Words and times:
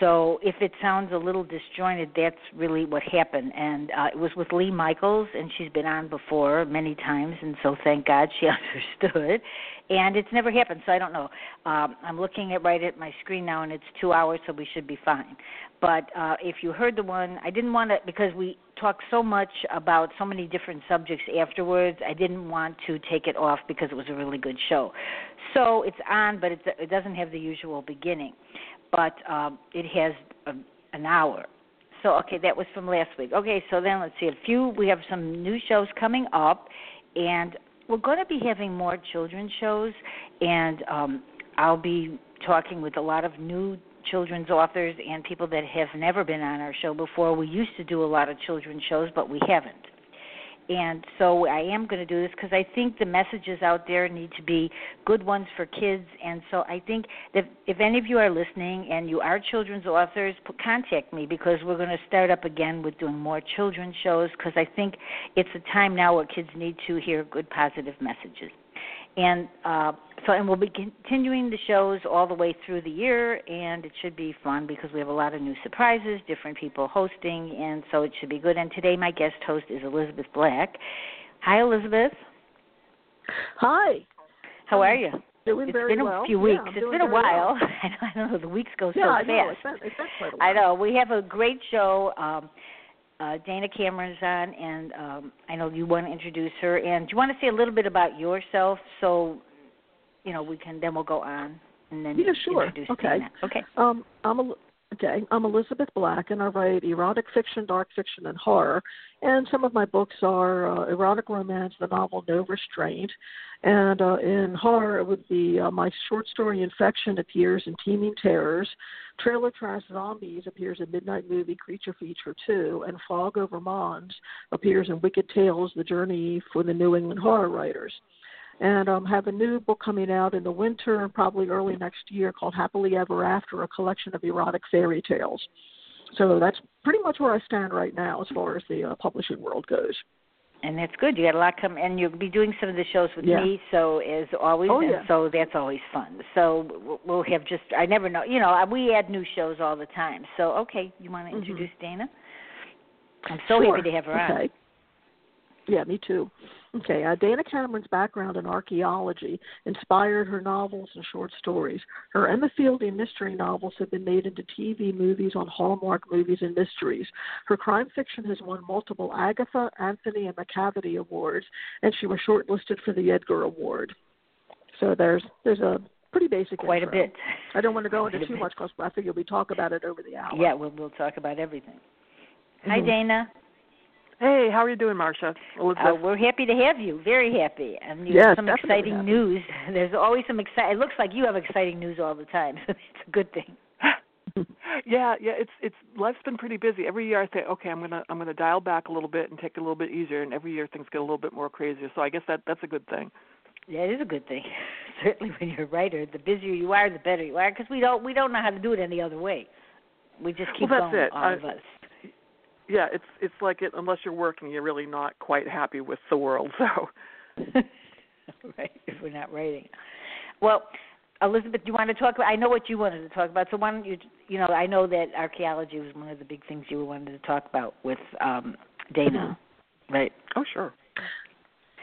So 0.00 0.38
if 0.42 0.54
it 0.60 0.72
sounds 0.80 1.12
a 1.12 1.16
little 1.16 1.44
disjointed, 1.44 2.10
that's 2.16 2.36
really 2.56 2.86
what 2.86 3.02
happened. 3.02 3.52
And 3.54 3.90
uh, 3.90 4.06
it 4.12 4.18
was 4.18 4.30
with 4.34 4.50
Lee 4.50 4.70
Michaels, 4.70 5.28
and 5.34 5.50
she's 5.58 5.70
been 5.72 5.84
on 5.84 6.08
before 6.08 6.64
many 6.64 6.94
times, 6.94 7.36
and 7.42 7.54
so 7.62 7.76
thank 7.84 8.06
God 8.06 8.28
she 8.40 8.46
understood. 9.02 9.42
And 9.90 10.16
it's 10.16 10.28
never 10.32 10.50
happened, 10.50 10.82
so 10.86 10.92
I 10.92 10.98
don't 10.98 11.12
know. 11.12 11.28
Um, 11.66 11.96
I'm 12.02 12.18
looking 12.18 12.54
at 12.54 12.62
right 12.62 12.82
at 12.82 12.98
my 12.98 13.12
screen 13.22 13.44
now, 13.44 13.62
and 13.62 13.72
it's 13.72 13.84
two 14.00 14.12
hours, 14.12 14.40
so 14.46 14.52
we 14.52 14.66
should 14.72 14.86
be 14.86 14.98
fine. 15.04 15.36
But 15.80 16.10
uh, 16.16 16.36
if 16.42 16.56
you 16.62 16.72
heard 16.72 16.96
the 16.96 17.02
one, 17.02 17.38
I 17.44 17.50
didn't 17.50 17.72
want 17.72 17.90
to 17.90 17.98
because 18.06 18.32
we 18.34 18.56
talked 18.80 19.02
so 19.10 19.22
much 19.22 19.50
about 19.74 20.10
so 20.18 20.24
many 20.24 20.46
different 20.46 20.82
subjects 20.88 21.24
afterwards. 21.38 21.98
I 22.06 22.14
didn't 22.14 22.48
want 22.48 22.76
to 22.86 22.98
take 23.10 23.26
it 23.26 23.36
off 23.36 23.58
because 23.68 23.88
it 23.90 23.94
was 23.94 24.06
a 24.08 24.14
really 24.14 24.38
good 24.38 24.56
show. 24.68 24.92
So 25.54 25.82
it's 25.82 25.96
on, 26.08 26.38
but 26.38 26.52
it's, 26.52 26.62
it 26.66 26.88
doesn't 26.88 27.14
have 27.16 27.30
the 27.32 27.38
usual 27.38 27.82
beginning 27.82 28.32
but 28.92 29.14
um, 29.30 29.58
it 29.72 29.86
has 29.86 30.12
a, 30.46 30.96
an 30.96 31.06
hour. 31.06 31.46
So 32.02 32.10
okay, 32.20 32.38
that 32.42 32.56
was 32.56 32.66
from 32.74 32.86
last 32.86 33.10
week. 33.18 33.32
Okay, 33.32 33.62
so 33.70 33.80
then 33.80 34.00
let's 34.00 34.14
see 34.18 34.28
a 34.28 34.36
few. 34.46 34.68
We 34.76 34.88
have 34.88 35.00
some 35.08 35.42
new 35.42 35.58
shows 35.68 35.86
coming 35.98 36.26
up, 36.32 36.68
and 37.14 37.56
we're 37.88 37.98
going 37.98 38.18
to 38.18 38.26
be 38.26 38.40
having 38.44 38.72
more 38.72 38.96
children's 39.12 39.50
shows, 39.60 39.92
and 40.40 40.82
um, 40.90 41.22
I'll 41.58 41.76
be 41.76 42.18
talking 42.46 42.80
with 42.80 42.96
a 42.96 43.00
lot 43.00 43.24
of 43.24 43.38
new 43.38 43.76
children's 44.10 44.48
authors 44.48 44.94
and 45.08 45.22
people 45.24 45.46
that 45.48 45.64
have 45.64 45.88
never 45.94 46.24
been 46.24 46.40
on 46.40 46.60
our 46.60 46.74
show 46.80 46.94
before. 46.94 47.36
We 47.36 47.46
used 47.46 47.76
to 47.76 47.84
do 47.84 48.02
a 48.02 48.06
lot 48.06 48.28
of 48.28 48.36
children's 48.46 48.82
shows, 48.88 49.10
but 49.14 49.28
we 49.28 49.38
haven't 49.46 49.89
and 50.70 51.04
so 51.18 51.48
I 51.48 51.58
am 51.58 51.88
going 51.88 51.98
to 51.98 52.06
do 52.06 52.22
this 52.22 52.30
because 52.30 52.52
I 52.52 52.64
think 52.76 52.96
the 53.00 53.04
messages 53.04 53.60
out 53.60 53.88
there 53.88 54.08
need 54.08 54.30
to 54.36 54.42
be 54.42 54.70
good 55.04 55.20
ones 55.20 55.48
for 55.56 55.66
kids. 55.66 56.04
And 56.24 56.42
so 56.48 56.60
I 56.68 56.80
think 56.86 57.06
that 57.34 57.50
if 57.66 57.80
any 57.80 57.98
of 57.98 58.06
you 58.06 58.18
are 58.18 58.30
listening 58.30 58.88
and 58.88 59.10
you 59.10 59.20
are 59.20 59.40
children's 59.50 59.84
authors, 59.86 60.36
contact 60.62 61.12
me 61.12 61.26
because 61.26 61.58
we're 61.64 61.76
going 61.76 61.88
to 61.88 61.98
start 62.06 62.30
up 62.30 62.44
again 62.44 62.82
with 62.82 62.96
doing 63.00 63.18
more 63.18 63.42
children's 63.56 63.96
shows 64.04 64.30
because 64.38 64.52
I 64.54 64.64
think 64.76 64.94
it's 65.34 65.48
a 65.56 65.72
time 65.72 65.96
now 65.96 66.14
where 66.14 66.26
kids 66.26 66.48
need 66.56 66.76
to 66.86 67.00
hear 67.00 67.24
good, 67.24 67.50
positive 67.50 67.94
messages 68.00 68.52
and 69.16 69.48
uh, 69.64 69.92
so 70.26 70.32
and 70.32 70.46
we'll 70.46 70.56
be 70.56 70.70
continuing 70.70 71.50
the 71.50 71.58
shows 71.66 72.00
all 72.08 72.26
the 72.26 72.34
way 72.34 72.54
through 72.66 72.82
the 72.82 72.90
year 72.90 73.40
and 73.48 73.84
it 73.84 73.92
should 74.02 74.14
be 74.16 74.34
fun 74.44 74.66
because 74.66 74.90
we 74.92 74.98
have 74.98 75.08
a 75.08 75.12
lot 75.12 75.34
of 75.34 75.40
new 75.40 75.54
surprises 75.62 76.20
different 76.28 76.56
people 76.56 76.88
hosting 76.88 77.56
and 77.58 77.82
so 77.90 78.02
it 78.02 78.12
should 78.20 78.28
be 78.28 78.38
good 78.38 78.56
and 78.56 78.70
today 78.72 78.96
my 78.96 79.10
guest 79.10 79.34
host 79.46 79.64
is 79.68 79.80
elizabeth 79.82 80.26
black 80.34 80.76
hi 81.40 81.60
elizabeth 81.60 82.12
hi 83.56 84.06
how 84.66 84.80
are 84.80 84.94
you 84.94 85.10
Doing 85.46 85.68
it's 85.68 85.72
very 85.72 85.94
been 85.94 86.00
a 86.00 86.04
well. 86.04 86.26
few 86.26 86.38
weeks. 86.38 86.60
Yeah, 86.66 86.72
it's 86.76 86.90
been 86.90 87.00
a 87.00 87.10
while. 87.10 87.56
Well. 87.58 87.68
I 88.02 88.10
don't 88.14 88.32
know. 88.32 88.38
The 88.38 88.48
weeks 88.48 88.70
go 88.78 88.92
yeah, 88.94 89.04
so 89.04 89.08
I 89.08 89.18
fast. 89.20 89.28
know. 89.28 89.48
It's 89.50 89.62
been, 89.62 89.74
it's 89.88 89.96
been 89.96 90.06
quite 90.18 90.34
a 90.34 90.36
while. 90.36 90.48
I 90.48 90.52
know. 90.52 90.74
We 90.74 90.94
have 90.94 91.10
a 91.10 91.22
great 91.22 91.58
show. 91.70 92.12
Um, 92.18 92.50
uh, 93.20 93.38
Dana 93.44 93.68
Cameron's 93.68 94.18
on, 94.22 94.54
and 94.54 94.92
um, 94.94 95.32
I 95.48 95.56
know 95.56 95.68
you 95.68 95.86
want 95.86 96.06
to 96.06 96.12
introduce 96.12 96.52
her. 96.60 96.78
And 96.78 97.06
do 97.06 97.12
you 97.12 97.16
want 97.16 97.30
to 97.30 97.38
say 97.40 97.48
a 97.48 97.52
little 97.52 97.74
bit 97.74 97.86
about 97.86 98.18
yourself, 98.18 98.78
so 99.00 99.38
you 100.24 100.32
know 100.32 100.42
we 100.42 100.56
can 100.56 100.80
then 100.80 100.94
we'll 100.94 101.04
go 101.04 101.22
on 101.22 101.60
and 101.90 102.04
then 102.04 102.18
yeah, 102.18 102.32
sure. 102.44 102.66
introduce 102.66 102.90
okay. 102.90 103.18
Dana. 103.18 103.30
Okay. 103.44 103.62
Um, 103.76 104.04
I'm 104.24 104.40
a, 104.40 104.54
okay. 104.94 105.22
I'm 105.30 105.44
Elizabeth 105.44 105.88
Black, 105.94 106.30
and 106.30 106.42
I 106.42 106.46
write 106.46 106.84
erotic 106.84 107.26
fiction, 107.32 107.66
dark 107.66 107.88
fiction, 107.94 108.26
and 108.26 108.36
horror. 108.38 108.82
And 109.22 109.46
some 109.50 109.64
of 109.64 109.74
my 109.74 109.84
books 109.84 110.16
are 110.22 110.66
uh, 110.66 110.90
erotic 110.90 111.28
romance, 111.28 111.74
the 111.78 111.86
novel 111.86 112.24
No 112.26 112.44
Restraint, 112.48 113.10
and 113.62 114.00
uh, 114.00 114.16
in 114.16 114.54
horror 114.54 114.98
it 114.98 115.06
would 115.06 115.26
be 115.28 115.60
uh, 115.60 115.70
my 115.70 115.90
short 116.08 116.26
story 116.28 116.62
Infection 116.62 117.18
appears 117.18 117.62
in 117.66 117.74
Teeming 117.84 118.14
Terrors. 118.20 118.68
Trailer 119.18 119.50
Trash 119.50 119.82
Zombies 119.92 120.44
appears 120.46 120.78
in 120.80 120.90
Midnight 120.90 121.28
Movie 121.28 121.56
Creature 121.56 121.96
Feature 122.00 122.34
2, 122.46 122.84
and 122.88 122.96
Fog 123.06 123.36
Over 123.36 123.60
Mons 123.60 124.14
appears 124.52 124.88
in 124.88 125.00
Wicked 125.02 125.28
Tales, 125.34 125.72
The 125.76 125.84
Journey 125.84 126.40
for 126.52 126.62
the 126.62 126.72
New 126.72 126.96
England 126.96 127.20
Horror 127.20 127.50
Writers. 127.50 127.92
And 128.60 128.88
um, 128.90 129.06
have 129.06 129.26
a 129.26 129.32
new 129.32 129.58
book 129.58 129.80
coming 129.82 130.10
out 130.10 130.34
in 130.34 130.44
the 130.44 130.52
winter 130.52 131.02
and 131.02 131.12
probably 131.12 131.48
early 131.48 131.76
next 131.76 132.10
year 132.10 132.30
called 132.32 132.54
Happily 132.54 132.96
Ever 132.96 133.24
After, 133.24 133.62
a 133.62 133.68
collection 133.68 134.14
of 134.14 134.22
erotic 134.22 134.62
fairy 134.70 135.02
tales. 135.02 135.42
So 136.18 136.38
that's 136.38 136.58
pretty 136.84 136.98
much 136.98 137.20
where 137.20 137.34
I 137.34 137.40
stand 137.40 137.72
right 137.72 137.94
now 137.94 138.20
as 138.20 138.28
far 138.34 138.56
as 138.56 138.62
the 138.68 138.84
uh, 138.84 138.94
publishing 138.96 139.40
world 139.40 139.66
goes 139.66 139.94
and 140.62 140.76
that's 140.76 140.92
good. 141.00 141.16
You 141.16 141.24
got 141.24 141.34
a 141.34 141.38
lot 141.38 141.54
come, 141.60 141.76
and 141.78 141.98
you'll 141.98 142.10
be 142.10 142.28
doing 142.28 142.54
some 142.60 142.68
of 142.68 142.76
the 142.76 142.84
shows 142.92 143.08
with 143.16 143.24
yeah. 143.24 143.42
me. 143.42 143.60
So 143.70 143.98
as 143.98 144.26
always, 144.40 144.70
oh, 144.72 144.80
yeah. 144.80 145.06
so 145.08 145.30
that's 145.32 145.52
always 145.54 145.80
fun. 145.92 146.20
So 146.34 146.98
we'll 147.04 147.24
have 147.24 147.46
just 147.46 147.62
I 147.76 147.86
never 147.86 148.08
know. 148.08 148.22
You 148.24 148.40
know, 148.40 148.64
we 148.70 148.94
add 148.94 149.10
new 149.10 149.24
shows 149.34 149.56
all 149.60 149.76
the 149.76 149.86
time. 149.86 150.24
So 150.36 150.52
okay, 150.58 150.92
you 150.98 151.10
want 151.10 151.28
to 151.28 151.32
mm-hmm. 151.32 151.42
introduce 151.42 151.70
Dana? 151.80 152.08
I'm 153.24 153.38
so 153.48 153.62
sure. 153.62 153.76
happy 153.76 153.90
to 153.90 153.94
have 153.94 154.04
her 154.06 154.12
okay. 154.12 154.42
on. 154.44 154.50
Yeah, 155.70 155.84
me 155.84 156.00
too. 156.04 156.28
Okay, 156.74 157.04
uh, 157.04 157.14
Dana 157.14 157.44
Cameron's 157.44 157.86
background 157.92 158.36
in 158.36 158.44
archaeology 158.44 159.38
inspired 159.66 160.26
her 160.26 160.40
novels 160.40 160.88
and 160.96 161.04
short 161.12 161.30
stories. 161.38 161.80
Her 162.12 162.28
Emma 162.28 162.50
Fielding 162.56 162.96
mystery 162.96 163.36
novels 163.36 163.74
have 163.78 163.88
been 163.90 164.04
made 164.04 164.26
into 164.26 164.42
TV 164.58 164.92
movies 164.92 165.32
on 165.36 165.46
Hallmark 165.46 166.10
Movies 166.10 166.38
and 166.40 166.56
Mysteries. 166.56 167.06
Her 167.46 167.56
crime 167.56 167.86
fiction 167.94 168.24
has 168.24 168.38
won 168.42 168.64
multiple 168.66 169.12
Agatha, 169.16 169.70
Anthony, 169.78 170.26
and 170.26 170.34
Macavity 170.34 170.98
awards, 170.98 171.46
and 171.82 171.94
she 172.00 172.06
was 172.06 172.18
shortlisted 172.26 172.80
for 172.84 172.92
the 172.92 173.12
Edgar 173.12 173.42
Award. 173.42 173.94
So 174.80 174.96
there's 174.98 175.22
there's 175.44 175.60
a 175.60 175.78
pretty 176.10 176.26
basic 176.26 176.58
quite 176.58 176.82
intro. 176.82 176.98
a 176.98 177.06
bit. 177.06 177.14
I 177.54 177.60
don't 177.60 177.74
want 177.74 177.84
to 177.84 177.90
go 177.90 178.06
into 178.06 178.26
too 178.26 178.36
much 178.36 178.54
because 178.56 178.70
I 178.80 178.90
figure 178.90 179.12
we 179.12 179.22
talk 179.22 179.52
about 179.52 179.72
it 179.72 179.84
over 179.84 180.02
the 180.02 180.16
hour. 180.16 180.30
Yeah, 180.36 180.54
we'll 180.54 180.70
we'll 180.70 180.90
talk 180.90 181.16
about 181.16 181.38
everything. 181.38 181.74
Mm-hmm. 181.74 182.70
Hi, 182.70 182.80
Dana. 182.80 183.30
Hey, 184.20 184.50
how 184.52 184.58
are 184.58 184.68
you 184.68 184.76
doing, 184.76 184.96
Marsha? 184.96 185.34
Uh, 185.58 185.94
we're 185.94 186.16
happy 186.16 186.44
to 186.44 186.52
have 186.52 186.78
you. 186.78 187.00
Very 187.02 187.32
happy. 187.40 187.78
And 187.80 188.06
you 188.06 188.14
yes, 188.14 188.26
have 188.26 188.36
some 188.36 188.48
exciting 188.50 188.96
happy. 188.96 189.06
news. 189.06 189.42
There's 189.72 189.94
always 189.94 190.24
some 190.26 190.38
exciting. 190.38 190.72
It 190.72 190.78
looks 190.78 190.92
like 190.98 191.12
you 191.14 191.24
have 191.24 191.36
exciting 191.36 191.78
news 191.78 191.98
all 191.98 192.14
the 192.14 192.26
time. 192.26 192.56
So 192.66 192.74
it's 192.94 193.08
a 193.08 193.10
good 193.10 193.32
thing. 193.32 193.56
yeah, 194.86 195.14
yeah, 195.20 195.32
it's 195.36 195.50
it's 195.62 195.74
life's 195.96 196.18
been 196.24 196.36
pretty 196.36 196.58
busy. 196.58 196.86
Every 196.86 197.08
year 197.08 197.22
I 197.22 197.26
say, 197.34 197.44
okay, 197.50 197.70
I'm 197.70 197.80
gonna 197.80 198.02
I'm 198.10 198.18
gonna 198.18 198.34
dial 198.34 198.60
back 198.60 198.88
a 198.88 198.92
little 198.92 199.08
bit 199.08 199.30
and 199.30 199.38
take 199.40 199.52
it 199.56 199.58
a 199.58 199.62
little 199.62 199.74
bit 199.74 199.90
easier, 199.90 200.22
and 200.22 200.34
every 200.34 200.52
year 200.52 200.68
things 200.70 200.86
get 200.92 200.98
a 200.98 201.02
little 201.02 201.18
bit 201.18 201.32
more 201.32 201.48
crazier. 201.48 201.90
So 201.94 202.02
I 202.02 202.10
guess 202.10 202.22
that 202.28 202.42
that's 202.46 202.62
a 202.62 202.66
good 202.66 202.86
thing. 202.86 203.10
Yeah, 203.66 203.80
it 203.80 203.94
is 203.94 204.00
a 204.00 204.04
good 204.04 204.28
thing. 204.28 204.42
Certainly, 205.02 205.34
when 205.40 205.50
you're 205.50 205.64
a 205.64 205.66
writer, 205.66 206.06
the 206.06 206.18
busier 206.18 206.52
you 206.52 206.72
are, 206.72 206.90
the 206.90 206.98
better 206.98 207.24
you 207.24 207.38
are, 207.38 207.50
because 207.50 207.66
we 207.70 207.80
don't 207.80 208.04
we 208.04 208.12
don't 208.12 208.32
know 208.32 208.42
how 208.42 208.50
to 208.50 208.58
do 208.58 208.72
it 208.72 208.78
any 208.78 209.00
other 209.00 209.18
way. 209.18 209.48
We 210.22 210.32
just 210.32 210.50
keep 210.58 210.70
well, 210.70 210.90
going, 210.90 211.02
it. 211.02 211.12
all 211.12 211.24
I, 211.24 211.32
of 211.32 211.44
us. 211.44 211.56
Yeah, 212.70 212.86
it's 212.92 213.04
it's 213.20 213.34
like 213.40 213.62
it 213.62 213.72
unless 213.76 213.98
you're 214.04 214.14
working, 214.14 214.48
you're 214.50 214.62
really 214.62 214.86
not 214.86 215.18
quite 215.18 215.48
happy 215.48 215.80
with 215.80 215.98
the 216.08 216.16
world. 216.16 216.50
So. 217.36 217.62
right, 218.58 218.70
if 218.86 219.00
we're 219.02 219.10
not 219.12 219.32
writing. 219.32 219.66
Well, 220.42 220.64
Elizabeth, 221.22 221.62
do 221.64 221.68
you 221.68 221.72
want 221.72 221.88
to 221.88 221.94
talk 221.94 222.16
about? 222.16 222.26
I 222.26 222.36
know 222.36 222.48
what 222.48 222.68
you 222.68 222.76
wanted 222.76 223.00
to 223.00 223.08
talk 223.14 223.30
about. 223.30 223.46
So 223.50 223.56
why 223.56 223.70
don't 223.70 223.84
you? 223.84 223.96
You 224.28 224.38
know, 224.38 224.46
I 224.46 224.66
know 224.66 224.86
that 224.86 225.06
archaeology 225.16 225.78
was 225.78 225.94
one 225.94 226.08
of 226.08 226.18
the 226.18 226.24
big 226.24 226.46
things 226.46 226.66
you 226.68 226.84
wanted 226.84 227.12
to 227.12 227.26
talk 227.26 227.46
about 227.48 227.74
with 227.82 227.98
um 228.20 228.56
Dana, 228.94 229.38
right? 229.88 230.12
Oh, 230.36 230.44
sure. 230.52 230.74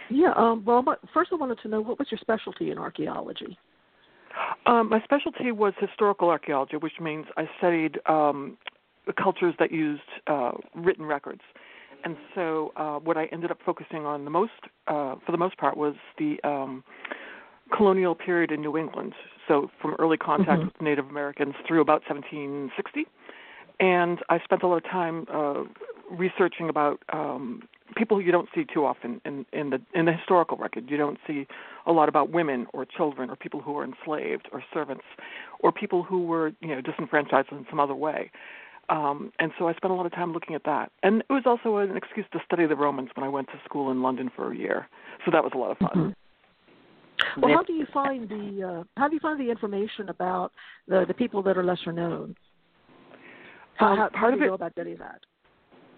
Yeah. 0.09 0.31
Um, 0.35 0.63
well, 0.65 0.81
but 0.83 0.99
first 1.13 1.31
I 1.33 1.35
wanted 1.35 1.59
to 1.63 1.67
know 1.69 1.81
what 1.81 1.97
was 1.97 2.07
your 2.11 2.19
specialty 2.19 2.71
in 2.71 2.77
archaeology. 2.77 3.57
Um, 4.65 4.89
my 4.89 5.01
specialty 5.03 5.51
was 5.51 5.73
historical 5.79 6.29
archaeology, 6.29 6.77
which 6.77 6.99
means 7.01 7.25
I 7.35 7.49
studied 7.57 7.99
um, 8.07 8.57
cultures 9.13 9.55
that 9.59 9.71
used 9.71 10.01
uh, 10.27 10.51
written 10.75 11.05
records. 11.05 11.41
And 12.03 12.15
so, 12.35 12.71
uh, 12.75 12.99
what 12.99 13.17
I 13.17 13.25
ended 13.25 13.51
up 13.51 13.57
focusing 13.65 14.05
on 14.05 14.23
the 14.23 14.29
most, 14.29 14.51
uh, 14.87 15.15
for 15.25 15.31
the 15.31 15.37
most 15.37 15.57
part, 15.57 15.75
was 15.75 15.95
the 16.17 16.39
um, 16.43 16.83
colonial 17.75 18.15
period 18.15 18.51
in 18.51 18.61
New 18.61 18.77
England. 18.77 19.13
So, 19.47 19.71
from 19.81 19.95
early 19.99 20.17
contact 20.17 20.61
Mhm. 20.61 20.65
with 20.65 20.81
Native 20.81 21.09
Americans 21.09 21.55
through 21.67 21.81
about 21.81 22.03
1760. 22.07 23.07
And 23.79 24.23
I 24.29 24.39
spent 24.39 24.63
a 24.63 24.67
lot 24.67 24.77
of 24.77 24.83
time 24.85 25.25
uh, 25.31 25.63
researching 26.09 26.69
about 26.69 27.01
um, 27.09 27.67
people 27.95 28.21
you 28.21 28.31
don't 28.31 28.49
see 28.53 28.65
too 28.65 28.85
often 28.85 29.21
in, 29.25 29.45
in 29.53 29.69
the 29.69 29.81
in 29.93 30.05
the 30.05 30.13
historical 30.13 30.57
record. 30.57 30.89
You 30.89 30.97
don't 30.97 31.19
see 31.27 31.47
a 31.85 31.91
lot 31.91 32.09
about 32.09 32.29
women 32.31 32.67
or 32.73 32.85
children 32.85 33.29
or 33.29 33.35
people 33.35 33.61
who 33.61 33.71
were 33.71 33.83
enslaved 33.83 34.49
or 34.51 34.63
servants 34.73 35.03
or 35.59 35.71
people 35.71 36.03
who 36.03 36.25
were 36.25 36.53
you 36.59 36.69
know 36.69 36.81
disenfranchised 36.81 37.51
in 37.51 37.65
some 37.69 37.79
other 37.79 37.95
way. 37.95 38.31
Um, 38.89 39.31
and 39.39 39.51
so 39.59 39.67
I 39.67 39.73
spent 39.73 39.91
a 39.91 39.95
lot 39.95 40.05
of 40.05 40.13
time 40.13 40.31
looking 40.33 40.55
at 40.55 40.63
that. 40.63 40.91
And 41.03 41.21
it 41.21 41.33
was 41.33 41.43
also 41.45 41.77
an 41.77 41.97
excuse 41.97 42.25
to 42.31 42.39
study 42.45 42.65
the 42.65 42.75
Romans 42.75 43.09
when 43.15 43.25
I 43.25 43.29
went 43.29 43.47
to 43.47 43.59
school 43.65 43.91
in 43.91 44.01
London 44.01 44.31
for 44.35 44.51
a 44.51 44.55
year. 44.55 44.87
So 45.25 45.31
that 45.31 45.43
was 45.43 45.51
a 45.55 45.57
lot 45.57 45.71
of 45.71 45.77
fun. 45.77 45.89
Mhm. 45.95 47.41
Well, 47.41 47.53
how 47.53 47.63
do 47.63 47.73
you 47.73 47.85
find 47.87 48.29
the 48.29 48.63
uh, 48.63 48.83
how 48.95 49.07
do 49.07 49.15
you 49.15 49.19
find 49.19 49.39
the 49.39 49.49
information 49.49 50.09
about 50.09 50.51
the 50.87 51.03
the 51.05 51.13
people 51.13 51.41
that 51.43 51.57
are 51.57 51.63
lesser 51.63 51.91
known? 51.91 52.35
How, 53.75 53.93
Um, 53.93 54.09
how, 54.13 54.27
do 54.27 54.33
of 54.33 54.39
you 54.39 54.45
it- 54.45 54.49
go 54.49 54.53
about 54.53 54.75
getting 54.75 54.97
that? 54.97 55.21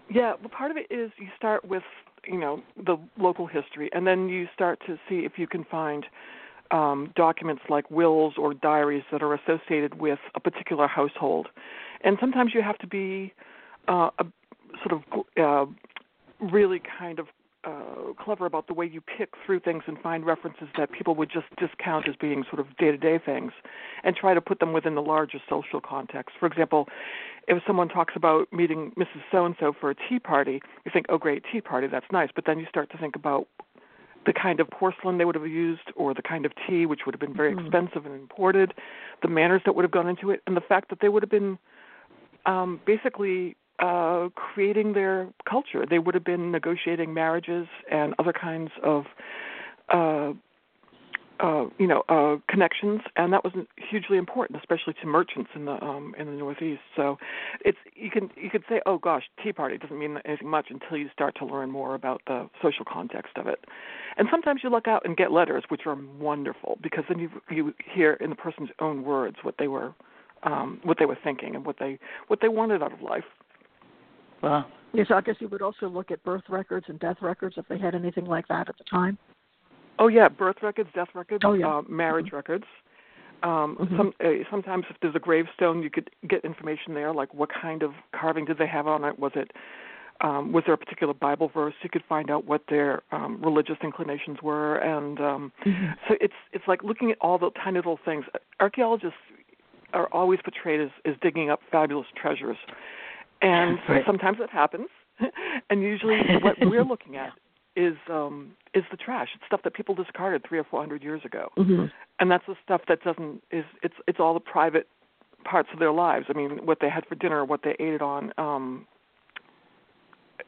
Yeah, 0.08 0.34
well, 0.40 0.48
part 0.48 0.70
of 0.72 0.76
it 0.76 0.86
is 0.90 1.12
you 1.18 1.28
start 1.36 1.64
with 1.64 1.84
you 2.26 2.38
know 2.38 2.62
the 2.76 2.96
local 3.18 3.46
history, 3.46 3.90
and 3.92 4.06
then 4.06 4.28
you 4.28 4.48
start 4.54 4.80
to 4.86 4.98
see 5.08 5.20
if 5.20 5.38
you 5.38 5.46
can 5.46 5.64
find 5.64 6.06
um, 6.70 7.12
documents 7.16 7.62
like 7.68 7.90
wills 7.90 8.34
or 8.36 8.54
diaries 8.54 9.04
that 9.12 9.22
are 9.22 9.34
associated 9.34 10.00
with 10.00 10.18
a 10.34 10.40
particular 10.40 10.86
household, 10.86 11.48
and 12.02 12.16
sometimes 12.20 12.52
you 12.54 12.62
have 12.62 12.78
to 12.78 12.86
be 12.86 13.32
uh, 13.88 14.10
a, 14.18 14.26
sort 14.86 14.92
of 14.92 15.24
uh, 15.36 15.70
really 16.52 16.80
kind 16.98 17.18
of 17.18 17.26
uh, 17.64 18.14
clever 18.18 18.46
about 18.46 18.66
the 18.68 18.72
way 18.72 18.86
you 18.86 19.02
pick 19.02 19.34
through 19.44 19.60
things 19.60 19.82
and 19.86 19.98
find 20.00 20.24
references 20.24 20.68
that 20.78 20.90
people 20.92 21.14
would 21.14 21.30
just 21.30 21.44
discount 21.58 22.08
as 22.08 22.16
being 22.16 22.42
sort 22.48 22.58
of 22.58 22.74
day-to-day 22.78 23.18
things, 23.24 23.52
and 24.02 24.16
try 24.16 24.32
to 24.32 24.40
put 24.40 24.60
them 24.60 24.72
within 24.72 24.94
the 24.94 25.02
larger 25.02 25.38
social 25.48 25.80
context. 25.80 26.36
For 26.40 26.46
example, 26.46 26.88
if 27.48 27.62
someone 27.66 27.88
talks 27.88 28.14
about 28.16 28.50
meeting 28.50 28.92
Mrs. 28.96 29.22
So 29.30 29.44
and 29.44 29.54
so 29.60 29.74
for 29.78 29.90
a 29.90 29.94
tea 29.94 30.18
party, 30.18 30.62
you 30.84 30.90
think, 30.90 31.06
oh, 31.10 31.18
great, 31.18 31.44
tea 31.52 31.60
party, 31.60 31.86
that's 31.86 32.06
nice. 32.10 32.30
But 32.34 32.46
then 32.46 32.58
you 32.58 32.66
start 32.66 32.90
to 32.92 32.98
think 32.98 33.14
about 33.14 33.46
the 34.24 34.32
kind 34.32 34.60
of 34.60 34.68
porcelain 34.70 35.18
they 35.18 35.24
would 35.24 35.34
have 35.34 35.46
used, 35.46 35.92
or 35.96 36.14
the 36.14 36.22
kind 36.22 36.46
of 36.46 36.52
tea, 36.66 36.86
which 36.86 37.00
would 37.04 37.14
have 37.14 37.20
been 37.20 37.34
very 37.34 37.54
Mhm. 37.54 37.60
expensive 37.60 38.06
and 38.06 38.14
imported, 38.14 38.72
the 39.22 39.28
manners 39.28 39.62
that 39.64 39.74
would 39.74 39.82
have 39.82 39.90
gone 39.90 40.08
into 40.08 40.30
it, 40.30 40.42
and 40.46 40.56
the 40.56 40.60
fact 40.62 40.88
that 40.88 41.00
they 41.00 41.08
would 41.08 41.22
have 41.22 41.30
been 41.30 41.58
um, 42.46 42.80
basically 42.86 43.56
uh, 43.80 44.28
creating 44.34 44.92
their 44.92 45.28
culture. 45.48 45.84
They 45.88 45.98
would 45.98 46.14
have 46.14 46.24
been 46.24 46.50
negotiating 46.50 47.14
marriages 47.14 47.66
and 47.90 48.14
other 48.18 48.32
kinds 48.32 48.70
of. 48.82 49.04
Uh, 49.88 50.32
uh, 51.42 51.64
you 51.78 51.86
know, 51.86 52.02
uh, 52.10 52.36
connections, 52.48 53.00
and 53.16 53.32
that 53.32 53.42
was 53.42 53.54
hugely 53.76 54.18
important, 54.18 54.58
especially 54.58 54.92
to 55.00 55.06
merchants 55.06 55.48
in 55.54 55.64
the 55.64 55.82
um, 55.82 56.14
in 56.18 56.26
the 56.26 56.32
Northeast. 56.32 56.82
So, 56.94 57.16
it's 57.64 57.78
you 57.94 58.10
can 58.10 58.30
you 58.36 58.50
could 58.50 58.62
say, 58.68 58.82
oh 58.84 58.98
gosh, 58.98 59.22
Tea 59.42 59.52
Party 59.52 59.78
doesn't 59.78 59.98
mean 59.98 60.18
anything 60.26 60.48
much 60.48 60.66
until 60.68 60.98
you 60.98 61.08
start 61.14 61.34
to 61.38 61.46
learn 61.46 61.70
more 61.70 61.94
about 61.94 62.20
the 62.26 62.48
social 62.60 62.84
context 62.84 63.38
of 63.38 63.46
it. 63.46 63.64
And 64.18 64.28
sometimes 64.30 64.60
you 64.62 64.68
look 64.68 64.86
out 64.86 65.06
and 65.06 65.16
get 65.16 65.32
letters, 65.32 65.64
which 65.68 65.86
are 65.86 65.96
wonderful 66.18 66.78
because 66.82 67.04
then 67.08 67.18
you 67.18 67.30
you 67.50 67.74
hear 67.90 68.12
in 68.14 68.28
the 68.28 68.36
person's 68.36 68.70
own 68.78 69.02
words 69.02 69.36
what 69.42 69.54
they 69.58 69.68
were 69.68 69.94
um, 70.42 70.80
what 70.82 70.98
they 70.98 71.06
were 71.06 71.18
thinking 71.22 71.54
and 71.54 71.64
what 71.64 71.76
they 71.78 71.98
what 72.28 72.40
they 72.40 72.48
wanted 72.48 72.82
out 72.82 72.92
of 72.92 73.02
life. 73.02 73.24
Well, 74.42 74.66
Yes, 74.92 75.06
I 75.14 75.20
guess 75.20 75.36
you 75.38 75.46
would 75.48 75.62
also 75.62 75.88
look 75.88 76.10
at 76.10 76.22
birth 76.24 76.42
records 76.48 76.86
and 76.88 76.98
death 76.98 77.18
records 77.20 77.56
if 77.56 77.66
they 77.68 77.78
had 77.78 77.94
anything 77.94 78.24
like 78.24 78.48
that 78.48 78.68
at 78.68 78.76
the 78.76 78.84
time. 78.84 79.16
Oh 80.00 80.08
yeah, 80.08 80.28
birth 80.28 80.56
records, 80.62 80.88
death 80.94 81.08
records, 81.14 81.44
Oh, 81.46 81.52
yeah. 81.52 81.76
uh, 81.78 81.82
marriage 81.88 82.32
records. 82.32 82.64
Um, 83.42 83.76
Mhm. 83.76 83.96
Some 83.96 84.12
uh, 84.24 84.44
sometimes 84.50 84.84
if 84.90 84.96
there's 85.00 85.14
a 85.14 85.20
gravestone, 85.20 85.82
you 85.82 85.90
could 85.90 86.10
get 86.28 86.44
information 86.44 86.94
there, 86.94 87.12
like 87.12 87.32
what 87.32 87.50
kind 87.50 87.82
of 87.82 87.92
carving 88.12 88.44
did 88.44 88.58
they 88.58 88.66
have 88.66 88.86
on 88.86 89.04
it? 89.04 89.18
Was 89.18 89.32
it 89.34 89.52
um, 90.20 90.52
was 90.52 90.64
there 90.66 90.74
a 90.74 90.78
particular 90.78 91.14
Bible 91.14 91.48
verse? 91.48 91.74
You 91.82 91.88
could 91.88 92.04
find 92.06 92.30
out 92.30 92.44
what 92.44 92.62
their 92.68 93.02
um, 93.10 93.40
religious 93.42 93.78
inclinations 93.82 94.42
were, 94.42 94.76
and 94.76 95.18
um, 95.20 95.52
so 96.08 96.16
it's 96.20 96.34
it's 96.52 96.66
like 96.68 96.82
looking 96.82 97.10
at 97.10 97.16
all 97.20 97.38
the 97.38 97.50
tiny 97.62 97.76
little 97.78 97.98
things. 98.04 98.24
Archaeologists 98.58 99.16
are 99.92 100.08
always 100.12 100.40
portrayed 100.42 100.80
as, 100.80 100.90
as 101.04 101.14
digging 101.22 101.50
up 101.50 101.60
fabulous 101.70 102.06
treasures, 102.20 102.56
and 103.42 103.78
Right. 103.88 104.04
sometimes 104.06 104.38
it 104.40 104.50
happens. 104.50 104.88
and 105.70 105.82
usually, 105.82 106.18
what 106.42 106.56
we're 106.60 106.84
looking 106.92 107.16
at 107.16 107.32
is 107.76 107.96
um, 108.08 108.52
is 108.74 108.84
the 108.90 108.96
trash. 108.96 109.28
It's 109.34 109.44
stuff 109.46 109.60
that 109.64 109.74
people 109.74 109.94
discarded 109.94 110.44
three 110.48 110.58
or 110.58 110.64
four 110.64 110.80
hundred 110.80 111.02
years 111.02 111.22
ago, 111.24 111.48
hmm 111.56 111.86
and 112.18 112.30
that's 112.30 112.44
the 112.46 112.54
stuff 112.62 112.82
that 112.88 113.02
doesn't 113.02 113.42
is 113.50 113.64
it's 113.82 113.94
it's 114.06 114.20
all 114.20 114.34
the 114.34 114.40
private 114.40 114.86
parts 115.44 115.68
of 115.72 115.78
their 115.78 115.92
lives. 115.92 116.26
I 116.28 116.34
mean, 116.34 116.66
what 116.66 116.78
they 116.80 116.90
had 116.90 117.06
for 117.06 117.14
dinner, 117.14 117.44
what 117.44 117.60
they 117.62 117.70
ate 117.78 117.94
it 117.94 118.02
on. 118.02 118.32
Um, 118.38 118.86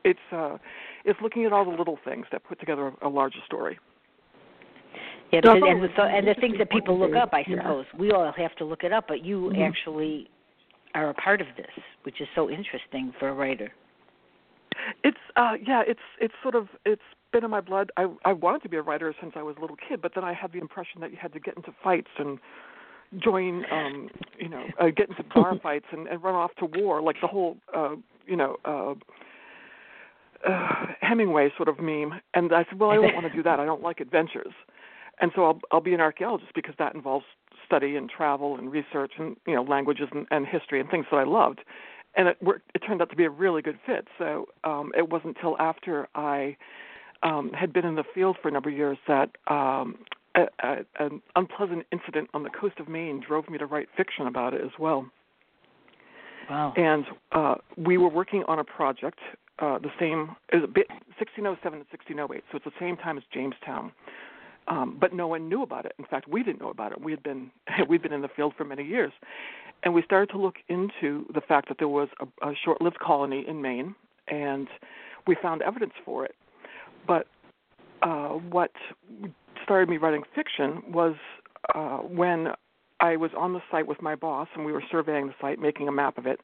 it's 0.05 0.21
uh, 0.33 0.59
it's 1.05 1.19
looking 1.23 1.45
at 1.45 1.53
all 1.53 1.65
the 1.65 1.77
little 1.77 1.99
things 2.05 2.27
that 2.33 2.45
put 2.45 2.61
together 2.61 2.93
a, 3.01 3.09
a 3.09 3.11
larger 3.11 3.39
story. 3.47 3.79
Yeah, 5.33 5.41
because, 5.41 5.63
and, 5.67 5.91
so, 5.97 6.03
and 6.03 6.29
the 6.29 6.35
things 6.35 6.59
that 6.59 6.71
people 6.71 6.99
look 6.99 7.17
up, 7.17 7.31
I 7.33 7.43
view. 7.43 7.57
Yeah. 7.57 7.63
suppose 7.63 7.87
we 7.99 8.13
all 8.13 8.31
have 8.37 8.55
to 8.57 8.65
look 8.65 8.85
it 8.85 8.93
up, 8.93 9.09
but 9.09 9.25
you 9.25 9.51
Mhm. 9.51 9.67
actually 9.67 10.29
are 10.95 11.09
a 11.09 11.15
part 11.15 11.41
of 11.41 11.47
this, 11.57 11.71
which 12.03 12.21
is 12.21 12.29
so 12.35 12.51
interesting 12.51 13.13
for 13.19 13.29
a 13.29 13.33
writer. 13.33 13.73
It's 15.05 15.19
uh 15.37 15.57
yeah, 15.63 15.83
it's 15.87 16.01
it's 16.19 16.35
sort 16.43 16.55
of 16.55 16.69
it's 16.85 17.03
been 17.31 17.45
in 17.45 17.51
my 17.51 17.61
blood. 17.61 17.91
I 17.97 18.09
I 18.25 18.33
wanted 18.33 18.63
to 18.63 18.69
be 18.69 18.77
a 18.77 18.83
writer 18.83 19.15
since 19.21 19.33
I 19.37 19.43
was 19.43 19.57
a 19.57 19.61
little 19.61 19.77
kid, 19.77 20.03
but 20.03 20.15
then 20.15 20.25
I 20.25 20.33
had 20.33 20.53
the 20.53 20.59
impression 20.59 21.01
that 21.01 21.11
you 21.11 21.17
had 21.21 21.33
to 21.35 21.41
get 21.41 21.57
into 21.57 21.73
fights 21.83 22.11
and 22.19 22.39
join 23.19 23.65
um 23.71 24.11
you 24.39 24.49
know, 24.49 24.67
uh, 24.81 24.89
get 24.89 25.09
into 25.09 25.23
bar 25.23 25.57
fights 25.63 25.87
and, 25.93 26.09
and 26.09 26.23
run 26.23 26.35
off 26.35 26.55
to 26.57 26.67
war 26.67 27.01
like 27.01 27.17
the 27.21 27.27
whole 27.27 27.57
uh 27.75 27.97
you 28.27 28.37
know, 28.37 28.57
uh 28.65 28.95
uh 30.49 30.87
Hemingway 31.01 31.51
sort 31.57 31.69
of 31.69 31.79
meme. 31.79 32.21
And 32.35 32.53
I 32.53 32.65
said, 32.69 32.79
"Well, 32.79 32.91
I 32.91 32.97
don't 32.97 33.15
want 33.15 33.27
to 33.27 33.37
do 33.37 33.43
that. 33.45 33.61
I 33.61 33.65
don't 33.65 33.83
like 33.83 34.01
adventures." 34.01 34.55
And 35.21 35.31
so 35.35 35.45
I'll 35.45 35.61
I'll 35.71 35.81
be 35.81 35.95
an 35.95 36.01
archaeologist 36.01 36.53
because 36.55 36.75
that 36.79 36.95
involves 36.95 37.27
study 37.67 37.97
and 37.97 38.11
travel 38.11 38.57
and 38.57 38.71
research 38.71 39.13
and 39.19 39.37
you 39.47 39.55
know 39.55 39.63
languages 39.63 40.09
and, 40.13 40.27
and 40.31 40.47
history 40.47 40.81
and 40.81 40.91
things 40.91 41.07
that 41.11 41.17
I 41.19 41.25
loved 41.25 41.61
and 42.15 42.29
it 42.29 42.37
worked. 42.43 42.71
It 42.75 42.81
turned 42.81 43.01
out 43.01 43.11
to 43.11 43.17
be 43.17 43.25
a 43.25 43.31
really 43.31 43.63
good 43.63 43.79
fit. 43.87 44.07
So 44.19 44.47
um, 44.65 44.93
it 44.97 45.09
wasn't 45.09 45.37
until 45.37 45.57
after 45.59 46.09
I 46.15 46.57
um, 47.23 47.53
had 47.53 47.73
been 47.73 47.85
in 47.85 47.95
the 47.95 48.05
field 48.15 48.37
for 48.43 48.49
a 48.49 48.51
number 48.51 48.69
of 48.69 48.77
years 48.77 48.99
that 49.09 49.31
um, 49.49 49.99
a, 50.37 50.43
a, 50.63 50.77
an 50.99 51.23
unpleasant 51.37 51.87
incident 51.93 52.29
on 52.35 52.43
the 52.43 52.51
coast 52.51 52.79
of 52.79 52.89
Maine 52.89 53.23
drove 53.27 53.49
me 53.49 53.59
to 53.59 53.67
write 53.67 53.89
fiction 53.97 54.27
about 54.27 54.55
it 54.55 54.61
as 54.61 54.73
well. 54.79 55.07
Wow. 56.51 56.75
And 56.77 57.05
uh, 57.33 57.55
we 57.77 57.97
were 57.97 58.09
working 58.09 58.45
on 58.49 58.59
a 58.59 58.65
project, 58.65 59.21
uh, 59.61 59.79
the 59.79 59.91
same, 59.99 60.35
it 60.53 60.57
was 60.57 60.65
a 60.65 60.73
bit, 60.73 60.89
1607 61.19 61.79
and 61.79 61.87
1608, 61.91 62.45
so 62.51 62.57
it's 62.57 62.65
the 62.65 62.73
same 62.81 62.97
time 62.97 63.17
as 63.17 63.25
Jamestown. 63.33 63.93
Um, 64.69 64.97
but 65.01 65.13
no 65.13 65.27
one 65.27 65.49
knew 65.49 65.63
about 65.63 65.87
it. 65.87 65.93
In 65.99 66.05
fact, 66.05 66.29
we 66.29 66.43
didn't 66.43 66.61
know 66.61 66.71
about 66.71 66.93
it. 66.93 67.01
We 67.01 67.11
had 67.11 67.23
been 67.23 67.51
we'd 67.89 68.03
been 68.03 68.13
in 68.13 68.23
the 68.23 68.29
field 68.29 68.55
for 68.57 68.65
many 68.65 68.85
years, 68.85 69.13
and 69.83 69.93
we 69.93 70.03
started 70.03 70.31
to 70.33 70.39
look 70.39 70.57
into 70.69 71.27
the 71.35 71.41
fact 71.41 71.69
that 71.69 71.79
there 71.79 71.89
was 71.89 72.09
a, 72.21 72.49
a 72.49 72.53
short-lived 72.65 72.99
colony 73.01 73.45
in 73.47 73.61
Maine, 73.61 73.95
and 74.29 74.69
we 75.27 75.37
found 75.41 75.63
evidence 75.63 75.95
for 76.05 76.25
it. 76.25 76.35
But 77.07 77.27
uh, 78.03 78.29
what 78.29 78.73
started 79.65 79.89
me 79.89 79.97
writing 79.97 80.23
fiction 80.35 80.83
was 80.89 81.15
uh, 81.75 81.99
when 81.99 82.49
I 83.01 83.17
was 83.17 83.31
on 83.37 83.53
the 83.53 83.61
site 83.71 83.87
with 83.87 84.01
my 84.01 84.15
boss, 84.15 84.49
and 84.55 84.65
we 84.65 84.73
were 84.73 84.83
surveying 84.91 85.27
the 85.27 85.35
site, 85.41 85.59
making 85.59 85.89
a 85.89 85.93
map 85.93 86.19
of 86.19 86.27
it. 86.27 86.41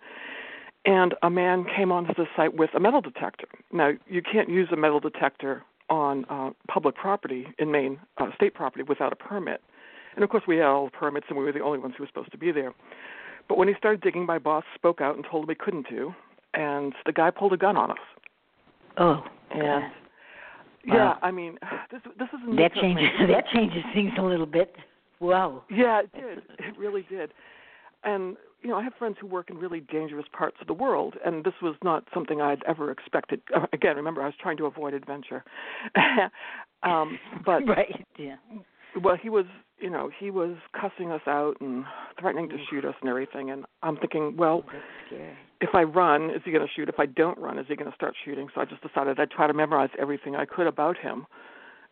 And 0.84 1.14
a 1.22 1.30
man 1.30 1.66
came 1.76 1.92
onto 1.92 2.14
the 2.14 2.26
site 2.36 2.54
with 2.54 2.70
a 2.74 2.80
metal 2.80 3.00
detector. 3.00 3.48
Now, 3.72 3.92
you 4.08 4.22
can't 4.22 4.48
use 4.48 4.68
a 4.72 4.76
metal 4.76 5.00
detector 5.00 5.64
on 5.90 6.24
uh, 6.28 6.50
public 6.68 6.94
property 6.96 7.46
in 7.58 7.70
Maine, 7.70 7.98
uh, 8.18 8.26
state 8.34 8.54
property, 8.54 8.82
without 8.82 9.12
a 9.12 9.16
permit. 9.16 9.60
And 10.14 10.24
of 10.24 10.30
course, 10.30 10.42
we 10.46 10.56
had 10.56 10.66
all 10.66 10.86
the 10.86 10.90
permits, 10.90 11.26
and 11.28 11.38
we 11.38 11.44
were 11.44 11.52
the 11.52 11.60
only 11.60 11.78
ones 11.78 11.94
who 11.96 12.02
were 12.02 12.08
supposed 12.08 12.32
to 12.32 12.38
be 12.38 12.52
there. 12.52 12.74
But 13.48 13.56
when 13.56 13.68
he 13.68 13.74
started 13.78 14.00
digging, 14.00 14.26
my 14.26 14.38
boss 14.38 14.64
spoke 14.74 15.00
out 15.00 15.16
and 15.16 15.24
told 15.30 15.44
him 15.44 15.48
he 15.50 15.54
couldn't 15.54 15.88
do, 15.88 16.14
and 16.54 16.92
the 17.06 17.12
guy 17.12 17.30
pulled 17.30 17.52
a 17.52 17.56
gun 17.56 17.76
on 17.76 17.90
us. 17.90 17.98
Oh, 18.98 19.22
and 19.50 19.62
wow. 19.62 19.90
yeah, 20.84 21.14
I 21.22 21.30
mean, 21.30 21.58
this 21.90 22.00
this 22.18 22.28
is 22.32 22.56
that 22.56 22.74
changes 22.74 23.08
that 23.28 23.44
changes 23.52 23.82
things 23.94 24.12
a 24.18 24.22
little 24.22 24.46
bit. 24.46 24.74
Wow. 25.20 25.64
Yeah, 25.70 26.02
it 26.02 26.12
did. 26.12 26.38
It 26.58 26.78
really 26.78 27.04
did. 27.08 27.32
And 28.04 28.36
you 28.62 28.70
know, 28.70 28.76
I 28.76 28.82
have 28.82 28.94
friends 28.98 29.16
who 29.20 29.26
work 29.26 29.50
in 29.50 29.58
really 29.58 29.80
dangerous 29.80 30.26
parts 30.32 30.56
of 30.60 30.66
the 30.66 30.72
world, 30.72 31.14
and 31.24 31.44
this 31.44 31.54
was 31.62 31.76
not 31.82 32.04
something 32.12 32.40
I'd 32.40 32.62
ever 32.66 32.90
expected. 32.90 33.40
Uh, 33.54 33.66
again, 33.72 33.96
remember, 33.96 34.22
I 34.22 34.26
was 34.26 34.34
trying 34.40 34.56
to 34.58 34.66
avoid 34.66 34.94
adventure. 34.94 35.44
um, 36.82 37.18
but 37.44 37.60
right, 37.66 38.04
yeah. 38.18 38.36
Well, 39.00 39.16
he 39.20 39.28
was, 39.28 39.44
you 39.78 39.90
know, 39.90 40.10
he 40.18 40.30
was 40.30 40.56
cussing 40.78 41.12
us 41.12 41.20
out 41.26 41.54
and 41.60 41.84
threatening 42.18 42.48
to 42.48 42.56
shoot 42.68 42.84
us 42.84 42.94
and 43.00 43.08
everything. 43.08 43.50
And 43.50 43.64
I'm 43.82 43.96
thinking, 43.96 44.36
well, 44.36 44.64
if 45.60 45.74
I 45.74 45.82
run, 45.82 46.30
is 46.30 46.40
he 46.44 46.50
going 46.50 46.66
to 46.66 46.72
shoot? 46.74 46.88
If 46.88 46.98
I 46.98 47.06
don't 47.06 47.38
run, 47.38 47.58
is 47.58 47.66
he 47.68 47.76
going 47.76 47.90
to 47.90 47.94
start 47.94 48.14
shooting? 48.24 48.48
So 48.54 48.60
I 48.60 48.64
just 48.64 48.82
decided 48.82 49.20
I'd 49.20 49.30
try 49.30 49.46
to 49.46 49.52
memorize 49.52 49.90
everything 49.98 50.34
I 50.34 50.46
could 50.46 50.66
about 50.66 50.96
him, 50.96 51.26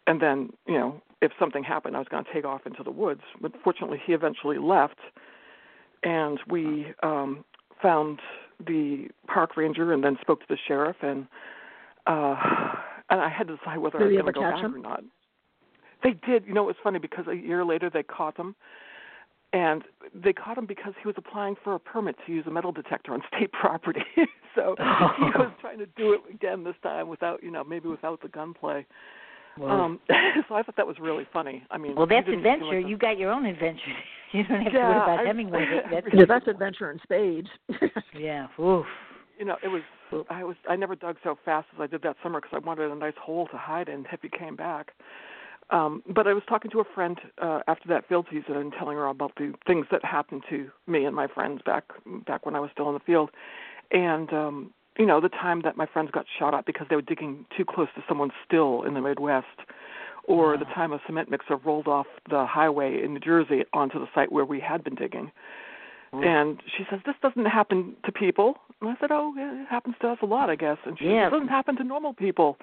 and 0.06 0.20
then, 0.20 0.50
you 0.66 0.74
know, 0.74 1.00
if 1.22 1.32
something 1.38 1.62
happened, 1.62 1.96
I 1.96 1.98
was 1.98 2.08
going 2.08 2.24
to 2.24 2.32
take 2.32 2.44
off 2.44 2.62
into 2.66 2.82
the 2.82 2.90
woods. 2.90 3.22
But 3.40 3.52
fortunately, 3.62 4.00
he 4.04 4.12
eventually 4.12 4.58
left 4.58 4.98
and 6.06 6.38
we 6.48 6.86
um 7.02 7.44
found 7.82 8.20
the 8.66 9.08
park 9.26 9.56
ranger 9.56 9.92
and 9.92 10.02
then 10.02 10.16
spoke 10.22 10.40
to 10.40 10.46
the 10.48 10.56
sheriff 10.66 10.96
and 11.02 11.26
uh 12.06 12.36
and 13.10 13.20
I 13.20 13.28
had 13.28 13.48
to 13.48 13.56
decide 13.56 13.78
whether 13.78 13.98
did 13.98 14.18
I 14.18 14.22
was 14.22 14.22
going 14.22 14.26
to 14.26 14.32
go 14.32 14.40
back 14.40 14.64
him? 14.64 14.74
or 14.74 14.78
not. 14.78 15.04
They 16.02 16.14
did. 16.26 16.44
You 16.46 16.54
know, 16.54 16.64
it 16.64 16.66
was 16.66 16.76
funny 16.82 16.98
because 16.98 17.26
a 17.28 17.34
year 17.34 17.64
later 17.64 17.88
they 17.88 18.02
caught 18.02 18.36
him, 18.36 18.54
and 19.52 19.84
they 20.14 20.32
caught 20.32 20.58
him 20.58 20.66
because 20.66 20.92
he 21.00 21.06
was 21.06 21.14
applying 21.16 21.54
for 21.62 21.74
a 21.74 21.80
permit 21.80 22.16
to 22.26 22.32
use 22.32 22.44
a 22.46 22.50
metal 22.50 22.72
detector 22.72 23.12
on 23.12 23.22
state 23.34 23.52
property. 23.52 24.02
so 24.54 24.74
he 24.78 24.84
was 25.38 25.52
trying 25.60 25.78
to 25.78 25.86
do 25.96 26.14
it 26.14 26.20
again 26.32 26.64
this 26.64 26.74
time 26.82 27.08
without, 27.08 27.42
you 27.42 27.50
know, 27.50 27.64
maybe 27.64 27.88
without 27.88 28.20
the 28.22 28.28
gunplay. 28.28 28.84
Well, 29.58 29.70
Um, 29.70 30.00
so 30.48 30.54
I 30.54 30.62
thought 30.62 30.76
that 30.76 30.86
was 30.86 30.98
really 31.00 31.26
funny. 31.32 31.64
I 31.70 31.78
mean, 31.78 31.94
well, 31.96 32.06
that's 32.06 32.28
adventure. 32.28 32.78
you 32.78 32.96
got 32.96 33.18
your 33.18 33.30
own 33.32 33.46
adventure. 33.46 33.80
You 34.32 34.42
don't 34.42 34.62
have 34.64 34.72
to 34.72 34.78
worry 34.78 34.96
about 34.96 35.20
I- 35.20 35.24
Hemingway. 35.24 35.64
That's 35.90 36.06
yeah, 36.12 36.24
that's 36.28 36.48
adventure 36.48 36.90
in 36.90 36.98
spades. 37.04 37.46
yeah. 38.12 38.48
Oof. 38.60 38.84
you 39.38 39.44
know, 39.44 39.56
it 39.62 39.68
was 39.68 39.82
I 40.28 40.42
was 40.42 40.56
I 40.68 40.74
never 40.74 40.96
dug 40.96 41.16
so 41.22 41.38
fast 41.44 41.68
as 41.74 41.80
I 41.80 41.86
did 41.86 42.02
that 42.02 42.16
summer 42.24 42.40
because 42.40 42.60
I 42.60 42.66
wanted 42.66 42.90
a 42.90 42.94
nice 42.96 43.14
hole 43.22 43.46
to 43.52 43.56
hide 43.56 43.88
in 43.88 44.04
if 44.12 44.20
he 44.22 44.28
came 44.28 44.56
back. 44.56 44.92
Um, 45.70 46.02
but 46.12 46.26
I 46.26 46.32
was 46.34 46.42
talking 46.48 46.70
to 46.72 46.80
a 46.80 46.84
friend 46.92 47.18
uh, 47.40 47.60
after 47.68 47.88
that 47.88 48.08
field 48.08 48.26
season 48.30 48.56
and 48.56 48.72
telling 48.76 48.96
her 48.96 49.06
about 49.06 49.32
the 49.36 49.54
things 49.66 49.86
that 49.92 50.04
happened 50.04 50.42
to 50.50 50.70
me 50.88 51.04
and 51.04 51.14
my 51.14 51.28
friends 51.28 51.60
back 51.64 51.84
back 52.26 52.44
when 52.44 52.56
I 52.56 52.60
was 52.60 52.70
still 52.72 52.88
in 52.88 52.94
the 52.94 53.00
field, 53.00 53.30
and 53.92 54.30
um, 54.32 54.72
you 54.98 55.06
know 55.06 55.20
the 55.20 55.28
time 55.28 55.62
that 55.62 55.76
my 55.76 55.86
friends 55.86 56.10
got 56.12 56.26
shot 56.38 56.54
at 56.54 56.66
because 56.66 56.86
they 56.88 56.96
were 56.96 57.02
digging 57.02 57.44
too 57.56 57.64
close 57.64 57.88
to 57.96 58.02
someone's 58.08 58.32
still 58.46 58.82
in 58.82 58.94
the 58.94 59.00
Midwest, 59.00 59.46
or 60.24 60.56
the 60.56 60.64
time 60.66 60.92
a 60.92 61.00
cement 61.06 61.30
mixer 61.30 61.56
rolled 61.56 61.86
off 61.86 62.06
the 62.30 62.46
highway 62.46 63.02
in 63.02 63.14
New 63.14 63.20
Jersey 63.20 63.64
onto 63.72 63.98
the 63.98 64.06
site 64.14 64.32
where 64.32 64.44
we 64.44 64.58
had 64.60 64.82
been 64.84 64.94
digging. 64.94 65.30
And 66.12 66.62
she 66.76 66.84
says, 66.88 67.00
This 67.04 67.14
doesn't 67.20 67.44
happen 67.44 67.94
to 68.04 68.12
people. 68.12 68.54
And 68.80 68.88
I 68.88 68.94
said, 69.00 69.10
Oh, 69.12 69.34
yeah, 69.36 69.62
it 69.62 69.66
happens 69.68 69.96
to 70.00 70.08
us 70.08 70.18
a 70.22 70.26
lot, 70.26 70.48
I 70.48 70.56
guess. 70.56 70.78
And 70.86 70.98
she 70.98 71.04
Yeah. 71.06 71.24
said, 71.24 71.26
It 71.26 71.30
doesn't 71.30 71.48
happen 71.48 71.76
to 71.76 71.84
normal 71.84 72.14
people. 72.14 72.56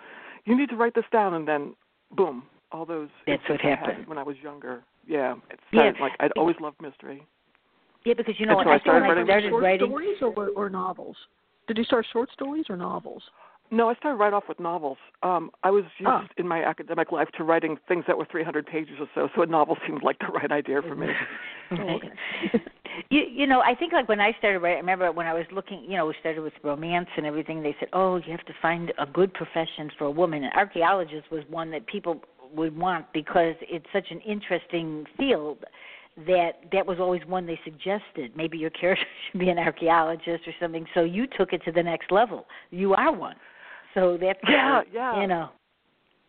You 0.45 0.57
need 0.57 0.69
to 0.69 0.75
write 0.75 0.95
this 0.95 1.05
down. 1.11 1.35
And 1.35 1.47
then, 1.47 1.75
boom, 2.15 2.43
all 2.71 2.85
those. 2.85 3.09
That's 3.27 3.47
what 3.47 3.63
I 3.63 3.69
happened. 3.69 4.07
When 4.07 4.17
I 4.17 4.23
was 4.23 4.37
younger. 4.41 4.83
Yeah. 5.07 5.35
It's 5.51 5.61
Yeah. 5.71 5.91
like 5.99 6.13
I'd 6.19 6.31
always 6.31 6.55
loved 6.59 6.81
mystery. 6.81 7.25
Yeah, 8.05 8.15
because 8.15 8.39
you 8.39 8.45
know 8.45 8.55
what? 8.55 8.65
so 8.65 8.71
I 8.71 8.75
I 8.75 8.79
started 8.79 9.05
I 9.05 9.09
writing 9.09 9.25
started 9.25 9.49
short 9.49 9.63
writing. 9.63 9.87
stories 9.87 10.17
or, 10.21 10.49
or 10.55 10.69
novels? 10.69 11.15
Did 11.67 11.77
you 11.77 11.83
start 11.83 12.05
short 12.11 12.29
stories 12.31 12.65
or 12.69 12.77
novels? 12.77 13.23
No, 13.71 13.89
I 13.89 13.95
started 13.95 14.17
right 14.17 14.33
off 14.33 14.43
with 14.47 14.59
novels. 14.59 14.97
Um, 15.23 15.49
I 15.63 15.71
was 15.71 15.83
used 15.97 16.07
Ah. 16.07 16.27
in 16.37 16.47
my 16.47 16.63
academic 16.63 17.11
life 17.11 17.29
to 17.37 17.43
writing 17.43 17.77
things 17.87 18.05
that 18.07 18.17
were 18.17 18.25
300 18.25 18.67
pages 18.67 18.99
or 18.99 19.09
so, 19.15 19.29
so 19.35 19.41
a 19.41 19.45
novel 19.45 19.77
seemed 19.87 20.03
like 20.03 20.19
the 20.19 20.27
right 20.27 20.51
idea 20.51 20.81
for 20.81 20.95
me. 20.95 21.07
Right. 21.71 22.03
you 23.09 23.21
you 23.21 23.47
know, 23.47 23.61
I 23.61 23.73
think 23.73 23.93
like 23.93 24.07
when 24.07 24.19
I 24.19 24.33
started 24.37 24.59
writing, 24.59 24.77
I 24.77 24.81
remember 24.81 25.11
when 25.11 25.25
I 25.25 25.33
was 25.33 25.45
looking, 25.51 25.83
you 25.87 25.97
know, 25.97 26.05
we 26.05 26.13
started 26.19 26.41
with 26.41 26.53
romance 26.61 27.07
and 27.17 27.25
everything. 27.25 27.63
They 27.63 27.75
said, 27.79 27.89
"Oh, 27.93 28.17
you 28.17 28.31
have 28.31 28.45
to 28.45 28.53
find 28.61 28.93
a 28.99 29.07
good 29.07 29.33
profession 29.33 29.89
for 29.97 30.05
a 30.05 30.11
woman." 30.11 30.43
And 30.43 30.53
archaeologist 30.53 31.31
was 31.31 31.43
one 31.49 31.71
that 31.71 31.87
people 31.87 32.21
would 32.53 32.77
want 32.77 33.11
because 33.11 33.55
it's 33.61 33.87
such 33.91 34.11
an 34.11 34.19
interesting 34.19 35.05
field 35.17 35.63
that 36.27 36.51
that 36.71 36.85
was 36.85 36.99
always 36.99 37.21
one 37.25 37.45
they 37.45 37.59
suggested. 37.63 38.35
Maybe 38.35 38.57
your 38.57 38.69
character 38.69 39.05
should 39.31 39.39
be 39.39 39.49
an 39.49 39.57
archaeologist 39.57 40.47
or 40.47 40.53
something. 40.59 40.85
So 40.93 41.03
you 41.03 41.25
took 41.27 41.53
it 41.53 41.61
to 41.65 41.71
the 41.71 41.83
next 41.83 42.11
level. 42.11 42.45
You 42.71 42.93
are 42.93 43.11
one. 43.11 43.35
So 43.93 44.17
that's 44.19 44.39
Yeah, 44.47 44.81
yeah. 44.91 45.21
You 45.21 45.27
know, 45.27 45.49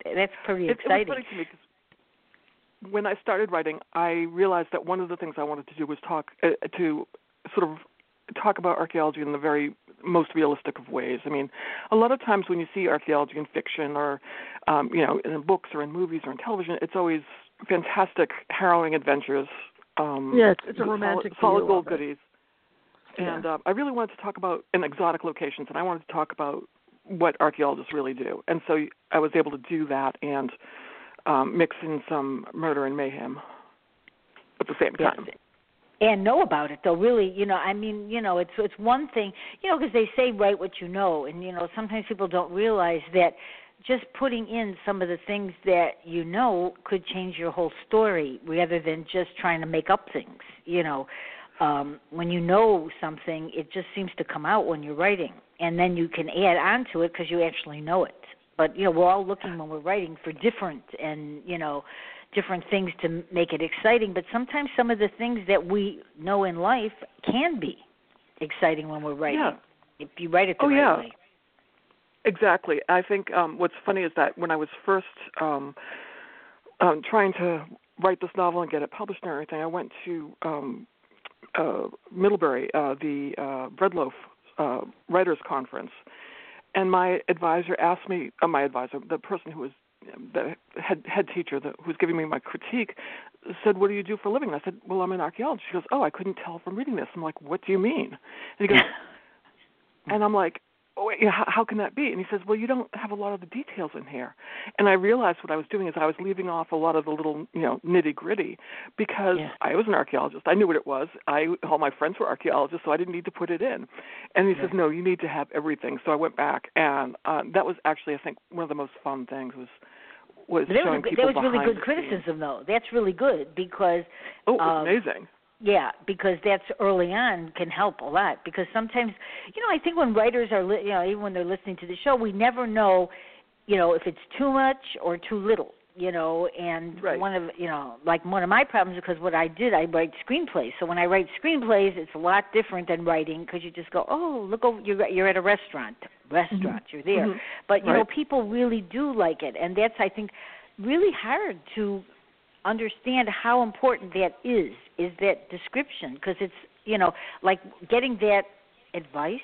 that's 0.04 0.32
pretty 0.44 0.66
it, 0.66 0.70
it 0.70 0.76
was 0.76 0.84
exciting. 0.84 1.06
funny 1.08 1.24
to 1.30 1.36
me 1.36 1.44
'cause 1.44 2.90
when 2.90 3.06
I 3.06 3.14
started 3.22 3.50
writing, 3.50 3.80
I 3.94 4.26
realized 4.30 4.68
that 4.72 4.84
one 4.84 5.00
of 5.00 5.08
the 5.08 5.16
things 5.16 5.34
I 5.38 5.42
wanted 5.42 5.66
to 5.68 5.74
do 5.74 5.86
was 5.86 5.98
talk 6.06 6.32
uh, 6.42 6.50
to 6.76 7.06
sort 7.54 7.70
of 7.70 7.78
talk 8.42 8.58
about 8.58 8.78
archaeology 8.78 9.20
in 9.20 9.32
the 9.32 9.38
very 9.38 9.74
most 10.02 10.34
realistic 10.34 10.78
of 10.78 10.88
ways. 10.88 11.20
I 11.24 11.30
mean, 11.30 11.50
a 11.90 11.96
lot 11.96 12.12
of 12.12 12.20
times 12.20 12.46
when 12.48 12.58
you 12.60 12.66
see 12.74 12.88
archaeology 12.88 13.38
in 13.38 13.46
fiction 13.46 13.96
or 13.96 14.20
um, 14.66 14.90
you 14.92 15.04
know 15.06 15.20
in 15.24 15.40
books 15.42 15.70
or 15.74 15.82
in 15.82 15.92
movies 15.92 16.22
or 16.24 16.32
in 16.32 16.38
television, 16.38 16.78
it's 16.82 16.94
always 16.94 17.22
fantastic, 17.68 18.30
harrowing 18.50 18.94
adventures. 18.94 19.48
Um, 19.96 20.34
Yeah, 20.36 20.50
it's, 20.52 20.60
it's 20.66 20.80
a 20.80 20.84
romantic 20.84 21.32
solid, 21.40 21.60
view 21.60 21.68
gold 21.68 21.86
it. 21.86 21.90
goodies. 21.90 22.16
Yeah. 23.18 23.36
And 23.36 23.46
uh, 23.46 23.58
I 23.66 23.70
really 23.70 23.92
wanted 23.92 24.16
to 24.16 24.22
talk 24.22 24.36
about 24.36 24.64
in 24.74 24.82
exotic 24.82 25.22
locations, 25.24 25.68
and 25.68 25.78
I 25.78 25.82
wanted 25.82 26.06
to 26.06 26.12
talk 26.12 26.32
about 26.32 26.64
what 27.04 27.36
archaeologists 27.40 27.92
really 27.92 28.14
do. 28.14 28.42
And 28.48 28.60
so 28.66 28.86
I 29.12 29.18
was 29.18 29.30
able 29.34 29.50
to 29.52 29.58
do 29.68 29.86
that 29.88 30.16
and 30.22 30.50
um, 31.26 31.56
mix 31.56 31.76
in 31.82 32.02
some 32.08 32.46
murder 32.54 32.86
and 32.86 32.96
mayhem 32.96 33.38
at 34.60 34.66
the 34.66 34.74
same 34.80 34.94
time. 34.94 35.26
and 36.00 36.24
know 36.24 36.42
about 36.42 36.70
it 36.70 36.80
though 36.84 36.94
really 36.94 37.30
you 37.30 37.46
know 37.46 37.54
i 37.54 37.72
mean 37.72 38.08
you 38.10 38.20
know 38.20 38.38
it's 38.38 38.50
it's 38.58 38.74
one 38.78 39.08
thing 39.14 39.32
you 39.62 39.70
know 39.70 39.78
because 39.78 39.92
they 39.92 40.08
say 40.16 40.30
write 40.32 40.58
what 40.58 40.72
you 40.80 40.88
know 40.88 41.26
and 41.26 41.42
you 41.42 41.52
know 41.52 41.68
sometimes 41.74 42.04
people 42.08 42.26
don't 42.28 42.50
realize 42.52 43.00
that 43.12 43.30
just 43.86 44.04
putting 44.18 44.48
in 44.48 44.76
some 44.86 45.02
of 45.02 45.08
the 45.08 45.18
things 45.26 45.52
that 45.64 45.92
you 46.04 46.24
know 46.24 46.74
could 46.84 47.04
change 47.06 47.36
your 47.36 47.50
whole 47.50 47.72
story 47.86 48.40
rather 48.46 48.80
than 48.80 49.04
just 49.12 49.30
trying 49.40 49.60
to 49.60 49.66
make 49.66 49.90
up 49.90 50.06
things 50.12 50.40
you 50.64 50.82
know 50.82 51.06
um 51.60 52.00
when 52.10 52.30
you 52.30 52.40
know 52.40 52.88
something 53.00 53.50
it 53.54 53.70
just 53.72 53.86
seems 53.94 54.10
to 54.16 54.24
come 54.24 54.46
out 54.46 54.66
when 54.66 54.82
you're 54.82 54.94
writing 54.94 55.32
and 55.60 55.78
then 55.78 55.96
you 55.96 56.08
can 56.08 56.28
add 56.30 56.56
on 56.56 56.84
to 56.92 57.02
it 57.02 57.12
because 57.12 57.30
you 57.30 57.42
actually 57.42 57.80
know 57.80 58.04
it 58.04 58.14
but 58.56 58.76
you 58.76 58.84
know 58.84 58.90
we're 58.90 59.08
all 59.10 59.26
looking 59.26 59.56
when 59.58 59.68
we're 59.68 59.78
writing 59.78 60.16
for 60.24 60.32
different 60.32 60.82
and 61.02 61.42
you 61.46 61.58
know 61.58 61.84
different 62.34 62.64
things 62.70 62.90
to 63.00 63.22
make 63.32 63.52
it 63.52 63.60
exciting 63.62 64.12
but 64.12 64.24
sometimes 64.32 64.68
some 64.76 64.90
of 64.90 64.98
the 64.98 65.08
things 65.18 65.38
that 65.46 65.64
we 65.64 66.00
know 66.18 66.44
in 66.44 66.56
life 66.56 66.92
can 67.24 67.60
be 67.60 67.76
exciting 68.40 68.88
when 68.88 69.02
we're 69.02 69.14
writing 69.14 69.38
Yeah. 69.40 69.52
if 70.00 70.08
you 70.18 70.28
write 70.28 70.48
it 70.48 70.56
the 70.58 70.64
Oh, 70.64 70.68
right 70.68 70.76
yeah. 70.76 70.98
way 70.98 71.12
Exactly. 72.24 72.80
I 72.88 73.02
think 73.02 73.32
um, 73.32 73.58
what's 73.58 73.74
funny 73.84 74.02
is 74.02 74.12
that 74.16 74.36
when 74.38 74.50
I 74.50 74.56
was 74.56 74.68
first 74.84 75.06
um, 75.40 75.74
um, 76.80 77.02
trying 77.08 77.32
to 77.34 77.64
write 78.02 78.20
this 78.20 78.30
novel 78.36 78.62
and 78.62 78.70
get 78.70 78.82
it 78.82 78.90
published 78.90 79.20
and 79.22 79.30
everything, 79.30 79.60
I 79.60 79.66
went 79.66 79.92
to 80.04 80.32
um, 80.42 80.86
uh, 81.58 81.88
Middlebury, 82.10 82.70
uh, 82.74 82.94
the 83.00 83.32
uh, 83.38 83.68
Breadloaf 83.68 84.12
uh, 84.58 84.80
Writers 85.08 85.38
Conference, 85.46 85.90
and 86.74 86.90
my 86.90 87.20
advisor 87.28 87.76
asked 87.78 88.08
me, 88.08 88.30
uh, 88.42 88.48
my 88.48 88.62
advisor, 88.62 88.98
the 89.08 89.18
person 89.18 89.52
who 89.52 89.60
was 89.60 89.70
the 90.34 90.54
head 90.80 91.02
head 91.06 91.26
teacher 91.34 91.58
that, 91.60 91.74
who 91.78 91.86
was 91.88 91.96
giving 91.98 92.16
me 92.16 92.24
my 92.24 92.38
critique, 92.38 92.96
said, 93.62 93.78
"What 93.78 93.88
do 93.88 93.94
you 93.94 94.02
do 94.02 94.18
for 94.22 94.28
a 94.28 94.32
living?" 94.32 94.50
And 94.50 94.60
I 94.60 94.64
said, 94.64 94.76
"Well, 94.86 95.00
I'm 95.00 95.12
an 95.12 95.20
archaeologist." 95.20 95.66
She 95.70 95.72
goes, 95.74 95.84
"Oh, 95.92 96.02
I 96.02 96.10
couldn't 96.10 96.38
tell 96.44 96.58
from 96.58 96.76
reading 96.76 96.96
this." 96.96 97.06
I'm 97.14 97.22
like, 97.22 97.40
"What 97.40 97.64
do 97.64 97.72
you 97.72 97.78
mean?" 97.78 98.10
And 98.58 98.58
he 98.58 98.66
goes, 98.66 98.82
and 100.08 100.22
I'm 100.22 100.34
like, 100.34 100.60
how, 100.96 101.44
how 101.46 101.64
can 101.64 101.78
that 101.78 101.94
be? 101.94 102.08
And 102.08 102.18
he 102.18 102.26
says, 102.30 102.40
well, 102.46 102.56
you 102.56 102.66
don't 102.66 102.88
have 102.94 103.10
a 103.10 103.14
lot 103.14 103.32
of 103.32 103.40
the 103.40 103.46
details 103.46 103.90
in 103.94 104.06
here. 104.06 104.34
And 104.78 104.88
I 104.88 104.92
realized 104.92 105.38
what 105.42 105.50
I 105.50 105.56
was 105.56 105.66
doing 105.70 105.88
is 105.88 105.94
I 105.96 106.06
was 106.06 106.14
leaving 106.20 106.48
off 106.48 106.72
a 106.72 106.76
lot 106.76 106.96
of 106.96 107.04
the 107.04 107.10
little, 107.10 107.46
you 107.52 107.62
know, 107.62 107.80
nitty 107.84 108.14
gritty 108.14 108.58
because 108.96 109.36
Yeah. 109.38 109.50
I 109.60 109.74
was 109.74 109.86
an 109.88 109.94
archaeologist. 109.94 110.42
I 110.46 110.54
knew 110.54 110.66
what 110.66 110.76
it 110.76 110.86
was. 110.86 111.08
I 111.26 111.46
all 111.68 111.78
my 111.78 111.90
friends 111.90 112.16
were 112.20 112.26
archaeologists, 112.26 112.84
so 112.84 112.92
I 112.92 112.96
didn't 112.96 113.14
need 113.14 113.24
to 113.24 113.30
put 113.30 113.50
it 113.50 113.60
in. 113.60 113.86
And 114.34 114.48
he 114.48 114.54
says, 114.60 114.70
no, 114.72 114.88
you 114.88 115.02
need 115.02 115.20
to 115.20 115.28
have 115.28 115.48
everything. 115.54 115.98
So 116.04 116.12
I 116.12 116.16
went 116.16 116.36
back, 116.36 116.70
and 116.76 117.16
uh, 117.24 117.42
that 117.52 117.66
was 117.66 117.76
actually, 117.84 118.14
I 118.14 118.18
think, 118.18 118.38
one 118.50 118.62
of 118.62 118.68
the 118.68 118.74
most 118.74 118.92
fun 119.02 119.26
things 119.26 119.54
was 119.56 119.68
was 120.48 120.66
But 120.68 120.74
that 120.74 120.84
showing 120.84 121.02
was, 121.02 121.10
people 121.10 121.26
that 121.26 121.34
was 121.34 121.52
really 121.52 121.64
good 121.64 121.82
criticism 121.82 122.38
though 122.38 122.62
that's 122.68 122.84
really 122.92 123.12
good 123.12 123.54
because 123.54 124.04
Oh, 124.46 124.54
it 124.54 124.58
was 124.58 124.60
um, 124.60 124.88
amazing. 124.88 125.28
Yeah, 125.64 125.92
because 126.06 126.36
that's 126.44 126.62
early 126.78 127.06
on 127.06 127.50
can 127.56 127.70
help 127.70 128.00
a 128.02 128.04
lot. 128.04 128.44
Because 128.44 128.66
sometimes, 128.74 129.12
you 129.54 129.62
know, 129.62 129.74
I 129.74 129.82
think 129.82 129.96
when 129.96 130.12
writers 130.12 130.50
are, 130.52 130.62
li- 130.62 130.82
you 130.84 130.90
know, 130.90 131.04
even 131.06 131.22
when 131.22 131.32
they're 131.32 131.44
listening 131.44 131.76
to 131.76 131.86
the 131.86 131.96
show, 132.04 132.14
we 132.14 132.32
never 132.32 132.66
know, 132.66 133.08
you 133.66 133.78
know, 133.78 133.94
if 133.94 134.02
it's 134.04 134.18
too 134.36 134.52
much 134.52 134.76
or 135.02 135.16
too 135.16 135.38
little. 135.38 135.72
You 135.96 136.10
know, 136.10 136.48
and 136.60 137.00
right. 137.00 137.20
one 137.20 137.36
of 137.36 137.50
you 137.56 137.68
know, 137.68 137.98
like 138.04 138.24
one 138.24 138.42
of 138.42 138.48
my 138.48 138.64
problems 138.64 139.00
because 139.00 139.22
what 139.22 139.32
I 139.32 139.46
did, 139.46 139.72
I 139.72 139.84
write 139.84 140.10
screenplays. 140.28 140.72
So 140.80 140.86
when 140.86 140.98
I 140.98 141.04
write 141.04 141.28
screenplays, 141.40 141.96
it's 141.96 142.10
a 142.16 142.18
lot 142.18 142.46
different 142.52 142.88
than 142.88 143.04
writing 143.04 143.44
because 143.44 143.62
you 143.62 143.70
just 143.70 143.92
go, 143.92 144.04
oh, 144.10 144.44
look 144.50 144.64
over, 144.64 144.80
you're 144.80 145.06
you're 145.06 145.28
at 145.28 145.36
a 145.36 145.40
restaurant, 145.40 145.96
restaurant, 146.32 146.82
mm-hmm. 146.82 146.96
you're 146.96 147.04
there. 147.04 147.28
Mm-hmm. 147.28 147.38
But 147.68 147.84
you 147.84 147.92
right. 147.92 147.98
know, 147.98 148.04
people 148.12 148.48
really 148.48 148.80
do 148.80 149.16
like 149.16 149.44
it, 149.44 149.54
and 149.58 149.76
that's 149.76 149.94
I 150.00 150.08
think 150.08 150.30
really 150.80 151.12
hard 151.16 151.60
to 151.76 152.02
understand 152.64 153.28
how 153.28 153.62
important 153.62 154.12
that 154.14 154.36
is 154.44 154.72
is 154.98 155.12
that 155.20 155.48
description 155.50 156.14
because 156.14 156.36
it's 156.40 156.54
you 156.84 156.98
know 156.98 157.12
like 157.42 157.60
getting 157.88 158.16
that 158.20 158.42
advice 158.94 159.40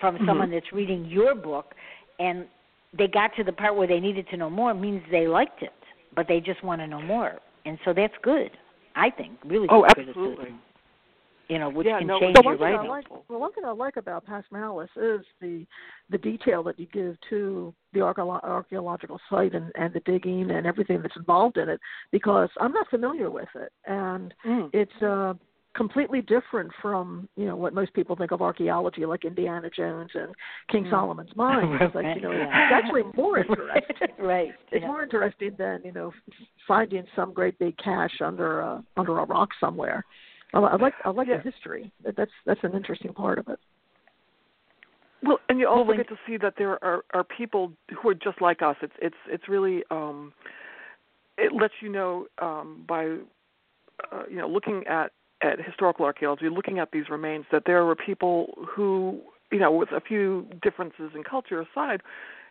from 0.00 0.16
mm-hmm. 0.16 0.26
someone 0.26 0.50
that's 0.50 0.72
reading 0.72 1.04
your 1.06 1.34
book 1.34 1.74
and 2.18 2.46
they 2.96 3.06
got 3.06 3.30
to 3.36 3.44
the 3.44 3.52
part 3.52 3.76
where 3.76 3.86
they 3.86 4.00
needed 4.00 4.26
to 4.30 4.36
know 4.36 4.50
more 4.50 4.74
means 4.74 5.02
they 5.10 5.26
liked 5.26 5.62
it 5.62 5.72
but 6.14 6.26
they 6.28 6.40
just 6.40 6.64
want 6.64 6.80
to 6.80 6.86
know 6.86 7.02
more. 7.02 7.34
And 7.66 7.78
so 7.84 7.92
that's 7.92 8.14
good 8.22 8.50
i 8.94 9.10
think 9.10 9.32
really 9.44 9.66
oh 9.70 9.84
absolutely. 9.84 10.36
criticism 10.36 10.60
you 11.48 11.58
know, 11.58 11.70
which 11.70 11.86
yeah, 11.86 11.98
can 11.98 12.06
no, 12.06 12.20
change 12.20 12.34
the 12.34 12.42
your 12.42 12.52
one 12.52 12.58
thing 12.58 12.64
writing. 12.64 12.90
I 12.90 12.94
like, 12.94 13.08
the 13.28 13.38
one 13.38 13.52
thing 13.52 13.64
I 13.64 13.72
like 13.72 13.96
about 13.96 14.26
Past 14.26 14.46
Malice 14.50 14.90
is 14.96 15.20
the 15.40 15.66
the 16.10 16.18
detail 16.18 16.62
that 16.64 16.78
you 16.78 16.86
give 16.92 17.16
to 17.30 17.74
the 17.92 18.00
archaeological 18.00 19.20
site 19.30 19.54
and, 19.54 19.72
and 19.74 19.92
the 19.92 20.00
digging 20.00 20.50
and 20.50 20.66
everything 20.66 21.02
that's 21.02 21.16
involved 21.16 21.56
in 21.56 21.68
it, 21.68 21.80
because 22.12 22.48
I'm 22.60 22.72
not 22.72 22.88
familiar 22.88 23.30
with 23.30 23.48
it, 23.54 23.72
and 23.86 24.34
mm. 24.44 24.70
it's 24.72 25.02
uh, 25.02 25.34
completely 25.76 26.22
different 26.22 26.70
from 26.80 27.28
you 27.36 27.44
know 27.44 27.54
what 27.54 27.74
most 27.74 27.92
people 27.92 28.16
think 28.16 28.32
of 28.32 28.42
archaeology, 28.42 29.04
like 29.04 29.24
Indiana 29.24 29.70
Jones 29.70 30.10
and 30.14 30.34
King 30.70 30.84
Mm. 30.84 30.90
Solomon's 30.90 31.30
Mine. 31.36 31.78
It's 31.80 31.94
like 31.94 32.16
you 32.16 32.22
know, 32.22 32.32
it's 32.32 32.50
actually 32.50 33.02
more 33.14 33.38
interesting. 33.40 34.08
right. 34.18 34.52
It's 34.72 34.82
yeah. 34.82 34.86
more 34.86 35.02
interesting 35.02 35.54
than 35.58 35.82
you 35.84 35.92
know 35.92 36.12
finding 36.66 37.04
some 37.14 37.32
great 37.32 37.58
big 37.58 37.76
cache 37.78 38.20
under 38.20 38.60
a 38.60 38.84
under 38.96 39.18
a 39.18 39.24
rock 39.24 39.50
somewhere. 39.60 40.04
I, 40.54 40.58
I 40.58 40.76
like 40.76 40.94
I 41.04 41.10
like 41.10 41.28
Yeah. 41.28 41.38
the 41.38 41.42
history. 41.50 41.92
That's 42.16 42.30
that's 42.44 42.60
an 42.62 42.74
interesting 42.74 43.12
part 43.12 43.38
of 43.38 43.48
it. 43.48 43.58
Well, 45.22 45.40
and 45.48 45.58
you 45.58 45.68
also 45.68 45.84
when- 45.88 45.96
get 45.96 46.08
to 46.08 46.18
see 46.26 46.36
that 46.38 46.54
there 46.56 46.82
are 46.84 47.04
are 47.12 47.24
people 47.24 47.72
who 48.00 48.08
are 48.10 48.14
just 48.14 48.40
like 48.40 48.62
us. 48.62 48.76
It's 48.82 48.94
it's 49.00 49.16
it's 49.28 49.48
really 49.48 49.82
um 49.90 50.32
it 51.38 51.52
lets 51.52 51.74
you 51.80 51.88
know 51.88 52.26
um 52.40 52.84
by 52.86 53.16
uh, 54.12 54.22
you 54.30 54.36
know 54.36 54.48
looking 54.48 54.86
at 54.86 55.12
at 55.42 55.60
historical 55.62 56.04
archaeology, 56.04 56.48
looking 56.48 56.78
at 56.78 56.90
these 56.92 57.08
remains 57.10 57.44
that 57.52 57.64
there 57.66 57.84
were 57.84 57.96
people 57.96 58.54
who 58.68 59.20
you 59.50 59.58
know 59.58 59.72
with 59.72 59.90
a 59.92 60.00
few 60.00 60.46
differences 60.62 61.10
in 61.14 61.22
culture 61.24 61.60
aside 61.60 62.02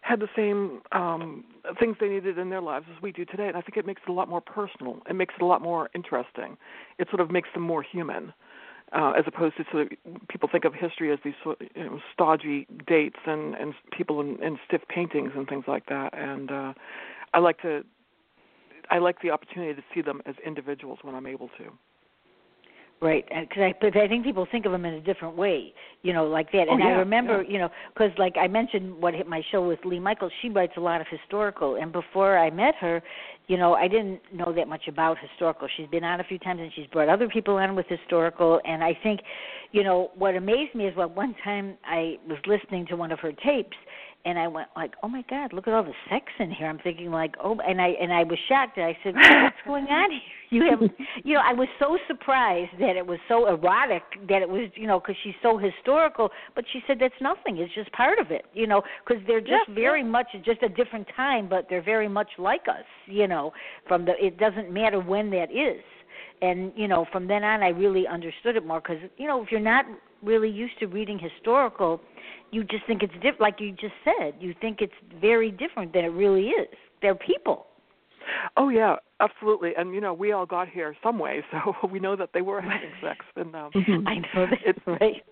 had 0.06 0.20
the 0.20 0.30
same 0.36 0.82
um 0.92 1.44
things 1.80 1.98
they 2.00 2.08
needed 2.08 2.38
in 2.38 2.50
their 2.50 2.62
lives 2.62 2.86
as 2.96 3.02
we 3.02 3.12
do 3.12 3.26
today 3.26 3.48
and 3.48 3.58
I 3.58 3.62
think 3.62 3.76
it 3.76 3.86
makes 3.88 4.04
it 4.08 4.12
a 4.12 4.14
lot 4.14 4.30
more 4.30 4.42
personal. 4.42 5.00
It 5.10 5.14
makes 5.14 5.34
it 5.36 5.42
a 5.42 5.48
lot 5.48 5.62
more 5.62 5.90
interesting. 5.96 6.58
It 7.00 7.08
sort 7.10 7.22
of 7.22 7.32
makes 7.32 7.50
them 7.54 7.64
more 7.64 7.82
human 7.82 8.32
uh, 8.94 9.14
as 9.18 9.26
opposed 9.26 9.58
to 9.58 9.64
sort 9.72 9.92
of 9.92 10.28
people 10.28 10.48
think 10.52 10.64
of 10.64 10.74
history 10.76 11.12
as 11.12 11.18
these 11.26 11.34
sort 11.44 11.60
of, 11.60 11.68
you 11.76 11.84
know, 11.84 12.00
stodgy 12.14 12.68
dates 12.86 13.20
and 13.26 13.56
and 13.56 13.74
people 13.98 14.22
in, 14.22 14.42
in 14.44 14.60
stiff 14.68 14.82
paintings 14.88 15.32
and 15.36 15.48
things 15.48 15.66
like 15.68 15.88
that. 15.88 16.16
And 16.16 16.52
uh, 16.52 16.74
I 17.34 17.40
like 17.40 17.60
to 17.64 17.84
I 18.92 19.00
like 19.00 19.22
the 19.24 19.32
opportunity 19.32 19.74
to 19.74 19.84
see 19.94 20.02
them 20.02 20.22
as 20.28 20.36
individuals 20.46 21.00
when 21.02 21.16
I'm 21.16 21.26
able 21.26 21.50
to. 21.58 21.72
Right, 23.02 23.26
uh, 23.36 23.42
because 23.42 23.62
I 23.62 23.74
but 23.80 23.98
I 23.98 24.08
think 24.08 24.24
people 24.24 24.48
think 24.50 24.66
of 24.66 24.72
them 24.72 24.86
in 24.86 24.94
a 24.94 25.02
different 25.02 25.36
way, 25.36 25.74
you 26.02 26.14
know, 26.14 26.26
like 26.28 26.52
that. 26.54 26.68
Oh, 26.70 26.74
And 26.74 26.82
I 26.82 26.92
remember, 26.92 27.44
yeah. 27.44 27.52
you 27.52 27.60
know, 27.60 27.70
because 27.94 28.12
like 28.18 28.36
I 28.40 28.48
mentioned, 28.48 29.02
what 29.02 29.14
hit 29.14 29.28
my 29.28 29.42
show 29.52 29.68
with 29.68 29.80
Lee 29.84 30.00
Michaels, 30.00 30.32
she 30.42 30.50
writes 30.50 30.74
a 30.78 30.80
lot 30.80 31.02
of 31.02 31.08
historical. 31.10 31.76
And 31.76 31.92
before 31.92 32.38
I 32.38 32.50
met 32.50 32.74
her, 32.76 33.04
you 33.48 33.58
know, 33.58 33.74
I 33.74 33.90
didn't 33.90 34.22
know 34.34 34.54
that 34.56 34.70
much 34.70 34.88
about 34.88 35.18
historical. 35.20 35.68
She's 35.76 35.90
been 35.90 36.06
on 36.06 36.22
a 36.22 36.24
few 36.24 36.40
times, 36.40 36.62
and 36.62 36.72
she's 36.74 36.88
brought 36.88 37.10
other 37.10 37.28
people 37.28 37.58
on 37.58 37.76
with 37.76 37.86
historical. 37.88 38.62
And 38.66 38.82
I 38.82 38.98
think, 39.04 39.20
you 39.74 39.84
know, 39.84 40.12
what 40.16 40.36
amazed 40.36 40.74
me 40.74 40.88
is 40.88 40.96
what 40.96 41.14
one 41.14 41.36
time 41.44 41.78
I 41.86 42.18
was 42.30 42.40
listening 42.48 42.86
to 42.88 42.96
one 42.96 43.12
of 43.12 43.20
her 43.20 43.34
tapes, 43.34 43.78
and 44.26 44.38
I 44.40 44.48
went 44.48 44.68
like, 44.76 44.94
"Oh 45.04 45.08
my 45.08 45.24
God, 45.30 45.54
look 45.54 45.68
at 45.68 45.74
all 45.74 45.84
the 45.84 45.94
sex 46.10 46.26
in 46.40 46.52
here." 46.52 46.68
I'm 46.68 46.80
thinking 46.80 47.12
like, 47.12 47.36
"Oh," 47.44 47.58
and 47.60 47.80
I 47.82 47.90
and 48.02 48.12
I 48.12 48.24
was 48.24 48.38
shocked. 48.50 48.78
And 48.78 48.86
I 48.86 48.98
said, 49.04 49.16
"What's 49.16 49.56
going 49.66 49.86
on 49.86 50.12
here?" 50.12 50.22
You 50.52 50.64
have, 50.70 50.80
you 51.24 51.34
know, 51.34 51.42
I 51.44 51.54
was 51.54 51.68
so 51.80 51.98
surprised 52.08 52.72
that 52.80 52.96
it 52.96 53.06
was 53.06 53.18
so 53.28 53.48
erotic 53.48 54.04
that 54.30 54.44
it 54.44 54.48
was, 54.48 54.70
you 54.76 54.86
know, 54.86 55.00
because 55.00 55.16
she's 55.24 55.34
so 55.42 55.58
historical. 55.58 56.30
But 56.54 56.66
she 56.72 56.82
said 56.86 56.98
that's 57.00 57.20
nothing. 57.20 57.58
It's 57.58 57.74
just 57.74 57.92
part 57.94 58.20
of 58.20 58.30
it, 58.30 58.46
you 58.54 58.68
know, 58.68 58.84
because 59.06 59.22
they're 59.26 59.42
just 59.42 59.68
Yeah, 59.68 59.74
very 59.74 60.04
much 60.04 60.28
just 60.46 60.62
a 60.62 60.70
different 60.70 61.08
time, 61.16 61.50
but 61.50 61.66
they're 61.68 61.82
very 61.82 62.08
much 62.08 62.30
like 62.38 62.68
us, 62.70 62.86
you 63.08 63.28
know. 63.28 63.54
From 63.88 64.06
the, 64.06 64.14
it 64.24 64.38
doesn't 64.38 64.72
matter 64.72 65.00
when 65.00 65.32
that 65.32 65.52
is 65.52 65.82
and 66.42 66.72
you 66.76 66.88
know 66.88 67.06
from 67.12 67.28
then 67.28 67.44
on 67.44 67.62
i 67.64 67.70
really 67.70 68.08
understood 68.08 68.56
it 68.56 68.66
more 68.66 68.82
because 68.82 68.98
you 69.18 69.28
know 69.28 69.42
if 69.42 69.52
you're 69.52 69.60
not 69.60 69.86
really 70.24 70.50
used 70.50 70.78
to 70.80 70.88
reading 70.88 71.20
historical 71.20 72.02
you 72.52 72.64
just 72.64 72.86
think 72.88 73.04
it's 73.04 73.14
different 73.16 73.42
like 73.42 73.60
you 73.60 73.72
just 73.72 73.94
said 74.04 74.34
you 74.40 74.54
think 74.62 74.80
it's 74.82 74.94
very 75.20 75.52
different 75.52 75.92
than 75.94 76.06
it 76.06 76.10
really 76.10 76.48
is. 76.48 76.68
They're 77.02 77.16
people. 77.16 77.68
Oh 78.58 78.70
yeah, 78.70 78.96
absolutely. 79.20 79.74
And 79.78 79.94
you 79.94 80.02
know, 80.02 80.14
we 80.14 80.32
all 80.32 80.46
got 80.46 80.68
here 80.70 80.96
some 81.04 81.20
way, 81.20 81.44
so 81.52 81.74
we 81.92 82.00
know 82.00 82.16
that 82.16 82.30
they 82.34 82.42
were 82.42 82.62
having 82.62 82.90
sex. 83.02 83.26
And 83.36 83.54
um, 83.56 83.72
i 84.08 84.16
know 84.16 84.48
that's 84.50 84.62
It's- 84.66 84.88
right. 84.88 85.24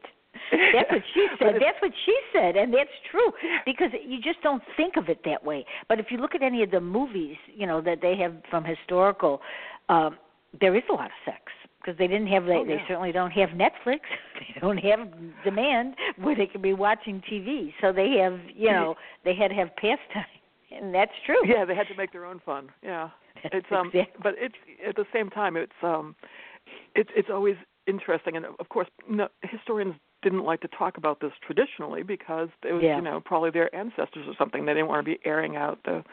That's 0.52 0.92
what 0.92 1.02
she 1.14 1.28
said 1.40 1.54
that's 1.62 1.82
what 1.82 1.92
she 2.06 2.16
said 2.34 2.56
and 2.58 2.74
that's 2.74 2.90
true 3.10 3.32
because 3.66 3.90
you 4.06 4.20
just 4.20 4.42
don't 4.42 4.62
think 4.76 4.98
of 4.98 5.08
it 5.08 5.20
that 5.26 5.44
way. 5.44 5.66
But 5.88 6.00
if 6.00 6.08
you 6.10 6.18
look 6.18 6.36
at 6.36 6.42
any 6.44 6.64
of 6.64 6.72
the 6.72 6.82
movies 6.82 7.38
you 7.56 7.66
know 7.68 7.82
that 7.82 8.00
they 8.02 8.16
have 8.18 8.34
from 8.50 8.64
historical 8.66 9.42
um 9.90 10.18
there 10.60 10.76
is 10.76 10.84
a 10.90 10.94
lot 10.94 11.06
of 11.06 11.12
sex 11.24 11.40
because 11.84 11.98
they 11.98 12.08
didn't 12.08 12.28
have 12.28 12.46
they, 12.46 12.54
Oh, 12.56 12.66
they 12.66 12.82
certainly 12.88 13.12
don't 13.12 13.32
have 13.32 13.50
Netflix. 13.50 14.00
They 14.40 14.60
don't 14.60 14.78
have 14.78 15.00
demand 15.44 15.96
where 16.22 16.36
they 16.36 16.46
can 16.48 16.62
be 16.62 16.74
watching 16.74 17.22
TV 17.32 17.74
so 17.82 17.92
they 17.92 18.18
have 18.22 18.40
you 18.56 18.72
know 18.72 18.96
they 19.26 19.36
had 19.36 19.50
to 19.50 19.56
have 19.56 19.76
pastime 19.76 20.26
and 20.72 20.94
that's 20.94 21.12
true. 21.26 21.42
Yeah, 21.46 21.66
they 21.66 21.76
had 21.76 21.88
to 21.88 21.96
make 21.96 22.12
their 22.12 22.26
own 22.26 22.42
fun. 22.46 22.70
Yeah, 22.82 23.10
That's 23.44 23.56
it's 23.56 23.68
um, 23.72 23.88
exactly- 23.94 24.20
but 24.24 24.34
it's 24.38 24.56
at 24.88 24.96
the 24.96 25.06
same 25.14 25.30
time, 25.30 25.56
it's 25.58 25.72
um, 25.82 26.16
it's 26.96 27.10
it's 27.16 27.30
always 27.32 27.56
interesting, 27.88 28.36
and 28.38 28.46
of 28.46 28.70
course, 28.70 28.88
no, 29.10 29.28
historians 29.44 29.96
didn't 30.24 30.44
like 30.44 30.62
to 30.62 30.68
talk 30.70 30.98
about 30.98 31.20
this 31.20 31.32
traditionally 31.46 32.04
because 32.04 32.50
it 32.64 32.74
was 32.74 32.82
Yeah. 32.84 32.96
you 32.96 33.02
know 33.02 33.20
probably 33.20 33.52
their 33.52 33.74
ancestors 33.76 34.28
or 34.28 34.34
something. 34.36 34.66
They 34.66 34.74
didn't 34.74 34.88
want 34.88 35.06
to 35.06 35.12
be 35.12 35.20
airing 35.26 35.56
out 35.56 35.84
the 35.84 36.04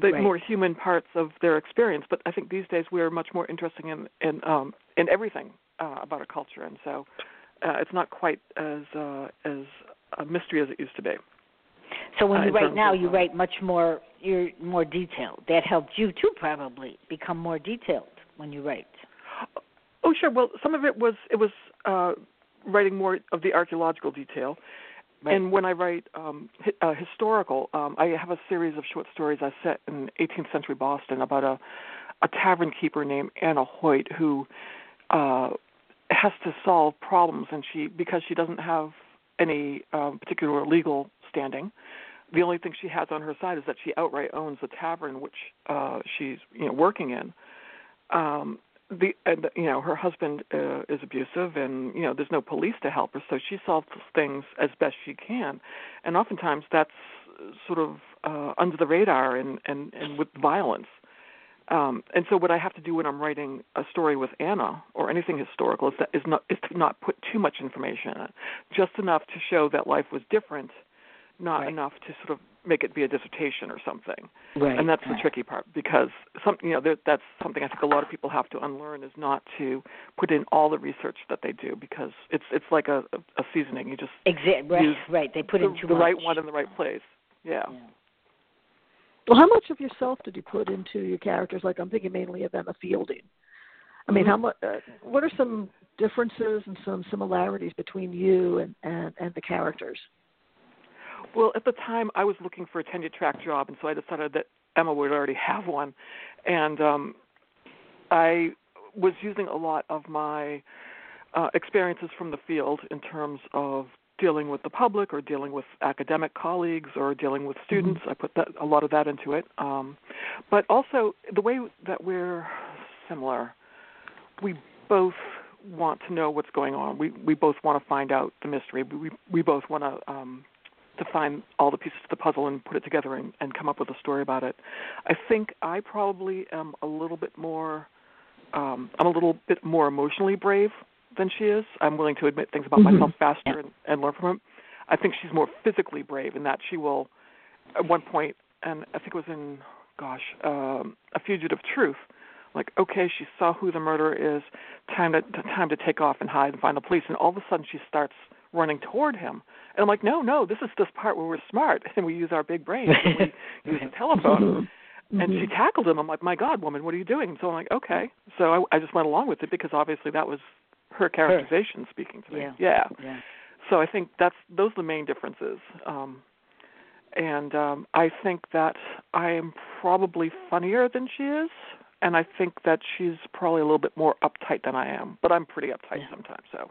the 0.00 0.12
Right. 0.12 0.22
more 0.22 0.36
human 0.36 0.74
parts 0.74 1.08
of 1.14 1.32
their 1.40 1.56
experience. 1.56 2.04
But 2.08 2.20
I 2.26 2.30
think 2.30 2.50
these 2.50 2.66
days 2.68 2.84
we 2.90 3.00
are 3.00 3.10
much 3.10 3.32
more 3.34 3.46
interested 3.46 3.84
in 3.84 4.08
in 4.20 4.44
um, 4.44 4.74
in 4.96 5.08
everything 5.08 5.52
uh, 5.80 5.98
about 6.02 6.22
a 6.22 6.26
culture, 6.26 6.62
and 6.62 6.78
so 6.84 7.06
uh, 7.62 7.76
it's 7.80 7.92
not 7.92 8.10
quite 8.10 8.40
as 8.56 8.82
uh, 8.94 9.28
as 9.44 9.64
a 10.18 10.24
mystery 10.24 10.60
as 10.60 10.68
it 10.70 10.78
used 10.78 10.96
to 10.96 11.02
be. 11.02 11.16
So 12.18 12.26
when 12.26 12.40
uh, 12.40 12.44
you 12.46 12.52
write 12.52 12.74
now, 12.74 12.92
you 12.92 13.08
uh, 13.08 13.12
write 13.12 13.34
much 13.34 13.54
more. 13.62 14.00
You're 14.20 14.50
more 14.60 14.84
detailed. 14.84 15.42
That 15.48 15.64
helped 15.64 15.92
you 15.96 16.10
too, 16.12 16.30
probably 16.36 16.98
become 17.08 17.36
more 17.36 17.58
detailed 17.58 18.08
when 18.38 18.52
you 18.52 18.62
write. 18.62 18.86
Oh, 20.02 20.14
sure. 20.18 20.30
Well, 20.30 20.50
some 20.62 20.74
of 20.74 20.84
it 20.84 20.96
was 20.96 21.14
it 21.30 21.36
was 21.36 21.50
uh, 21.84 22.12
writing 22.66 22.96
more 22.96 23.18
of 23.32 23.42
the 23.42 23.54
archaeological 23.54 24.10
detail, 24.10 24.56
Right. 25.22 25.34
and 25.34 25.50
when 25.50 25.64
I 25.64 25.72
write 25.72 26.06
um, 26.14 26.50
hi- 26.60 26.72
uh, 26.82 26.94
historical, 26.94 27.70
um, 27.72 27.96
I 27.98 28.06
have 28.06 28.30
a 28.30 28.38
series 28.48 28.76
of 28.76 28.84
short 28.92 29.06
stories 29.14 29.38
I 29.40 29.50
set 29.62 29.80
in 29.88 30.10
18th 30.20 30.52
century 30.52 30.74
Boston 30.74 31.22
about 31.22 31.42
a 31.42 31.58
a 32.22 32.28
tavern 32.28 32.70
keeper 32.80 33.04
named 33.04 33.30
Anna 33.42 33.64
Hoyt 33.64 34.10
who 34.12 34.46
uh, 35.10 35.50
has 36.10 36.32
to 36.44 36.54
solve 36.64 36.94
problems, 37.00 37.48
and 37.50 37.64
she 37.72 37.88
because 37.88 38.22
she 38.26 38.34
doesn't 38.34 38.60
have 38.60 38.90
any 39.38 39.82
um, 39.92 40.18
particular 40.18 40.64
legal 40.66 41.10
standing. 41.28 41.70
The 42.32 42.42
only 42.42 42.58
thing 42.58 42.72
she 42.80 42.88
has 42.88 43.08
on 43.10 43.22
her 43.22 43.34
side 43.40 43.58
is 43.58 43.64
that 43.66 43.76
she 43.84 43.92
outright 43.96 44.30
owns 44.32 44.58
the 44.60 44.68
tavern 44.68 45.20
which 45.20 45.34
uh, 45.68 46.00
she's 46.16 46.38
you 46.52 46.66
know 46.66 46.72
working 46.72 47.10
in. 47.10 47.32
Um, 48.10 48.58
the 48.90 49.14
and 49.24 49.48
you 49.56 49.64
know 49.64 49.80
her 49.80 49.96
husband 49.96 50.44
uh, 50.54 50.80
is 50.88 51.00
abusive 51.02 51.56
and 51.56 51.94
you 51.94 52.02
know 52.02 52.14
there's 52.14 52.30
no 52.30 52.40
police 52.40 52.74
to 52.82 52.90
help 52.90 53.14
her 53.14 53.22
so 53.28 53.38
she 53.48 53.58
solves 53.66 53.86
things 54.14 54.44
as 54.60 54.70
best 54.78 54.94
she 55.04 55.14
can. 55.14 55.60
And 56.04 56.16
oftentimes 56.16 56.64
that's 56.70 56.90
sort 57.66 57.78
of 57.78 57.96
uh, 58.24 58.54
under 58.58 58.76
the 58.76 58.86
radar 58.86 59.36
and 59.36 59.58
and 59.66 59.92
and 59.94 60.18
with 60.18 60.28
violence. 60.40 60.86
Um, 61.68 62.04
and 62.14 62.24
so 62.30 62.36
what 62.36 62.52
I 62.52 62.58
have 62.58 62.74
to 62.74 62.80
do 62.80 62.94
when 62.94 63.06
I'm 63.06 63.20
writing 63.20 63.64
a 63.74 63.82
story 63.90 64.14
with 64.14 64.30
Anna 64.38 64.84
or 64.94 65.10
anything 65.10 65.36
historical 65.36 65.88
is 65.88 65.94
that 65.98 66.10
is 66.14 66.22
not 66.24 66.44
is 66.48 66.58
to 66.70 66.78
not 66.78 67.00
put 67.00 67.16
too 67.32 67.40
much 67.40 67.56
information 67.60 68.12
in 68.14 68.20
it, 68.22 68.30
just 68.74 68.92
enough 68.98 69.22
to 69.26 69.40
show 69.50 69.68
that 69.70 69.86
life 69.86 70.06
was 70.12 70.22
different 70.30 70.70
not 71.38 71.60
right. 71.60 71.68
enough 71.68 71.92
to 72.06 72.14
sort 72.24 72.38
of 72.38 72.44
make 72.66 72.82
it 72.82 72.94
be 72.94 73.02
a 73.04 73.08
dissertation 73.08 73.70
or 73.70 73.78
something. 73.84 74.28
Right. 74.56 74.78
And 74.78 74.88
that's 74.88 75.02
right. 75.06 75.16
the 75.16 75.20
tricky 75.20 75.42
part 75.42 75.66
because 75.74 76.08
some 76.44 76.56
you 76.62 76.70
know 76.70 76.80
there, 76.80 76.96
that's 77.06 77.22
something 77.42 77.62
I 77.62 77.68
think 77.68 77.82
a 77.82 77.86
lot 77.86 78.02
of 78.02 78.10
people 78.10 78.28
have 78.30 78.48
to 78.50 78.58
unlearn 78.58 79.04
is 79.04 79.12
not 79.16 79.42
to 79.58 79.82
put 80.18 80.30
in 80.30 80.44
all 80.50 80.68
the 80.68 80.78
research 80.78 81.18
that 81.28 81.40
they 81.42 81.52
do 81.52 81.76
because 81.78 82.10
it's 82.30 82.44
it's 82.52 82.64
like 82.70 82.88
a 82.88 83.04
a 83.38 83.42
seasoning. 83.54 83.88
You 83.88 83.96
just 83.96 84.10
Exactly. 84.26 84.62
Right. 84.68 84.82
use 84.82 84.96
Right. 85.08 85.32
They 85.32 85.42
put 85.42 85.60
the, 85.60 85.66
in 85.66 85.74
too 85.74 85.86
the 85.86 85.94
much. 85.94 86.00
right 86.00 86.22
one 86.22 86.38
in 86.38 86.46
the 86.46 86.52
right 86.52 86.74
place. 86.76 87.00
Yeah. 87.44 87.62
Yeah. 87.70 87.78
Well, 89.28 89.38
how 89.38 89.46
much 89.46 89.70
of 89.70 89.80
yourself 89.80 90.20
did 90.24 90.36
you 90.36 90.42
put 90.42 90.68
into 90.70 91.00
your 91.00 91.18
characters? 91.18 91.62
Like 91.64 91.78
I'm 91.78 91.90
thinking 91.90 92.12
mainly 92.12 92.44
of 92.44 92.54
Emma 92.54 92.74
Fielding. 92.80 93.22
I 94.08 94.12
mean, 94.12 94.24
how 94.24 94.36
much? 94.36 94.56
Uh, 94.62 94.74
what 95.02 95.24
are 95.24 95.30
some 95.36 95.68
differences 95.98 96.62
and 96.66 96.78
some 96.84 97.04
similarities 97.10 97.72
between 97.76 98.12
you 98.12 98.58
and 98.58 98.74
and 98.82 99.12
and 99.18 99.34
the 99.34 99.40
characters? 99.40 99.98
Well, 101.36 101.52
at 101.54 101.66
the 101.66 101.72
time, 101.72 102.10
I 102.14 102.24
was 102.24 102.34
looking 102.42 102.66
for 102.72 102.80
a 102.80 102.84
tenure 102.84 103.10
track 103.10 103.44
job, 103.44 103.68
and 103.68 103.76
so 103.82 103.88
I 103.88 103.94
decided 103.94 104.32
that 104.32 104.46
Emma 104.74 104.92
would 104.92 105.12
already 105.12 105.34
have 105.34 105.66
one, 105.66 105.92
and 106.46 106.80
um, 106.80 107.14
I 108.10 108.50
was 108.94 109.12
using 109.20 109.46
a 109.46 109.54
lot 109.56 109.84
of 109.90 110.08
my 110.08 110.62
uh, 111.34 111.50
experiences 111.52 112.08
from 112.16 112.30
the 112.30 112.38
field 112.46 112.80
in 112.90 113.00
terms 113.00 113.40
of 113.52 113.86
dealing 114.18 114.48
with 114.48 114.62
the 114.62 114.70
public 114.70 115.12
or 115.12 115.20
dealing 115.20 115.52
with 115.52 115.66
academic 115.82 116.32
colleagues 116.32 116.88
or 116.96 117.14
dealing 117.14 117.44
with 117.44 117.58
students. 117.66 118.00
I 118.08 118.14
put 118.14 118.32
that 118.36 118.48
a 118.58 118.64
lot 118.64 118.82
of 118.82 118.90
that 118.90 119.06
into 119.06 119.32
it, 119.32 119.44
um, 119.58 119.98
but 120.50 120.64
also 120.70 121.14
the 121.34 121.42
way 121.42 121.58
that 121.86 122.02
we're 122.02 122.46
similar. 123.10 123.54
We 124.42 124.54
both 124.88 125.14
want 125.70 126.00
to 126.08 126.14
know 126.14 126.30
what's 126.30 126.48
going 126.54 126.74
on. 126.74 126.96
We 126.96 127.10
we 127.10 127.34
both 127.34 127.56
want 127.62 127.82
to 127.82 127.86
find 127.86 128.10
out 128.10 128.32
the 128.40 128.48
mystery. 128.48 128.84
We 128.84 129.10
we 129.30 129.42
both 129.42 129.64
want 129.68 129.84
to 129.84 130.10
um, 130.10 130.44
to 130.98 131.04
find 131.12 131.42
all 131.58 131.70
the 131.70 131.76
pieces 131.78 131.98
of 132.04 132.10
the 132.10 132.16
puzzle 132.16 132.46
and 132.46 132.64
put 132.64 132.76
it 132.76 132.84
together 132.84 133.14
and, 133.14 133.32
and 133.40 133.54
come 133.54 133.68
up 133.68 133.78
with 133.80 133.88
a 133.90 133.98
story 134.00 134.22
about 134.22 134.42
it. 134.42 134.56
I 135.06 135.14
think 135.28 135.54
I 135.62 135.80
probably 135.80 136.46
am 136.52 136.74
a 136.82 136.86
little 136.86 137.16
bit 137.16 137.36
more 137.36 137.88
um 138.54 138.90
I'm 138.98 139.06
a 139.06 139.10
little 139.10 139.36
bit 139.48 139.62
more 139.64 139.86
emotionally 139.88 140.36
brave 140.36 140.70
than 141.16 141.30
she 141.36 141.44
is. 141.44 141.64
I'm 141.80 141.96
willing 141.96 142.14
to 142.16 142.26
admit 142.26 142.50
things 142.52 142.66
about 142.66 142.80
Mhm. 142.80 142.92
myself 142.92 143.12
faster 143.18 143.58
and, 143.58 143.70
and 143.86 144.00
learn 144.00 144.12
from 144.12 144.36
it. 144.36 144.42
I 144.88 144.96
think 144.96 145.14
she's 145.20 145.32
more 145.32 145.48
physically 145.64 146.02
brave 146.02 146.36
in 146.36 146.42
that 146.44 146.60
she 146.68 146.76
will 146.76 147.08
at 147.74 147.84
one 147.86 148.02
point 148.02 148.36
and 148.62 148.84
I 148.94 148.98
think 148.98 149.08
it 149.08 149.14
was 149.14 149.28
in 149.28 149.58
gosh, 149.98 150.22
um 150.44 150.96
A 151.14 151.20
Fugitive 151.20 151.60
Truth, 151.74 151.96
like, 152.54 152.70
okay, 152.78 153.10
she 153.18 153.26
saw 153.38 153.52
who 153.52 153.70
the 153.72 153.80
murderer 153.80 154.14
is, 154.14 154.42
time 154.94 155.12
to 155.12 155.22
time 155.22 155.68
to 155.68 155.76
take 155.76 156.00
off 156.00 156.16
and 156.20 156.30
hide 156.30 156.52
and 156.52 156.60
find 156.60 156.76
the 156.76 156.80
police 156.80 157.04
and 157.08 157.16
all 157.16 157.30
of 157.30 157.36
a 157.36 157.44
sudden 157.50 157.66
she 157.70 157.80
starts 157.88 158.14
running 158.52 158.78
toward 158.80 159.16
him. 159.16 159.42
And 159.74 159.82
I'm 159.82 159.88
like, 159.88 160.02
no, 160.04 160.20
no, 160.22 160.46
this 160.46 160.58
is 160.62 160.70
this 160.78 160.88
part 160.94 161.16
where 161.16 161.26
we're 161.26 161.38
smart 161.50 161.82
and 161.96 162.04
we 162.06 162.14
use 162.14 162.30
our 162.32 162.42
big 162.42 162.64
brains 162.64 162.90
and 163.04 163.14
we 163.64 163.72
use 163.72 163.80
the 163.82 163.96
telephone. 163.96 164.68
Mhm. 165.12 165.22
And 165.22 165.32
she 165.40 165.46
tackled 165.46 165.86
him. 165.86 165.98
I'm 165.98 166.08
like, 166.08 166.22
my 166.22 166.34
God, 166.34 166.60
woman, 166.62 166.82
what 166.84 166.92
are 166.92 166.96
you 166.96 167.04
doing? 167.04 167.28
And 167.30 167.38
so 167.40 167.46
I'm 167.48 167.54
like, 167.54 167.70
okay. 167.70 168.10
So 168.38 168.66
I, 168.72 168.76
I 168.76 168.80
just 168.80 168.92
went 168.92 169.06
along 169.06 169.28
with 169.28 169.40
it 169.44 169.50
because 169.52 169.70
obviously 169.72 170.10
that 170.10 170.26
was 170.26 170.40
her 170.90 171.08
characterization 171.08 171.86
speaking 171.90 172.22
to 172.28 172.34
me. 172.34 172.40
Yeah. 172.40 172.52
yeah. 172.58 172.84
Yeah. 173.02 173.20
So 173.70 173.80
I 173.80 173.86
think 173.86 174.08
that's 174.18 174.34
those 174.48 174.72
are 174.72 174.82
the 174.82 174.82
main 174.82 175.04
differences. 175.04 175.58
Um, 175.86 176.22
and 177.14 177.54
um, 177.54 177.86
I 177.94 178.10
think 178.22 178.42
that 178.52 178.76
I 179.14 179.30
am 179.30 179.52
probably 179.80 180.30
funnier 180.50 180.88
than 180.88 181.08
she 181.16 181.22
is, 181.22 181.50
and 182.02 182.16
I 182.16 182.26
think 182.36 182.54
that 182.64 182.80
she's 182.96 183.14
probably 183.32 183.60
a 183.60 183.64
little 183.64 183.78
bit 183.78 183.96
more 183.96 184.16
uptight 184.22 184.64
than 184.64 184.74
I 184.74 184.88
am. 184.92 185.18
But 185.22 185.32
I'm 185.32 185.46
pretty 185.46 185.68
uptight 185.68 185.98
Yeah. 186.00 186.10
sometimes. 186.10 186.42
So 186.52 186.70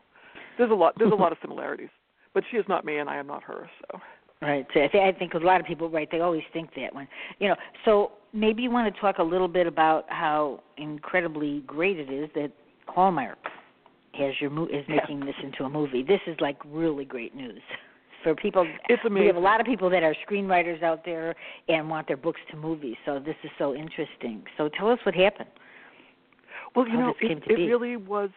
there's 0.57 0.71
a 0.71 0.75
lot 0.75 0.93
there's 0.97 1.11
a 1.11 1.15
lot 1.23 1.31
of 1.31 1.37
similarities. 1.41 1.89
But 2.33 2.43
she 2.51 2.57
is 2.57 2.65
not 2.67 2.83
me, 2.83 2.97
and 2.97 3.09
I 3.09 3.15
am 3.15 3.27
not 3.27 3.43
her. 3.43 3.69
So 3.91 3.99
Right. 4.41 4.67
So 4.73 4.81
I, 4.83 4.87
th- 4.87 5.15
I 5.15 5.17
think 5.17 5.33
a 5.33 5.37
lot 5.37 5.61
of 5.61 5.65
people, 5.65 5.89
right, 5.89 6.09
they 6.11 6.19
always 6.19 6.43
think 6.53 6.69
that 6.75 6.93
when, 6.93 7.07
you 7.39 7.47
know. 7.47 7.55
So 7.85 8.11
maybe 8.33 8.61
you 8.63 8.69
want 8.69 8.93
to 8.93 9.01
talk 9.01 9.17
a 9.19 9.23
little 9.23 9.47
bit 9.47 9.65
about 9.65 10.05
how 10.09 10.61
incredibly 10.77 11.61
great 11.65 11.97
it 11.97 12.11
is 12.11 12.29
that 12.35 12.51
Hallmark 12.87 13.37
has 14.13 14.33
your 14.41 14.49
mo- 14.49 14.65
is 14.67 14.83
Yeah. 14.87 14.95
making 14.97 15.21
this 15.21 15.35
into 15.41 15.63
a 15.63 15.69
movie. 15.69 16.03
This 16.03 16.19
is 16.27 16.35
like 16.41 16.57
really 16.65 17.05
great 17.05 17.33
news 17.33 17.61
for 18.23 18.35
people. 18.35 18.67
it's 18.89 19.01
amazing. 19.05 19.21
We 19.21 19.27
have 19.27 19.35
a 19.37 19.39
lot 19.39 19.61
of 19.61 19.65
people 19.65 19.89
that 19.89 20.03
are 20.03 20.15
screenwriters 20.29 20.83
out 20.83 21.05
there 21.05 21.33
and 21.69 21.89
want 21.89 22.07
their 22.07 22.17
books 22.17 22.41
to 22.51 22.57
movies. 22.57 22.97
So 23.05 23.19
this 23.19 23.35
is 23.43 23.49
so 23.57 23.73
interesting. 23.73 24.43
So 24.57 24.69
tell 24.77 24.89
us 24.91 24.99
what 25.05 25.15
happened. 25.15 25.49
Well, 26.75 26.87
you 26.87 26.97
know, 26.97 27.13
it, 27.21 27.41
it 27.47 27.53
really 27.53 27.95
was 27.95 28.29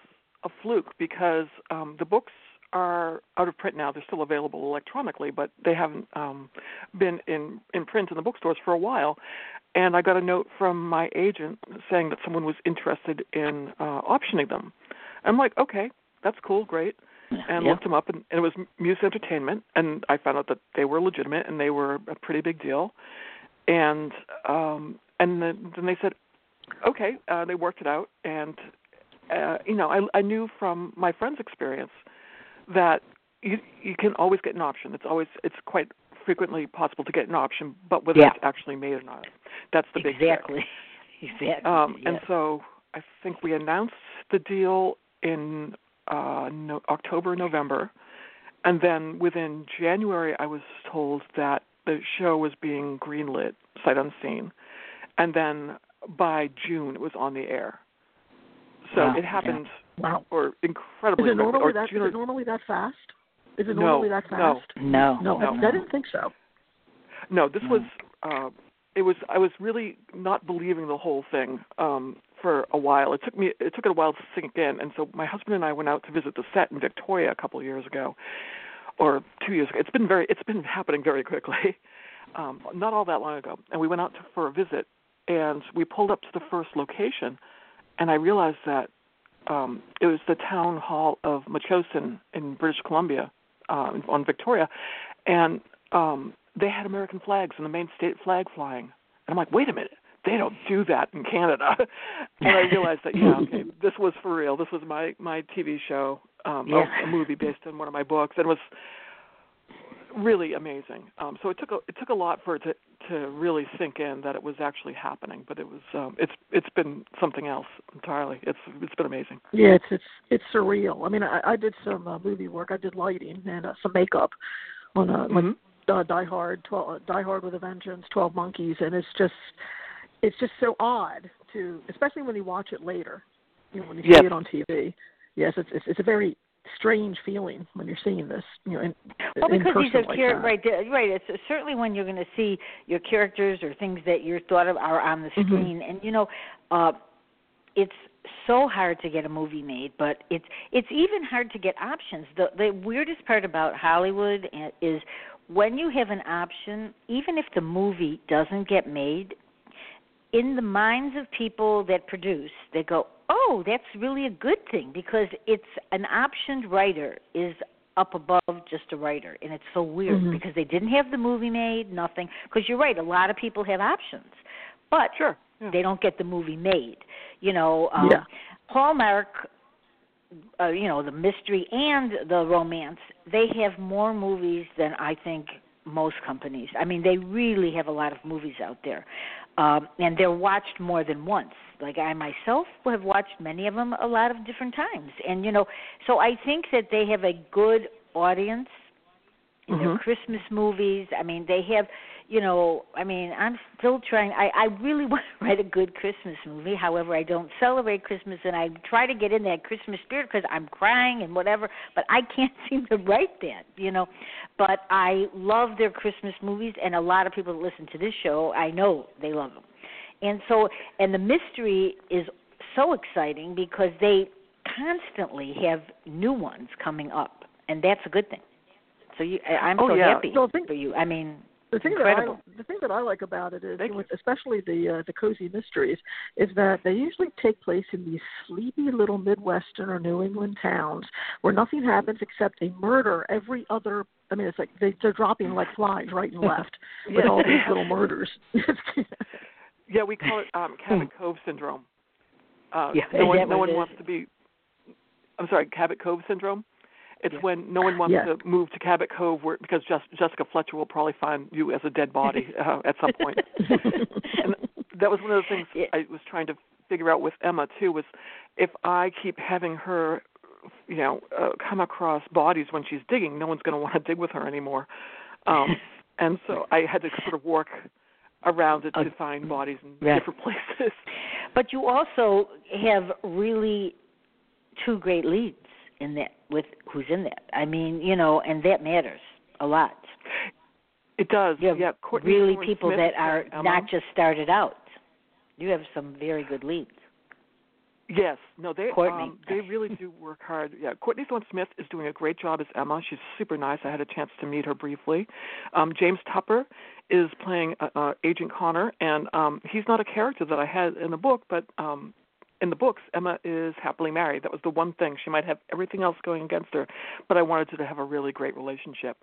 a 0.44 0.48
fluke 0.62 0.92
because 0.98 1.46
um, 1.70 1.96
the 1.98 2.04
books 2.04 2.32
are 2.72 3.22
out 3.38 3.48
of 3.48 3.56
print 3.56 3.76
now. 3.76 3.90
They're 3.92 4.04
still 4.06 4.22
available 4.22 4.62
electronically, 4.62 5.30
but 5.30 5.50
they 5.64 5.74
haven't 5.74 6.06
um, 6.14 6.50
been 6.98 7.20
in 7.26 7.60
in 7.72 7.86
print 7.86 8.10
in 8.10 8.16
the 8.16 8.22
bookstores 8.22 8.58
for 8.64 8.72
a 8.72 8.78
while. 8.78 9.16
And 9.74 9.96
I 9.96 10.02
got 10.02 10.16
a 10.16 10.20
note 10.20 10.48
from 10.58 10.88
my 10.88 11.08
agent 11.14 11.58
saying 11.90 12.10
that 12.10 12.18
someone 12.24 12.44
was 12.44 12.56
interested 12.64 13.24
in 13.32 13.72
uh, 13.78 14.00
optioning 14.02 14.48
them. 14.48 14.72
I'm 15.24 15.38
like, 15.38 15.56
okay, 15.58 15.90
that's 16.22 16.38
cool, 16.44 16.64
great. 16.64 16.96
And 17.30 17.64
yeah. 17.64 17.70
looked 17.72 17.82
them 17.82 17.92
up, 17.92 18.08
and, 18.08 18.24
and 18.30 18.38
it 18.38 18.40
was 18.40 18.52
Muse 18.78 18.96
Entertainment, 19.02 19.62
and 19.76 20.02
I 20.08 20.16
found 20.16 20.38
out 20.38 20.48
that 20.48 20.60
they 20.74 20.86
were 20.86 20.98
legitimate 20.98 21.46
and 21.46 21.60
they 21.60 21.68
were 21.68 21.96
a 22.08 22.14
pretty 22.14 22.40
big 22.40 22.62
deal. 22.62 22.94
And 23.66 24.12
um, 24.48 24.98
and 25.20 25.42
then, 25.42 25.72
then 25.76 25.84
they 25.84 25.98
said, 26.00 26.14
okay, 26.86 27.16
uh, 27.28 27.44
they 27.44 27.54
worked 27.54 27.82
it 27.82 27.86
out, 27.86 28.08
and 28.24 28.56
uh, 29.30 29.58
you 29.66 29.74
know, 29.74 29.88
I, 29.90 30.18
I 30.18 30.22
knew 30.22 30.48
from 30.58 30.92
my 30.96 31.12
friend's 31.12 31.40
experience 31.40 31.90
that 32.74 33.02
you 33.42 33.58
you 33.82 33.94
can 33.98 34.14
always 34.14 34.40
get 34.42 34.54
an 34.54 34.60
option. 34.60 34.94
It's 34.94 35.04
always 35.08 35.28
it's 35.44 35.56
quite 35.64 35.92
frequently 36.24 36.66
possible 36.66 37.04
to 37.04 37.12
get 37.12 37.28
an 37.28 37.34
option, 37.34 37.74
but 37.88 38.04
whether 38.04 38.20
Yeah. 38.20 38.28
it's 38.34 38.38
actually 38.42 38.76
made 38.76 38.92
or 38.92 39.02
not, 39.02 39.26
that's 39.72 39.88
the 39.94 40.00
big 40.00 40.18
trick. 40.18 40.30
exactly. 40.30 40.64
exactly. 41.22 41.64
Um, 41.64 41.96
And 42.04 42.20
so 42.26 42.62
I 42.94 43.00
think 43.22 43.42
we 43.42 43.54
announced 43.54 43.94
the 44.30 44.38
deal 44.38 44.98
in 45.22 45.74
uh, 46.08 46.50
no, 46.52 46.82
October, 46.88 47.34
November, 47.36 47.90
and 48.64 48.80
then 48.80 49.18
within 49.18 49.66
January, 49.80 50.34
I 50.38 50.46
was 50.46 50.60
told 50.90 51.22
that 51.36 51.62
the 51.86 52.00
show 52.18 52.36
was 52.36 52.52
being 52.60 52.98
greenlit, 52.98 53.54
sight 53.84 53.96
unseen, 53.96 54.52
and 55.16 55.32
then 55.34 55.76
by 56.06 56.50
June 56.66 56.94
it 56.94 57.00
was 57.00 57.12
on 57.14 57.34
the 57.34 57.48
air. 57.48 57.80
So 58.94 59.00
Wow, 59.06 59.16
it 59.16 59.24
happened, 59.24 59.66
Wow. 59.98 60.24
or 60.30 60.46
Is 60.48 60.52
incredibly 60.62 61.30
it 61.30 61.34
quickly, 61.34 61.52
normally 61.52 61.62
or 61.64 61.72
that? 61.72 61.84
Is 61.84 61.90
June 61.90 62.02
or- 62.02 62.08
it 62.08 62.12
normally 62.12 62.44
that 62.44 62.60
fast? 62.66 62.96
Is 63.58 63.68
it 63.68 63.76
No, 63.76 63.82
normally 63.82 64.08
that 64.08 64.30
no. 64.30 64.54
fast? 64.60 64.76
no, 64.76 65.18
No, 65.20 65.38
No. 65.38 65.46
I, 65.46 65.68
I 65.68 65.70
didn't 65.72 65.90
think 65.90 66.06
so. 66.06 66.32
No, 67.30 67.48
this 67.48 67.62
No. 67.64 67.68
was 67.70 67.82
uh 68.22 68.50
it 68.94 69.02
was 69.02 69.16
I 69.28 69.38
was 69.38 69.50
really 69.60 69.98
not 70.14 70.46
believing 70.46 70.86
the 70.88 70.96
whole 70.96 71.24
thing 71.30 71.62
um 71.78 72.16
for 72.40 72.66
a 72.70 72.78
while. 72.78 73.12
It 73.12 73.20
took 73.24 73.36
me 73.36 73.52
it 73.60 73.74
took 73.74 73.84
it 73.84 73.90
a 73.90 73.92
while 73.92 74.12
to 74.12 74.22
sink 74.34 74.56
in 74.56 74.80
and 74.80 74.92
so 74.96 75.08
my 75.12 75.26
husband 75.26 75.54
and 75.54 75.64
I 75.64 75.72
went 75.72 75.88
out 75.88 76.02
to 76.04 76.12
visit 76.12 76.34
the 76.36 76.44
set 76.54 76.70
in 76.70 76.78
Victoria 76.80 77.30
a 77.30 77.34
couple 77.34 77.58
of 77.60 77.66
years 77.66 77.84
ago 77.86 78.16
or 78.98 79.22
2 79.46 79.52
years 79.54 79.68
ago. 79.70 79.78
It's 79.80 79.90
been 79.90 80.08
very 80.08 80.26
it's 80.28 80.42
been 80.44 80.62
happening 80.64 81.02
very 81.02 81.22
quickly. 81.24 81.76
Um 82.36 82.60
not 82.74 82.92
all 82.92 83.06
that 83.06 83.20
long 83.22 83.38
ago. 83.38 83.58
And 83.72 83.80
we 83.80 83.88
went 83.88 84.00
out 84.02 84.12
to, 84.14 84.20
for 84.34 84.46
a 84.48 84.52
visit 84.52 84.86
and 85.28 85.62
we 85.74 85.84
pulled 85.84 86.10
up 86.10 86.20
to 86.22 86.28
the 86.34 86.40
first 86.50 86.70
location 86.76 87.38
and 87.98 88.10
I 88.10 88.14
realized 88.14 88.58
that 88.66 88.90
um 89.48 89.82
it 90.00 90.06
was 90.06 90.20
the 90.28 90.34
town 90.36 90.78
hall 90.78 91.18
of 91.24 91.42
Metchosin 91.44 92.20
in 92.34 92.54
British 92.54 92.80
Columbia 92.86 93.30
uh, 93.68 93.92
on 94.08 94.24
Victoria 94.24 94.68
and 95.26 95.60
um 95.92 96.34
they 96.58 96.68
had 96.68 96.86
American 96.86 97.20
flags 97.20 97.54
and 97.56 97.64
the 97.64 97.68
Maine 97.70 97.88
state 97.96 98.16
flag 98.24 98.46
flying. 98.54 98.84
And 98.84 98.90
I'm 99.28 99.36
like, 99.36 99.52
wait 99.52 99.68
a 99.68 99.72
minute, 99.72 99.92
they 100.24 100.36
don't 100.36 100.54
do 100.68 100.84
that 100.86 101.08
in 101.12 101.22
Canada. 101.24 101.76
and 102.40 102.48
I 102.48 102.62
realized 102.62 103.00
that 103.04 103.14
yeah, 103.16 103.38
okay, 103.42 103.64
this 103.82 103.92
was 103.98 104.12
for 104.22 104.34
real. 104.34 104.56
This 104.56 104.68
was 104.72 104.82
my 104.86 105.14
my 105.18 105.42
TV 105.56 105.78
show, 105.86 106.20
um, 106.44 106.66
Yeah. 106.68 106.84
a, 107.00 107.04
a 107.04 107.06
movie 107.06 107.34
based 107.34 107.60
on 107.66 107.78
one 107.78 107.88
of 107.88 107.94
my 107.94 108.02
books, 108.02 108.34
and 108.36 108.44
it 108.46 108.48
was 108.48 108.58
really 110.16 110.54
amazing. 110.54 111.10
Um, 111.18 111.38
so 111.42 111.50
it 111.50 111.58
took 111.58 111.70
a 111.72 111.76
it 111.88 111.96
took 111.98 112.08
a 112.08 112.14
lot 112.14 112.40
for 112.44 112.56
it 112.56 112.62
to 112.64 112.74
to 113.08 113.28
really 113.30 113.66
sink 113.78 114.00
in 114.00 114.20
that 114.22 114.34
it 114.34 114.42
was 114.42 114.56
actually 114.60 114.94
happening. 114.94 115.44
But 115.46 115.58
it 115.58 115.66
was 115.66 115.80
um, 115.94 116.16
it's 116.18 116.32
it's 116.52 116.68
been 116.74 117.04
something 117.20 117.46
else 117.46 117.66
entirely. 117.94 118.38
It's 118.42 118.58
it's 118.82 118.94
been 118.94 119.06
amazing. 119.06 119.40
Yeah, 119.52 119.74
it's 119.74 119.84
it's 119.90 120.04
it's 120.30 120.44
surreal. 120.52 121.06
I 121.06 121.08
mean, 121.08 121.22
I, 121.22 121.40
I 121.44 121.56
did 121.56 121.74
some 121.84 122.06
uh, 122.08 122.18
movie 122.18 122.48
work. 122.48 122.68
I 122.70 122.76
did 122.76 122.94
lighting 122.94 123.42
and 123.46 123.66
uh, 123.66 123.74
some 123.82 123.92
makeup 123.94 124.30
on 124.96 125.10
uh, 125.10 125.26
like 125.30 125.44
Mhm. 125.44 125.56
uh, 125.88 126.02
Die 126.02 126.24
Hard, 126.24 126.62
12, 126.64 126.88
uh, 126.90 126.98
Die 127.06 127.22
Hard 127.22 127.42
with 127.44 127.54
a 127.54 127.58
Vengeance, 127.58 128.04
Twelve 128.10 128.34
Monkeys, 128.34 128.76
and 128.80 128.94
it's 128.94 129.06
just 129.16 129.34
it's 130.22 130.36
just 130.40 130.52
so 130.60 130.74
odd 130.80 131.30
to, 131.52 131.80
especially 131.88 132.22
when 132.22 132.36
you 132.36 132.44
watch 132.44 132.72
it 132.72 132.82
later. 132.84 133.22
You 133.72 133.80
know, 133.80 133.88
when 133.88 133.98
you 133.98 134.04
Yes. 134.06 134.20
see 134.20 134.26
it 134.26 134.32
on 134.32 134.44
TV. 134.44 134.94
Yes, 135.36 135.54
it's 135.56 135.68
it's, 135.72 135.84
it's 135.86 136.00
a 136.00 136.02
very 136.02 136.36
strange 136.76 137.16
feeling 137.24 137.66
when 137.74 137.86
you're 137.86 137.96
seeing 138.04 138.28
this. 138.28 138.44
You 138.64 138.72
know, 138.72 138.80
in, 138.80 138.94
Well, 139.36 139.48
because 139.50 139.74
these 139.80 139.94
are 139.94 140.02
like 140.04 140.18
char- 140.18 140.40
right, 140.40 140.60
right. 140.90 141.10
It's 141.10 141.42
certainly 141.48 141.74
when 141.74 141.94
you're 141.94 142.04
going 142.04 142.16
to 142.16 142.26
see 142.36 142.58
your 142.86 143.00
characters 143.00 143.62
or 143.62 143.74
things 143.74 144.00
that 144.06 144.24
you're 144.24 144.40
thought 144.40 144.66
of 144.66 144.76
are 144.76 145.00
on 145.00 145.22
the 145.22 145.30
Mhm. 145.30 145.46
screen, 145.46 145.82
and 145.82 146.02
you 146.02 146.10
know, 146.10 146.28
uh, 146.70 146.92
it's 147.76 147.92
so 148.46 148.68
hard 148.68 149.00
to 149.00 149.08
get 149.08 149.24
a 149.24 149.28
movie 149.28 149.62
made, 149.62 149.92
but 149.98 150.24
it's 150.30 150.44
it's 150.72 150.88
even 150.90 151.22
hard 151.24 151.50
to 151.52 151.58
get 151.58 151.74
options. 151.80 152.26
The 152.36 152.50
the 152.56 152.70
weirdest 152.70 153.24
part 153.26 153.44
about 153.44 153.74
Hollywood 153.76 154.48
i- 154.52 154.72
is 154.80 155.00
when 155.48 155.78
you 155.78 155.88
have 155.88 156.10
an 156.10 156.22
option, 156.26 156.92
even 157.08 157.38
if 157.38 157.46
the 157.54 157.60
movie 157.60 158.20
doesn't 158.28 158.68
get 158.68 158.86
made, 158.86 159.34
in 160.32 160.56
the 160.56 160.62
minds 160.62 161.16
of 161.18 161.30
people 161.30 161.84
that 161.84 162.06
produce, 162.06 162.50
they 162.72 162.82
go, 162.82 163.06
"Oh, 163.28 163.62
that's 163.66 163.84
really 163.96 164.26
a 164.26 164.30
good 164.30 164.58
thing 164.70 164.90
because 164.92 165.28
it's 165.46 165.62
an 165.92 166.04
optioned 166.04 166.70
writer 166.70 167.18
is 167.34 167.54
up 167.96 168.14
above 168.14 168.40
just 168.70 168.84
a 168.92 168.96
writer 168.96 169.36
and 169.42 169.52
it's 169.52 169.64
so 169.74 169.82
weird 169.82 170.22
Mhm. 170.22 170.30
because 170.30 170.54
they 170.54 170.64
didn't 170.64 170.88
have 170.88 171.10
the 171.10 171.16
movie 171.18 171.50
made 171.50 171.92
nothing 171.92 172.30
because 172.44 172.68
you're 172.68 172.78
right 172.78 172.96
a 172.96 173.02
lot 173.02 173.28
of 173.28 173.36
people 173.36 173.64
have 173.64 173.80
options 173.80 174.32
but 174.88 175.10
Sure. 175.16 175.36
Yeah. 175.60 175.70
they 175.72 175.82
don't 175.82 176.00
get 176.00 176.16
the 176.16 176.22
movie 176.24 176.56
made 176.56 176.98
you 177.40 177.52
know 177.52 177.90
um 177.92 178.08
Yeah. 178.08 178.22
hallmark 178.68 179.50
uh, 180.60 180.68
you 180.68 180.86
know 180.86 181.02
the 181.02 181.10
mystery 181.10 181.66
and 181.72 182.12
the 182.28 182.46
romance 182.46 183.00
they 183.26 183.48
have 183.60 183.76
more 183.78 184.14
movies 184.14 184.66
than 184.76 184.94
i 185.00 185.14
think 185.14 185.46
most 185.84 186.16
companies 186.24 186.68
i 186.78 186.84
mean 186.84 187.02
they 187.02 187.16
really 187.18 187.72
have 187.72 187.88
a 187.88 187.90
lot 188.02 188.12
of 188.12 188.24
movies 188.24 188.60
out 188.62 188.78
there 188.84 189.04
um 189.58 189.88
and 189.98 190.16
they're 190.18 190.30
watched 190.48 190.78
more 190.80 191.02
than 191.10 191.20
once. 191.26 191.56
Like 191.86 191.98
i 191.98 192.12
myself 192.26 192.66
have 192.86 193.02
watched 193.14 193.36
many 193.48 193.66
of 193.70 193.74
them 193.74 193.90
a 194.00 194.06
lot 194.06 194.30
of 194.34 194.38
different 194.48 194.74
times. 194.74 195.12
And 195.28 195.44
you 195.44 195.52
know 195.56 195.66
so 196.06 196.12
i 196.28 196.32
think 196.46 196.62
that 196.72 196.86
they 196.94 197.04
have 197.12 197.24
a 197.24 197.34
good 197.60 197.82
audience 198.14 198.68
in 199.68 199.78
their 199.78 199.88
Mhm. 199.94 200.00
christmas 200.04 200.44
movies. 200.50 201.06
I 201.20 201.22
mean 201.30 201.42
they 201.52 201.62
have 201.74 201.86
you 202.28 202.40
know 202.40 202.84
i 202.94 203.02
mean 203.02 203.32
i'm 203.38 203.58
still 203.78 204.00
trying 204.08 204.30
i 204.32 204.50
i 204.54 204.64
really 204.82 205.06
want 205.12 205.22
to 205.38 205.44
write 205.44 205.58
a 205.58 205.64
good 205.64 205.94
christmas 205.94 206.36
movie. 206.46 206.74
However 206.74 207.16
i 207.16 207.22
don't 207.22 207.48
celebrate 207.58 208.04
christmas 208.04 208.38
and 208.44 208.54
i 208.54 208.68
try 208.88 209.06
to 209.06 209.14
get 209.14 209.32
in 209.32 209.42
that 209.44 209.64
christmas 209.64 209.98
spirit 210.04 210.28
because 210.30 210.48
i'm 210.50 210.66
crying 210.68 211.22
and 211.22 211.34
whatever 211.34 211.68
but 211.94 212.04
i 212.08 212.20
can't 212.34 212.52
seem 212.70 212.86
to 212.86 212.96
write 212.96 213.40
that 213.40 213.62
you 213.76 213.90
know. 213.90 214.06
But 214.58 214.80
i 214.90 215.26
love 215.34 215.70
their 215.78 215.90
christmas 215.90 216.34
movies 216.42 216.74
and 216.82 216.94
a 216.94 217.00
lot 217.00 217.26
of 217.26 217.32
people 217.32 217.52
that 217.54 217.62
listen 217.62 217.86
to 217.92 217.98
this 217.98 218.14
show 218.22 218.52
i 218.52 218.70
know 218.70 219.06
they 219.22 219.32
love 219.32 219.52
them 219.54 219.64
and 220.22 220.40
so 220.48 220.68
and 220.98 221.12
the 221.14 221.18
mystery 221.18 221.96
is 222.10 222.26
so 222.76 222.92
exciting 222.92 223.54
because 223.54 223.90
they 224.00 224.28
constantly 224.76 225.54
have 225.66 225.80
new 226.06 226.32
ones 226.32 226.68
coming 226.82 227.10
up 227.10 227.44
and 227.68 227.82
that's 227.82 228.00
a 228.06 228.08
good 228.08 228.28
thing. 228.30 228.40
So 229.16 229.24
you 229.24 229.38
i'm 229.48 229.80
Oh, 229.80 229.88
so 229.88 229.94
yeah. 229.94 230.14
happy 230.14 230.32
think- 230.52 230.66
for 230.66 230.74
you. 230.74 230.94
I 230.94 231.04
mean 231.04 231.36
The 231.70 231.78
thing 231.78 231.92
Incredible. 231.92 232.34
that 232.34 232.52
I 232.54 232.56
the 232.56 232.64
thing 232.64 232.78
that 232.80 232.90
I 232.90 233.00
like 233.00 233.20
about 233.20 233.52
it 233.52 233.62
is, 233.62 233.78
with, 233.90 234.06
especially 234.12 234.62
the 234.66 235.00
uh, 235.00 235.02
the 235.06 235.12
cozy 235.12 235.50
mysteries, 235.52 235.98
is 236.36 236.48
that 236.56 236.80
they 236.82 236.92
usually 236.92 237.28
take 237.42 237.60
place 237.60 237.84
in 237.92 238.04
these 238.04 238.20
sleepy 238.46 238.90
little 238.90 239.18
Midwestern 239.18 239.90
or 239.90 239.98
New 239.98 240.22
England 240.22 240.56
towns 240.62 241.04
where 241.42 241.52
nothing 241.52 241.84
happens 241.84 242.20
except 242.22 242.58
they 242.60 242.72
murder 242.80 243.26
every 243.28 243.66
other. 243.68 244.04
I 244.30 244.34
mean, 244.34 244.46
it's 244.46 244.58
like 244.58 244.70
they, 244.80 244.94
they're 245.02 245.12
dropping 245.12 245.50
like 245.50 245.68
flies 245.76 246.08
right 246.10 246.32
and 246.32 246.40
left 246.40 246.76
with 247.10 247.26
all 247.26 247.42
these 247.44 247.60
little 247.68 247.84
murders. 247.84 248.30
Yeah, 249.90 250.02
we 250.02 250.16
call 250.16 250.40
it 250.40 250.46
um, 250.54 250.76
Cabot 250.86 251.08
Cove 251.18 251.36
syndrome. 251.46 251.84
Uh, 252.72 252.92
Yeah, 252.94 253.04
no 253.12 253.26
one, 253.26 253.48
no 253.48 253.58
one 253.58 253.74
wants 253.74 253.94
to 253.98 254.04
be. 254.04 254.26
I'm 255.38 255.46
sorry, 255.48 255.66
Cabot 255.66 256.00
Cove 256.00 256.20
syndrome. 256.28 256.64
It's 257.22 257.34
Yeah. 257.34 257.40
when 257.40 257.72
no 257.72 257.82
one 257.82 257.98
wants 257.98 258.12
Yeah. 258.12 258.24
to 258.26 258.38
move 258.44 258.70
to 258.70 258.78
Cabot 258.78 259.10
Cove, 259.10 259.42
where 259.44 259.56
because 259.58 259.82
just, 259.84 260.04
Jessica 260.14 260.44
Fletcher 260.44 260.76
will 260.76 260.86
probably 260.86 261.14
find 261.14 261.48
you 261.52 261.72
as 261.72 261.80
a 261.84 261.90
dead 261.90 262.12
body 262.12 262.54
uh, 262.58 262.80
at 262.84 262.96
some 263.00 263.12
point. 263.20 263.38
and 263.58 264.54
that 265.00 265.10
was 265.10 265.20
one 265.20 265.30
of 265.32 265.42
the 265.44 265.48
things 265.48 265.66
Yeah. 265.74 265.86
I 265.92 266.06
was 266.10 266.20
trying 266.26 266.46
to 266.46 266.56
figure 266.88 267.10
out 267.10 267.20
with 267.20 267.34
Emma 267.42 267.66
too. 267.78 267.92
Was 267.92 268.04
if 268.56 268.70
I 268.84 269.10
keep 269.22 269.38
having 269.38 269.74
her, 269.76 270.22
you 270.86 270.96
know, 270.96 271.20
uh, 271.38 271.50
come 271.68 271.80
across 271.80 272.22
bodies 272.32 272.66
when 272.70 272.84
she's 272.84 273.00
digging, 273.08 273.38
no 273.38 273.46
one's 273.46 273.62
going 273.62 273.74
to 273.74 273.78
want 273.78 273.94
to 273.94 274.00
dig 274.00 274.18
with 274.18 274.30
her 274.30 274.46
anymore. 274.46 274.86
Um, 275.46 275.76
and 276.18 276.38
so 276.46 276.66
I 276.70 276.80
had 276.90 277.02
to 277.02 277.10
sort 277.22 277.34
of 277.34 277.44
work 277.44 277.68
around 278.44 278.84
it 278.84 278.92
to 278.94 279.00
Uh, 279.00 279.10
find 279.18 279.48
bodies 279.48 279.78
in 279.82 279.96
right. 280.06 280.18
different 280.18 280.40
places. 280.40 280.92
But 281.54 281.72
you 281.72 281.86
also 281.88 282.48
have 282.80 283.12
really 283.24 283.96
two 284.84 284.98
great 284.98 285.24
leads 285.24 285.56
in 286.00 286.14
that 286.14 286.32
with 286.50 286.64
who's 286.90 287.06
in 287.08 287.24
that. 287.24 287.42
I 287.52 287.64
mean, 287.64 288.00
you 288.00 288.16
know, 288.16 288.40
and 288.40 288.62
that 288.64 288.82
matters 288.82 289.20
a 289.60 289.66
lot. 289.66 289.96
It 291.18 291.28
does. 291.28 291.56
You 291.60 291.68
have 291.68 291.78
yeah, 291.78 291.92
Courtney 292.00 292.32
really 292.32 292.56
people 292.64 292.90
Smith 292.90 292.98
that 292.98 293.20
are 293.20 293.44
Emma. 293.52 293.62
not 293.62 293.90
just 293.90 294.04
started 294.12 294.48
out. 294.48 294.76
You 295.56 295.68
have 295.70 295.80
some 295.92 296.14
very 296.18 296.44
good 296.44 296.62
leads. 296.62 296.90
Yes, 298.10 298.38
no, 298.56 298.72
they 298.72 298.88
um 298.96 299.38
they 299.48 299.60
really 299.60 299.90
do 299.90 300.10
work 300.18 300.38
hard. 300.40 300.72
Yeah, 300.80 300.94
Courtney 300.94 301.26
Thorne 301.28 301.44
Smith 301.50 301.68
is 301.76 301.84
doing 301.90 302.06
a 302.06 302.12
great 302.12 302.38
job 302.38 302.60
as 302.60 302.66
Emma. 302.74 303.02
She's 303.08 303.18
super 303.36 303.58
nice. 303.58 303.80
I 303.84 303.90
had 303.90 304.00
a 304.00 304.06
chance 304.06 304.30
to 304.40 304.46
meet 304.46 304.64
her 304.64 304.74
briefly. 304.74 305.26
Um 305.74 305.92
James 305.98 306.18
Tupper 306.32 306.64
is 307.10 307.28
playing 307.44 307.74
uh, 307.80 307.88
uh 307.94 308.14
Agent 308.24 308.50
Connor 308.50 308.92
and 309.02 309.28
um 309.34 309.60
he's 309.70 309.84
not 309.86 310.00
a 310.00 310.04
character 310.04 310.46
that 310.46 310.58
I 310.58 310.64
had 310.64 310.96
in 310.96 311.10
the 311.10 311.18
book, 311.18 311.42
but 311.50 311.66
um 311.76 312.14
in 312.60 312.70
the 312.70 312.76
books 312.76 313.02
Emma 313.14 313.38
is 313.44 313.74
happily 313.80 314.10
married. 314.10 314.42
That 314.42 314.50
was 314.50 314.60
the 314.64 314.70
one 314.70 314.92
thing. 314.94 315.16
She 315.22 315.30
might 315.30 315.44
have 315.44 315.58
everything 315.72 316.02
else 316.02 316.16
going 316.24 316.42
against 316.42 316.68
her, 316.72 316.86
but 317.28 317.36
I 317.36 317.42
wanted 317.42 317.70
her 317.70 317.76
to 317.76 317.86
have 317.86 317.98
a 317.98 318.04
really 318.04 318.32
great 318.32 318.56
relationship. 318.56 319.16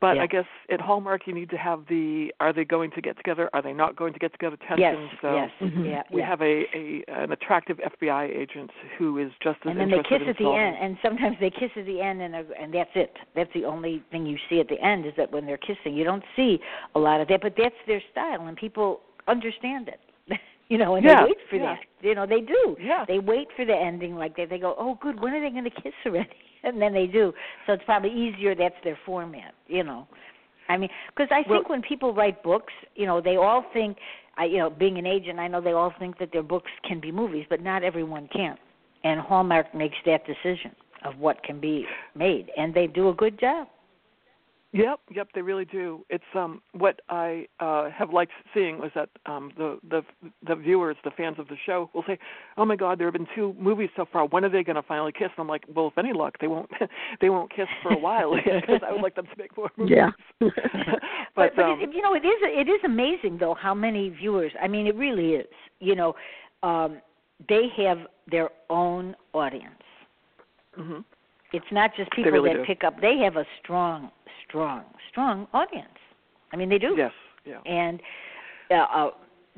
But 0.00 0.16
Yeah. 0.16 0.22
I 0.22 0.26
guess 0.26 0.46
at 0.70 0.80
Hallmark 0.80 1.26
you 1.26 1.32
need 1.32 1.50
to 1.50 1.56
have 1.56 1.86
the 1.86 2.34
are 2.40 2.52
they 2.52 2.64
going 2.64 2.90
to 2.92 3.00
get 3.00 3.16
together? 3.16 3.48
Are 3.52 3.62
they 3.62 3.72
not 3.72 3.94
going 3.94 4.12
to 4.14 4.18
get 4.18 4.32
together 4.32 4.56
Yes, 4.76 4.96
tension? 4.96 5.18
so 5.20 5.34
yes, 5.34 5.50
Mhm. 5.60 5.84
yeah. 5.88 6.02
we 6.10 6.20
yeah. 6.20 6.26
have 6.28 6.42
a, 6.42 6.66
a 6.76 7.04
an 7.08 7.30
attractive 7.32 7.78
FBI 7.78 8.24
agent 8.36 8.70
who 8.98 9.18
is 9.18 9.30
just 9.40 9.58
as 9.64 9.70
and 9.70 9.78
then 9.80 9.90
they 9.90 10.02
kiss 10.02 10.22
at 10.26 10.36
the 10.36 10.44
solving- 10.44 10.60
end, 10.60 10.76
and 10.80 10.98
sometimes 11.02 11.38
they 11.38 11.50
kiss 11.50 11.70
at 11.76 11.86
the 11.86 12.00
end, 12.00 12.20
and 12.20 12.34
and 12.34 12.74
that's 12.74 12.90
it. 12.96 13.16
That's 13.34 13.52
the 13.52 13.64
only 13.64 14.02
thing 14.10 14.26
you 14.26 14.38
see 14.48 14.58
at 14.60 14.68
the 14.68 14.80
end 14.80 15.06
is 15.06 15.14
that 15.16 15.30
when 15.30 15.46
they're 15.46 15.56
kissing, 15.56 15.94
you 15.94 16.04
don't 16.04 16.24
see 16.34 16.60
a 16.94 16.98
lot 16.98 17.20
of 17.20 17.28
that, 17.28 17.40
but 17.42 17.54
that's 17.56 17.76
their 17.86 18.00
style, 18.10 18.46
and 18.48 18.56
people 18.56 19.00
understand 19.28 19.86
it. 19.88 20.00
You 20.72 20.78
know, 20.78 20.94
and 20.94 21.04
Yeah, 21.04 21.20
they 21.20 21.26
wait 21.26 21.36
for 21.50 21.56
yeah. 21.56 21.62
that. 21.62 21.80
You 22.00 22.14
know, 22.14 22.26
they 22.26 22.40
do. 22.40 22.76
Yeah. 22.80 23.04
They 23.06 23.18
wait 23.18 23.48
for 23.54 23.66
the 23.66 23.74
ending 23.74 24.16
like 24.16 24.34
that. 24.36 24.48
They 24.48 24.58
go, 24.58 24.74
"Oh, 24.78 24.98
good. 25.02 25.20
When 25.20 25.34
are 25.34 25.40
they 25.42 25.50
going 25.50 25.64
to 25.64 25.82
kiss 25.82 25.92
already?" 26.06 26.30
And 26.64 26.80
then 26.80 26.94
they 26.94 27.06
do. 27.06 27.32
So 27.66 27.72
it's 27.72 27.82
probably 27.84 28.10
easier. 28.10 28.54
That's 28.54 28.74
their 28.84 28.98
format. 29.04 29.52
You 29.66 29.84
know. 29.84 30.06
I 30.68 30.78
mean, 30.78 30.88
because 31.14 31.28
I 31.30 31.46
think 31.46 31.68
when 31.68 31.82
people 31.82 32.14
write 32.14 32.42
books, 32.42 32.72
you 32.94 33.04
know, 33.04 33.20
they 33.20 33.36
all 33.36 33.64
think, 33.74 33.98
I, 34.38 34.44
you 34.44 34.58
know, 34.58 34.70
being 34.70 34.96
an 34.96 35.04
agent, 35.04 35.38
I 35.40 35.48
know 35.48 35.60
they 35.60 35.72
all 35.72 35.92
think 35.98 36.18
that 36.20 36.30
their 36.32 36.44
books 36.44 36.70
can 36.88 37.00
be 37.00 37.10
movies, 37.12 37.44
but 37.50 37.60
not 37.60 37.82
everyone 37.82 38.28
can. 38.32 38.56
And 39.04 39.20
Hallmark 39.20 39.74
makes 39.74 39.96
that 40.06 40.24
decision 40.24 40.70
of 41.04 41.18
what 41.18 41.42
can 41.42 41.60
be 41.60 41.84
made, 42.14 42.46
and 42.56 42.72
they 42.72 42.86
do 42.86 43.08
a 43.08 43.14
good 43.14 43.38
job. 43.40 43.66
Yep, 44.74 45.00
yep, 45.10 45.28
they 45.34 45.42
really 45.42 45.66
do. 45.66 46.02
It's 46.08 46.24
um 46.34 46.62
what 46.72 47.00
I 47.10 47.46
uh 47.60 47.90
have 47.90 48.10
liked 48.10 48.32
seeing 48.54 48.78
was 48.78 48.90
that 48.94 49.10
um 49.26 49.52
the 49.58 49.78
the 49.90 50.02
the 50.46 50.54
viewers, 50.54 50.96
the 51.04 51.10
fans 51.10 51.38
of 51.38 51.46
the 51.48 51.56
show 51.66 51.90
will 51.92 52.04
say, 52.06 52.18
"Oh 52.56 52.64
my 52.64 52.74
god, 52.76 52.98
there 52.98 53.06
have 53.06 53.12
been 53.12 53.26
two 53.34 53.54
movies 53.58 53.90
so 53.96 54.06
far. 54.10 54.24
When 54.26 54.46
are 54.46 54.48
they 54.48 54.64
going 54.64 54.76
to 54.76 54.82
finally 54.82 55.12
kiss?" 55.12 55.28
And 55.36 55.42
I'm 55.42 55.48
like, 55.48 55.64
"Well, 55.74 55.88
if 55.88 55.98
any 55.98 56.14
luck, 56.14 56.38
they 56.40 56.46
won't 56.46 56.70
they 57.20 57.28
won't 57.28 57.54
kiss 57.54 57.68
for 57.82 57.92
a 57.92 57.98
while 57.98 58.34
because 58.44 58.80
I 58.86 58.92
would 58.92 59.02
like 59.02 59.14
them 59.14 59.26
to 59.26 59.36
make 59.36 59.54
more 59.58 59.70
movies." 59.76 59.94
Yeah. 59.98 60.10
but, 60.40 60.50
but 61.36 61.56
but 61.56 61.62
um, 61.64 61.80
it, 61.82 61.90
you 61.94 62.00
know, 62.00 62.14
it 62.14 62.24
is 62.24 62.38
it 62.42 62.68
is 62.68 62.80
amazing 62.84 63.36
though 63.38 63.54
how 63.54 63.74
many 63.74 64.08
viewers. 64.08 64.52
I 64.62 64.68
mean, 64.68 64.86
it 64.86 64.94
really 64.96 65.32
is. 65.34 65.46
You 65.80 65.96
know, 65.96 66.14
um, 66.62 67.00
they 67.46 67.66
have 67.76 67.98
their 68.30 68.48
own 68.70 69.14
audience. 69.34 69.82
mhm. 70.78 71.04
It's 71.52 71.66
not 71.70 71.90
just 71.96 72.10
people 72.12 72.30
really 72.32 72.50
that 72.50 72.58
do. 72.60 72.64
pick 72.64 72.84
up. 72.84 73.00
They 73.00 73.18
have 73.18 73.36
a 73.36 73.44
strong, 73.62 74.10
strong, 74.48 74.84
strong 75.10 75.46
audience. 75.52 75.88
I 76.52 76.56
mean, 76.56 76.68
they 76.68 76.78
do. 76.78 76.94
Yes, 76.96 77.12
yeah. 77.44 77.60
and 77.66 78.00
uh, 78.70 78.74
uh 78.74 79.10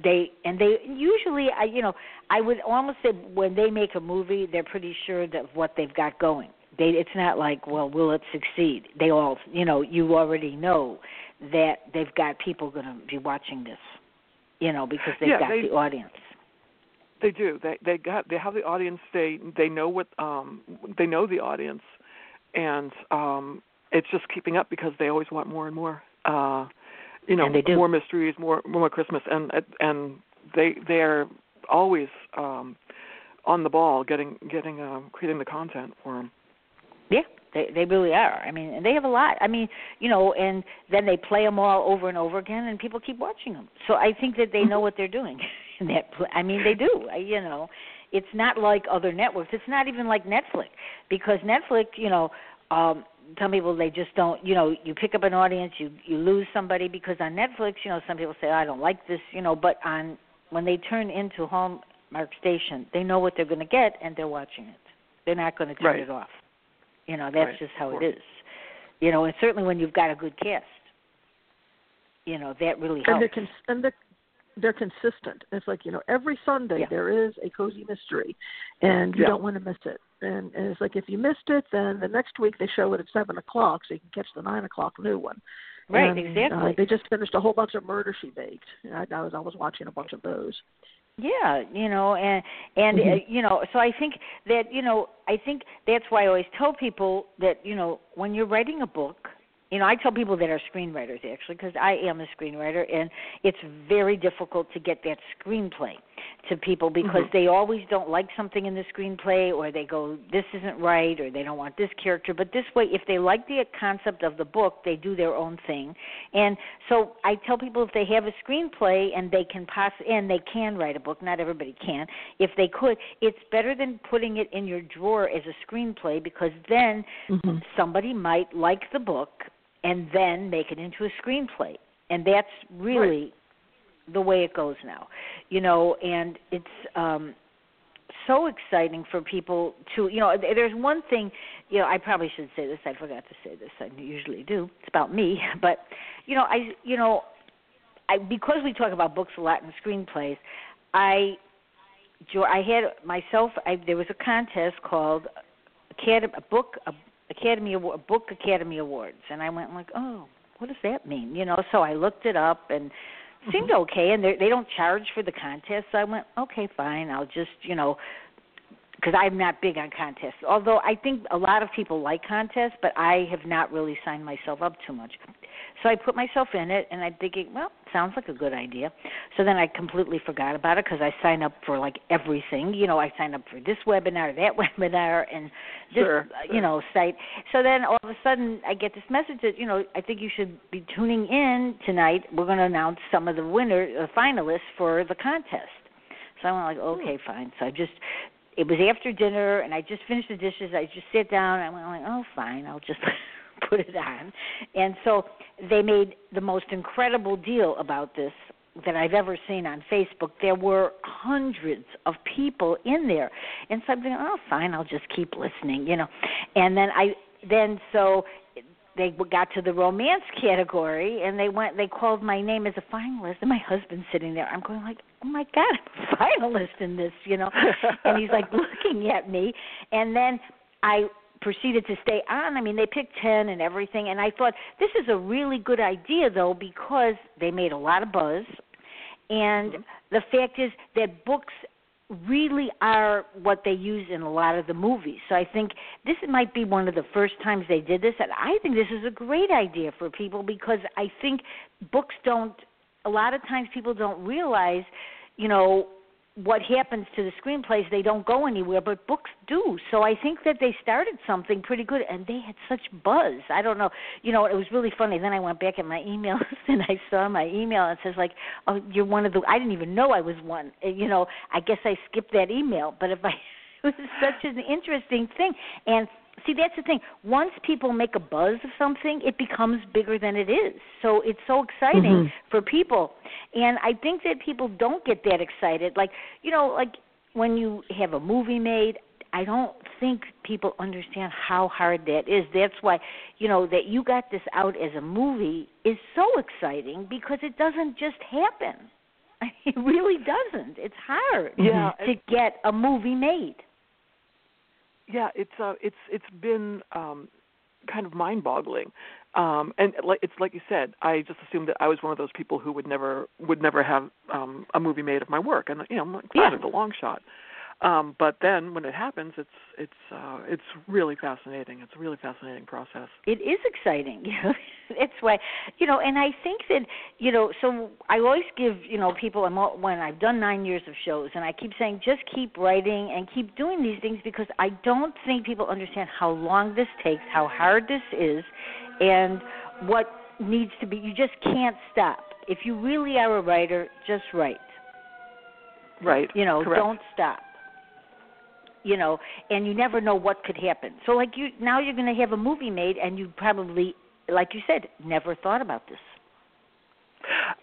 they 0.03 0.33
and 0.45 0.59
they 0.59 0.79
usually 0.87 1.49
I 1.57 1.65
you 1.65 1.83
know 1.83 1.93
I 2.31 2.41
would 2.41 2.59
almost 2.67 2.99
say 3.03 3.11
when 3.11 3.55
they 3.55 3.71
make 3.71 3.95
a 3.95 4.01
movie 4.01 4.47
they're 4.51 4.65
pretty 4.65 4.95
sure 5.07 5.27
that 5.29 5.55
what 5.55 5.75
they've 5.77 5.93
got 5.95 6.19
going. 6.19 6.51
They 6.79 6.91
it's 6.91 7.11
not 7.15 7.39
like 7.39 7.67
well 7.67 7.89
will 7.89 8.11
it 8.13 8.23
succeed? 8.33 8.89
They 8.99 9.11
all 9.11 9.39
you 9.53 9.65
know 9.65 9.83
you 9.83 10.17
already 10.17 10.57
know 10.57 10.99
that 11.53 11.75
they've 11.93 12.13
got 12.17 12.39
people 12.39 12.71
going 12.71 12.87
to 12.87 12.97
be 13.09 13.19
watching 13.19 13.63
this. 13.63 13.79
You 14.61 14.73
know 14.73 14.87
because 14.87 15.15
they've 15.21 15.29
Yeah, 15.29 15.39
got 15.41 15.51
they- 15.51 15.63
the 15.69 15.75
audience. 15.75 16.11
They 17.25 17.31
do. 17.31 17.59
They 17.63 17.79
they 17.83 17.97
got 17.97 18.29
they 18.29 18.37
have 18.37 18.53
the 18.53 18.63
audience. 18.65 19.01
They 19.15 19.39
they 19.57 19.71
know 19.71 19.89
what 19.89 20.09
um 20.19 20.61
they 20.99 21.07
know 21.07 21.27
the 21.27 21.41
audience, 21.41 21.81
and 22.55 22.93
um 23.11 23.63
it's 23.93 24.07
just 24.11 24.25
keeping 24.29 24.59
up 24.59 24.69
because 24.69 24.93
they 24.99 25.09
always 25.09 25.29
want 25.33 25.49
more 25.49 25.67
and 25.67 25.75
more. 25.75 26.03
Uh, 26.27 26.67
you 27.27 27.35
know, 27.35 27.47
And 27.47 27.55
they 27.55 27.63
do. 27.63 27.77
more 27.77 27.89
mysteries, 27.89 28.35
more 28.39 28.61
more 28.69 28.91
Christmas, 28.91 29.23
and 29.31 29.51
and 29.81 30.17
they 30.55 30.75
they 30.87 31.01
are 31.01 31.27
always 31.73 32.09
um 32.37 32.77
on 33.47 33.63
the 33.63 33.71
ball, 33.71 34.05
getting 34.05 34.37
getting 34.51 34.83
um 34.83 35.09
creating 35.11 35.39
the 35.39 35.47
content 35.47 35.95
for 36.03 36.17
them. 36.17 36.31
Yeah, 37.09 37.23
they 37.55 37.69
they 37.75 37.87
really 37.87 38.13
are. 38.13 38.43
I 38.47 38.51
mean, 38.51 38.75
and 38.75 38.85
they 38.85 38.93
have 38.93 39.05
a 39.05 39.09
lot. 39.09 39.39
I 39.41 39.47
mean, 39.47 39.67
you 39.99 40.11
know, 40.11 40.35
and 40.35 40.63
then 40.91 41.07
they 41.07 41.17
play 41.17 41.43
them 41.43 41.59
all 41.59 41.91
over 41.91 42.11
and 42.11 42.19
over 42.19 42.37
again, 42.37 42.65
and 42.65 42.79
people 42.79 43.01
keep 43.01 43.19
watching 43.19 43.55
them. 43.55 43.71
So 43.89 43.95
I 43.95 44.13
think 44.21 44.37
that 44.37 44.53
they 44.53 44.65
know 44.65 44.81
what 44.81 44.93
they're 44.99 45.09
doing. 45.09 45.39
in 45.81 45.87
that, 45.89 46.13
pl- 46.17 46.27
I 46.33 46.43
mean, 46.43 46.63
they 46.65 46.75
do. 46.75 47.09
You 47.19 47.41
know, 47.41 47.69
it's 48.13 48.27
not 48.35 48.59
like 48.59 48.85
other 48.91 49.13
networks. 49.13 49.51
It's 49.53 49.63
not 49.69 49.89
even 49.89 50.07
like 50.07 50.25
Netflix 50.25 50.69
because 51.11 51.39
Netflix, 51.41 51.87
you 51.97 52.11
know, 52.11 52.31
um, 52.71 53.05
some 53.39 53.51
people 53.51 53.77
they 53.77 53.91
just 53.91 54.15
don't 54.17 54.45
you 54.45 54.55
know 54.55 54.75
you 54.85 54.95
pick 54.95 55.15
up 55.15 55.23
an 55.23 55.35
audience 55.35 55.73
you 55.79 55.91
you 56.05 56.17
lose 56.17 56.47
somebody 56.53 56.89
because 56.89 57.17
on 57.21 57.33
netflix 57.33 57.75
you 57.85 57.91
know 57.91 58.01
some 58.07 58.17
people 58.17 58.35
say 58.41 58.49
oh, 58.49 58.53
i 58.53 58.65
don't 58.65 58.81
like 58.81 59.07
this 59.07 59.21
you 59.33 59.41
know 59.41 59.57
but 59.57 59.79
on 59.85 60.19
when 60.51 60.65
they 60.65 60.77
turn 60.77 61.11
into 61.11 61.47
hallmark 61.47 62.29
station 62.39 62.87
they 62.93 63.03
know 63.03 63.19
what 63.19 63.33
they're 63.37 63.47
going 63.47 63.59
to 63.59 63.65
get 63.65 63.97
and 64.03 64.15
they're 64.17 64.29
watching 64.29 64.65
it 64.67 64.81
they're 65.25 65.35
not 65.35 65.57
going 65.57 65.69
to 65.69 65.75
turn 65.77 65.97
right. 65.97 66.01
it 66.01 66.11
off 66.11 66.29
you 67.07 67.17
know 67.17 67.31
that's 67.33 67.49
right. 67.49 67.59
just 67.59 67.73
how 67.79 67.97
it 67.97 68.05
is 68.05 68.23
you 69.01 69.11
know 69.11 69.25
and 69.25 69.35
certainly 69.41 69.67
when 69.67 69.81
you've 69.81 69.95
got 69.95 70.11
a 70.11 70.15
good 70.15 70.39
cast 70.39 70.65
you 72.27 72.39
know 72.39 72.55
that 72.61 72.79
really 72.79 73.03
helps 73.05 73.11
and 73.11 73.23
they're, 73.23 73.29
cons- 73.29 73.49
and 73.69 73.85
they're 73.85 73.95
they're 74.57 74.73
consistent. 74.73 75.45
It's 75.53 75.67
like 75.67 75.85
you 75.85 75.93
know 75.93 76.01
every 76.09 76.39
Sunday 76.45 76.81
yeah. 76.81 76.87
there 76.91 77.27
is 77.27 77.35
a 77.45 77.51
cozy 77.51 77.85
mystery, 77.89 78.37
and 78.83 79.15
you 79.15 79.23
yeah. 79.23 79.29
don't 79.29 79.43
want 79.43 79.55
to 79.55 79.61
miss 79.61 79.77
it. 79.85 80.01
And, 80.23 80.55
and 80.55 80.67
it's 80.67 80.81
like 80.81 80.97
if 80.97 81.05
you 81.09 81.19
missed 81.19 81.49
it, 81.49 81.65
then 81.73 82.01
the 82.01 82.09
next 82.09 82.39
week 82.39 82.55
they 82.59 82.69
show 82.75 82.93
it 82.95 83.01
at 83.01 83.07
seven 83.13 83.39
o'clock, 83.39 83.83
so 83.87 83.95
you 83.95 84.01
can 84.01 84.11
catch 84.15 84.29
the 84.35 84.43
nine 84.43 84.65
o'clock 84.65 84.95
new 84.99 85.19
one. 85.19 85.41
Right, 85.89 86.09
and, 86.09 86.19
exactly. 86.19 86.71
Uh, 86.71 86.75
they 86.77 86.87
just 86.87 87.09
finished 87.11 87.35
a 87.35 87.41
whole 87.41 87.53
bunch 87.53 87.75
of 87.75 87.85
Murder 87.85 88.17
She 88.21 88.31
Baked. 88.31 88.65
I, 88.93 89.07
I 89.11 89.21
was 89.21 89.33
I 89.35 89.41
was 89.41 89.55
watching 89.59 89.87
a 89.87 89.93
bunch 89.93 90.13
of 90.13 90.23
those. 90.23 90.55
Yeah, 91.17 91.63
you 91.73 91.89
know, 91.89 92.17
and 92.17 92.43
and 92.77 92.99
mm-hmm. 92.99 93.11
uh, 93.11 93.17
you 93.29 93.43
know, 93.43 93.63
so 93.73 93.79
I 93.79 93.93
think 93.99 94.15
that 94.47 94.73
you 94.73 94.83
know, 94.83 95.11
I 95.29 95.37
think 95.45 95.63
that's 95.87 96.05
why 96.09 96.25
I 96.25 96.27
always 96.27 96.47
tell 96.59 96.73
people 96.73 97.27
that 97.39 97.65
you 97.65 97.77
know, 97.77 98.01
when 98.15 98.35
you're 98.35 98.47
writing 98.47 98.83
a 98.83 98.87
book, 98.87 99.29
you 99.75 99.81
know, 99.81 99.87
I 99.87 99.97
tell 99.97 100.13
people 100.13 100.37
that 100.37 100.49
are 100.51 100.61
screenwriters 100.73 101.19
actually 101.29 101.57
because 101.57 101.73
I 101.81 101.95
am 102.05 102.21
a 102.21 102.27
screenwriter, 102.41 102.85
and 102.95 103.11
it's 103.43 103.59
very 103.89 104.17
difficult 104.17 104.73
to 104.73 104.79
get 104.79 105.03
that 105.03 105.19
screenplay 105.37 105.95
to 106.49 106.57
people 106.57 106.91
because 106.91 107.23
mm-hmm. 107.23 107.37
they 107.37 107.49
always 107.49 107.81
don't 107.91 108.09
like 108.09 108.29
something 108.37 108.67
in 108.67 108.77
the 108.77 108.85
screenplay, 108.97 109.53
or 109.53 109.73
they 109.73 109.85
go, 109.85 110.17
"This 110.31 110.45
isn't 110.55 110.79
right," 110.79 111.19
or 111.19 111.29
they 111.29 111.43
don't 111.43 111.59
want 111.59 111.77
this 111.77 111.91
character. 112.01 112.33
But 112.33 112.53
this 112.53 112.65
way, 112.77 112.85
if 112.85 113.03
they 113.09 113.19
like 113.19 113.49
the 113.49 113.65
concept 113.81 114.23
of 114.23 114.37
the 114.37 114.45
book, 114.45 114.85
they 114.85 114.95
do 114.95 115.17
their 115.17 115.35
own 115.35 115.59
thing. 115.67 115.93
And 116.35 116.57
so 116.89 117.17
I 117.25 117.35
tell 117.45 117.59
people 117.59 117.83
if 117.83 117.91
they 117.93 118.05
have 118.15 118.27
a 118.27 118.35
screenplay 118.47 119.11
and 119.17 119.29
they 119.29 119.43
can 119.43 119.67
pass, 119.67 119.93
and 120.09 120.31
they 120.31 120.41
can 120.53 120.77
write 120.77 120.95
a 120.95 121.01
book. 121.01 121.21
Not 121.21 121.41
everybody 121.41 121.75
can. 121.85 122.07
If 122.39 122.53
they 122.57 122.69
could, 122.69 122.97
it's 123.21 123.39
better 123.51 123.75
than 123.75 123.99
putting 124.09 124.37
it 124.37 124.49
in 124.53 124.69
your 124.69 124.83
drawer 124.83 125.29
as 125.29 125.43
a 125.47 125.55
screenplay 125.67 126.23
because 126.23 126.53
then 126.69 127.05
mm-hmm. 127.29 127.59
somebody 127.77 128.15
might 128.15 128.55
like 128.55 128.83
the 128.93 129.01
book 129.01 129.31
and 129.85 130.09
then 130.13 130.51
make 130.51 130.73
it 130.73 130.79
into 130.79 131.05
a 131.05 131.11
screenplay. 131.23 131.77
And 132.11 132.27
that's 132.27 132.49
really 132.73 133.07
right. 133.21 133.33
the 134.13 134.21
way 134.21 134.43
it 134.45 134.55
goes 134.55 134.77
now. 134.85 135.09
You 135.51 135.61
know, 135.61 135.95
and 136.03 136.39
it's 136.51 136.65
um 136.97 137.35
so 138.27 138.47
exciting 138.47 139.05
for 139.11 139.21
people 139.21 139.75
to, 139.95 140.09
you 140.09 140.21
know, 140.21 140.35
there's 140.41 140.73
one 140.75 141.03
thing, 141.11 141.31
you 141.69 141.79
know, 141.79 141.87
I 141.87 141.99
probably 141.99 142.31
should 142.37 142.49
say 142.57 142.67
this. 142.67 142.79
I 142.87 142.95
forgot 142.95 143.25
to 143.29 143.35
say 143.45 143.57
this. 143.57 143.71
I 143.81 143.91
usually 144.01 144.43
do. 144.43 144.71
It's 144.81 144.89
about 144.89 145.15
me, 145.15 145.39
but 145.61 145.81
you 146.27 146.35
know, 146.35 146.45
I 146.45 146.71
you 146.83 146.97
know, 146.97 147.23
I 148.09 148.19
because 148.19 148.59
we 148.65 148.73
talk 148.73 148.93
about 148.93 149.15
books 149.15 149.33
a 149.39 149.41
lot 149.41 149.63
and 149.63 149.73
screenplays, 149.85 150.39
I 150.93 151.37
I 152.35 152.63
had 152.63 153.05
myself 153.05 153.51
I 153.67 153.77
there 153.87 153.97
was 153.97 154.07
a 154.11 154.25
contest 154.25 154.77
called 154.83 155.27
Academy 155.91 156.33
a 156.37 156.41
book 156.41 156.77
a 156.87 156.93
Academy 157.31 157.75
Award, 157.75 158.07
Book 158.07 158.29
Academy 158.31 158.79
Awards, 158.79 159.19
and 159.31 159.43
I 159.43 159.51
went 159.51 159.73
like, 159.75 159.89
oh, 159.95 160.27
what 160.59 160.69
does 160.69 160.77
that 160.83 161.07
mean? 161.07 161.35
You 161.35 161.45
know, 161.45 161.63
so 161.73 161.83
I 161.83 161.95
looked 161.95 162.27
it 162.27 162.37
up 162.37 162.71
and 162.71 162.91
seemed 163.53 163.71
mm-hmm. 163.71 163.83
okay, 163.83 164.11
and 164.13 164.23
they 164.23 164.37
they 164.39 164.49
don't 164.49 164.67
charge 164.77 165.03
for 165.15 165.23
the 165.23 165.33
contest. 165.33 165.87
So 165.93 165.99
I 165.99 166.05
went, 166.05 166.27
okay, 166.39 166.69
fine, 166.77 167.11
I'll 167.11 167.27
just 167.27 167.51
you 167.63 167.75
know, 167.75 167.97
because 169.05 169.19
I'm 169.21 169.37
not 169.37 169.61
big 169.61 169.77
on 169.77 169.91
contests. 169.97 170.43
Although 170.49 170.79
I 170.79 170.95
think 170.95 171.25
a 171.31 171.37
lot 171.37 171.63
of 171.63 171.69
people 171.77 172.01
like 172.01 172.23
contests, 172.27 172.75
but 172.81 172.93
I 172.97 173.27
have 173.31 173.45
not 173.45 173.71
really 173.71 173.99
signed 174.05 174.25
myself 174.25 174.63
up 174.63 174.77
too 174.87 174.95
much. 174.95 175.13
So 175.83 175.91
I 175.91 175.97
put 175.97 176.17
myself 176.17 176.49
in 176.55 176.71
it, 176.71 176.89
and 176.91 177.03
I'm 177.03 177.15
thinking, 177.21 177.53
well, 177.53 177.71
sounds 177.93 178.15
like 178.17 178.29
a 178.29 178.33
good 178.33 178.55
idea. 178.55 178.91
So 179.37 179.45
then 179.45 179.57
I 179.57 179.67
completely 179.67 180.21
forgot 180.25 180.55
about 180.55 180.79
it 180.79 180.87
because 180.87 181.01
I 181.03 181.15
signed 181.23 181.45
up 181.45 181.53
for 181.67 181.79
like 181.79 181.99
everything. 182.09 182.73
You 182.73 182.87
know, 182.87 182.99
I 182.99 183.13
signed 183.19 183.35
up 183.35 183.43
for 183.51 183.61
this 183.61 183.77
webinar, 183.87 184.35
that 184.37 184.53
webinar, 184.79 185.25
and 185.33 185.47
this, 185.95 186.03
sure, 186.03 186.21
uh, 186.21 186.47
sure. 186.47 186.55
you 186.55 186.63
know, 186.63 186.81
site. 186.95 187.17
So 187.53 187.63
then 187.63 187.85
all 187.85 187.99
of 188.03 188.09
a 188.09 188.17
sudden 188.23 188.61
I 188.67 188.73
get 188.73 188.95
this 188.95 189.05
message 189.11 189.41
that 189.43 189.59
you 189.59 189.67
know 189.67 189.85
I 189.95 190.01
think 190.01 190.23
you 190.23 190.31
should 190.35 190.59
be 190.71 190.87
tuning 190.97 191.27
in 191.27 191.75
tonight. 191.85 192.23
We're 192.33 192.47
going 192.47 192.59
to 192.59 192.65
announce 192.65 192.99
some 193.13 193.29
of 193.29 193.37
the 193.37 193.47
winner, 193.47 193.87
the 193.87 194.09
finalists 194.17 194.61
for 194.79 195.05
the 195.05 195.15
contest. 195.15 195.69
So 196.41 196.49
I 196.49 196.53
went 196.53 196.79
like, 196.79 196.87
okay, 196.87 197.19
fine. 197.27 197.53
So 197.59 197.67
I 197.67 197.71
just 197.71 197.93
it 198.57 198.67
was 198.67 198.79
after 198.95 199.13
dinner 199.13 199.61
and 199.61 199.75
I 199.75 199.81
just 199.81 200.03
finished 200.09 200.29
the 200.29 200.37
dishes. 200.37 200.73
I 200.75 200.85
just 200.87 201.07
sat 201.13 201.31
down 201.31 201.61
and 201.61 201.65
I 201.65 201.71
went 201.71 201.87
like, 201.87 202.03
oh, 202.07 202.25
fine, 202.35 202.67
I'll 202.67 202.81
just 202.81 203.01
put 203.69 203.81
it 203.81 203.97
on. 203.97 204.33
And 204.75 204.95
so 205.05 205.25
they 205.71 205.83
made 205.83 206.15
the 206.33 206.41
most 206.41 206.67
incredible 206.71 207.37
deal 207.37 207.77
about 207.79 208.15
this 208.15 208.33
that 208.85 208.97
I've 208.97 209.13
ever 209.13 209.39
seen 209.47 209.67
on 209.67 209.85
Facebook. 209.91 210.31
There 210.43 210.55
were 210.55 210.93
hundreds 211.05 211.85
of 212.07 212.15
people 212.37 212.77
in 212.85 213.07
there, 213.07 213.31
and 213.71 213.81
so 213.87 213.93
I'm 213.93 213.99
thinking, 214.03 214.19
oh, 214.19 214.37
fine, 214.51 214.75
I'll 214.75 214.83
just 214.83 215.05
keep 215.15 215.35
listening, 215.37 215.87
you 215.87 215.97
know. 215.97 216.09
And 216.57 216.77
then 216.77 216.89
I 216.95 217.13
then 217.49 217.79
so 217.93 218.25
they 218.97 219.15
got 219.31 219.49
to 219.55 219.63
the 219.63 219.73
romance 219.73 220.23
category 220.41 221.23
and 221.23 221.39
they 221.39 221.49
went 221.49 221.77
they 221.77 221.87
called 221.87 222.23
my 222.23 222.41
name 222.41 222.67
as 222.67 222.75
a 222.77 222.95
finalist 222.95 223.37
and 223.41 223.49
my 223.49 223.59
husband's 223.67 224.07
sitting 224.13 224.35
there. 224.35 224.47
I'm 224.47 224.61
going 224.61 224.83
like 224.83 224.99
oh 225.25 225.29
my 225.29 225.45
god 225.55 225.65
i'm 225.97 226.05
a 226.05 226.49
finalist 226.49 226.81
in 226.81 226.97
this 226.97 227.13
you 227.25 227.37
know? 227.37 227.51
And 228.05 228.21
he's 228.21 228.31
like 228.31 228.47
looking 228.53 229.11
at 229.11 229.31
me. 229.31 229.53
And 229.93 230.15
then 230.15 230.41
i 230.83 231.05
proceeded 231.41 231.87
to 231.87 231.95
stay 232.03 232.23
on. 232.31 232.57
I 232.57 232.61
mean 232.61 232.77
they 232.77 232.87
picked 232.87 233.15
10 233.21 233.49
and 233.49 233.61
everything 233.61 234.09
and 234.09 234.21
i 234.21 234.31
thought 234.31 234.55
this 234.79 234.91
is 235.01 235.09
a 235.09 235.17
really 235.17 235.59
good 235.59 235.81
idea 235.81 236.31
though 236.31 236.55
because 236.55 237.15
they 237.41 237.51
made 237.51 237.73
a 237.73 237.79
lot 237.79 238.03
of 238.03 238.13
buzz. 238.13 238.45
And 239.31 239.73
mm-hmm. 239.73 239.83
the 240.11 240.21
fact 240.31 240.59
is 240.59 240.71
that 240.97 241.25
books 241.25 241.53
really 242.27 242.71
are 242.81 243.25
what 243.43 243.63
they 243.65 243.73
use 243.73 244.07
in 244.11 244.23
a 244.23 244.31
lot 244.31 244.59
of 244.59 244.67
the 244.67 244.75
movies. 244.75 245.19
So 245.29 245.35
I 245.35 245.49
think 245.51 245.73
this 246.05 246.17
might 246.29 246.53
be 246.53 246.65
one 246.65 246.87
of 246.87 246.95
the 246.95 247.05
first 247.15 247.35
times 247.43 247.65
they 247.69 247.81
did 247.81 248.03
this 248.03 248.15
and 248.19 248.31
I 248.33 248.59
think 248.63 248.75
this 248.75 248.87
is 248.91 249.05
a 249.07 249.11
great 249.11 249.51
idea 249.51 249.93
for 249.99 250.11
people 250.11 250.43
because 250.43 250.81
I 250.97 251.11
think 251.23 251.41
books 251.93 252.15
don't 252.25 252.55
a 253.07 253.11
lot 253.11 253.35
of 253.35 253.43
times 253.43 253.69
people 253.73 253.95
don't 253.95 254.25
realize, 254.25 254.83
you 255.37 255.49
know, 255.49 255.89
what 256.37 256.61
happens 256.63 257.07
to 257.15 257.23
the 257.23 257.31
screenplays 257.41 257.89
they 257.91 258.03
don't 258.03 258.27
go 258.27 258.47
anywhere 258.47 258.81
but 258.81 259.07
books 259.07 259.31
do. 259.47 259.79
So 259.91 260.03
i 260.03 260.15
think 260.21 260.41
that 260.45 260.57
they 260.61 260.75
started 260.83 261.15
something 261.27 261.63
pretty 261.63 261.85
good 261.85 262.03
and 262.11 262.27
they 262.27 262.41
had 262.45 262.57
such 262.69 262.81
buzz. 263.05 263.41
I 263.51 263.63
don't 263.63 263.79
know. 263.79 263.91
You 264.23 264.33
know 264.33 264.47
it 264.47 264.55
was 264.55 264.67
really 264.73 264.93
funny. 264.99 265.19
Then 265.19 265.33
i 265.33 265.39
went 265.39 265.61
back 265.61 265.79
at 265.79 265.85
my 265.85 266.01
emails 266.01 266.45
and 266.69 266.83
i 266.83 267.01
saw 267.11 267.29
my 267.29 267.47
email 267.47 267.85
and 267.85 267.99
it 267.99 268.03
says 268.03 268.15
like 268.17 268.33
oh 268.67 268.81
you're 268.91 269.05
one 269.05 269.27
of 269.27 269.33
the 269.33 269.43
i 269.49 269.59
didn't 269.59 269.73
even 269.73 269.95
know 269.95 270.11
i 270.11 270.21
was 270.21 270.37
one. 270.43 270.73
Uh, 270.85 270.89
you 270.89 271.09
know 271.09 271.27
i 271.53 271.61
guess 271.61 271.79
i 271.85 271.95
skipped 272.11 272.33
that 272.33 272.51
email 272.51 272.95
but 272.99 273.11
if 273.11 273.19
i 273.25 273.31
it 273.85 273.95
was 273.99 274.09
such 274.21 274.45
an 274.45 274.59
interesting 274.59 275.29
thing. 275.37 275.53
And 275.87 276.09
see 276.47 276.55
that's 276.55 276.75
the 276.77 276.83
thing. 276.83 277.01
Once 277.23 277.51
people 277.63 277.93
make 277.93 278.15
a 278.15 278.21
buzz 278.21 278.57
of 278.65 278.71
something 278.79 279.21
it 279.25 279.37
becomes 279.39 279.79
bigger 279.93 280.19
than 280.19 280.37
it 280.37 280.51
is. 280.51 280.75
So 281.03 281.21
it's 281.23 281.39
so 281.47 281.63
exciting 281.65 282.03
Mhm. 282.25 282.33
for 282.51 282.61
people. 282.63 283.15
And 283.55 283.79
i 283.83 283.93
think 283.95 284.23
that 284.25 284.41
people 284.41 284.69
don't 284.69 285.05
get 285.05 285.23
that 285.25 285.41
excited. 285.41 285.97
Like 285.97 286.11
you 286.43 286.51
know 286.51 286.69
like 286.69 286.95
when 287.35 287.57
you 287.57 287.83
have 287.99 288.13
a 288.15 288.21
movie 288.21 288.59
made 288.61 288.99
i 289.33 289.43
don't 289.45 289.75
think 290.01 290.23
people 290.45 290.75
understand 290.79 291.33
how 291.33 291.69
hard 291.69 292.01
that 292.07 292.29
is. 292.29 292.45
That's 292.55 292.75
why 292.83 292.99
you 293.39 293.49
know 293.49 293.67
that 293.67 293.85
you 293.87 294.03
got 294.05 294.31
this 294.31 294.43
out 294.53 294.75
as 294.77 294.93
a 294.97 295.01
movie 295.01 295.69
is 295.85 295.97
so 296.15 296.27
exciting 296.39 297.07
because 297.09 297.39
it 297.43 297.57
doesn't 297.57 297.97
just 297.99 298.21
happen. 298.31 298.77
It 299.67 299.77
really 299.77 300.19
doesn't. 300.35 300.79
It's 300.79 300.95
hard 301.07 301.53
Yeah, 301.59 301.93
to 302.07 302.15
get 302.29 302.57
a 302.65 302.73
movie 302.73 303.15
made 303.15 303.57
yeah 305.13 305.29
it's 305.35 305.51
uh 305.59 305.75
it's 305.83 305.97
it's 306.11 306.25
been 306.41 306.83
um 306.93 307.29
kind 307.93 308.07
of 308.07 308.15
mind 308.15 308.43
boggling 308.43 308.91
um 309.35 309.73
and 309.79 309.93
like 310.03 310.19
it's 310.23 310.33
like 310.41 310.55
you 310.55 310.61
said 310.69 310.95
i 311.03 311.21
just 311.27 311.39
assumed 311.49 311.69
that 311.69 311.77
i 311.81 311.89
was 311.89 311.99
one 312.01 312.13
of 312.13 312.19
those 312.19 312.31
people 312.35 312.59
who 312.59 312.73
would 312.73 312.87
never 312.87 313.29
would 313.41 313.61
never 313.61 313.83
have 313.83 314.09
um 314.33 314.67
a 314.75 314.81
movie 314.81 315.03
made 315.03 315.21
of 315.23 315.29
my 315.29 315.39
work. 315.39 315.69
And 315.69 315.83
you 315.91 315.97
know 315.97 316.03
i'm 316.03 316.13
like 316.15 316.25
Yeah. 316.35 316.51
a 316.63 316.67
long 316.69 316.93
shot 316.99 317.23
um 317.81 318.15
but 318.19 318.37
then 318.41 318.75
when 318.75 318.85
it 318.85 318.95
happens 318.95 319.33
it's 319.37 319.49
it's 319.79 319.93
uh 320.13 320.39
it's 320.47 320.63
really 320.87 321.17
fascinating. 321.21 321.81
It's 321.81 321.93
a 321.97 321.99
really 321.99 322.19
fascinating 322.21 322.67
process. 322.67 323.09
It 323.27 323.41
is 323.41 323.59
exciting 323.65 324.23
you 324.25 324.33
know 324.43 324.53
that's 324.99 325.13
why 325.21 325.39
you 325.79 325.87
know 325.87 326.01
and 326.01 326.19
i 326.19 326.29
think 326.43 326.61
that 326.69 326.81
you 327.19 327.33
know 327.33 327.51
so 327.61 327.91
i 328.09 328.19
always 328.19 328.45
give 328.57 328.77
you 328.89 328.99
know 328.99 329.15
people 329.19 329.45
I'm 329.45 329.57
all, 329.57 329.79
when 329.79 329.99
i've 329.99 330.21
done 330.21 330.39
nine 330.39 330.65
years 330.65 330.83
of 330.87 330.95
shows 331.05 331.31
and 331.35 331.45
i 331.45 331.53
keep 331.53 331.73
saying 331.79 332.01
just 332.05 332.21
keep 332.35 332.57
writing 332.57 333.13
and 333.15 333.29
keep 333.35 333.57
doing 333.57 333.83
these 333.83 333.99
things 334.03 334.19
because 334.25 334.47
i 334.59 334.69
don't 334.85 335.15
think 335.25 335.47
people 335.47 335.67
understand 335.67 336.09
how 336.19 336.31
long 336.31 336.75
this 336.75 336.89
takes 337.03 337.23
how 337.33 337.49
hard 337.49 337.85
this 337.89 338.03
is 338.19 338.45
and 339.01 339.41
what 339.89 340.07
needs 340.41 340.73
to 340.81 340.87
be 340.87 340.97
you 340.97 341.15
just 341.15 341.33
can't 341.43 341.77
stop. 341.93 342.19
If 342.49 342.59
you 342.65 342.79
really 342.79 343.17
are 343.17 343.39
a 343.39 343.43
writer 343.43 343.89
just 344.07 344.25
write. 344.33 344.57
Right. 346.03 346.29
You 346.35 346.45
know 346.45 346.63
correct. 346.63 346.81
don't 346.81 347.01
stop 347.15 347.41
you 348.85 348.97
know, 348.97 349.19
and 349.51 349.67
you 349.67 349.75
never 349.75 350.01
know 350.01 350.15
what 350.15 350.45
could 350.45 350.57
happen. 350.57 350.93
So 351.07 351.13
like 351.13 351.33
you 351.37 351.49
now 351.61 351.81
you're 351.81 351.95
going 351.95 352.13
to 352.15 352.21
have 352.21 352.33
a 352.33 352.37
movie 352.37 352.71
made 352.71 352.97
and 352.97 353.19
you 353.19 353.33
probably 353.37 353.95
like 354.29 354.55
you 354.55 354.61
said 354.67 354.89
never 355.05 355.35
thought 355.35 355.61
about 355.61 355.89
this. 355.89 355.99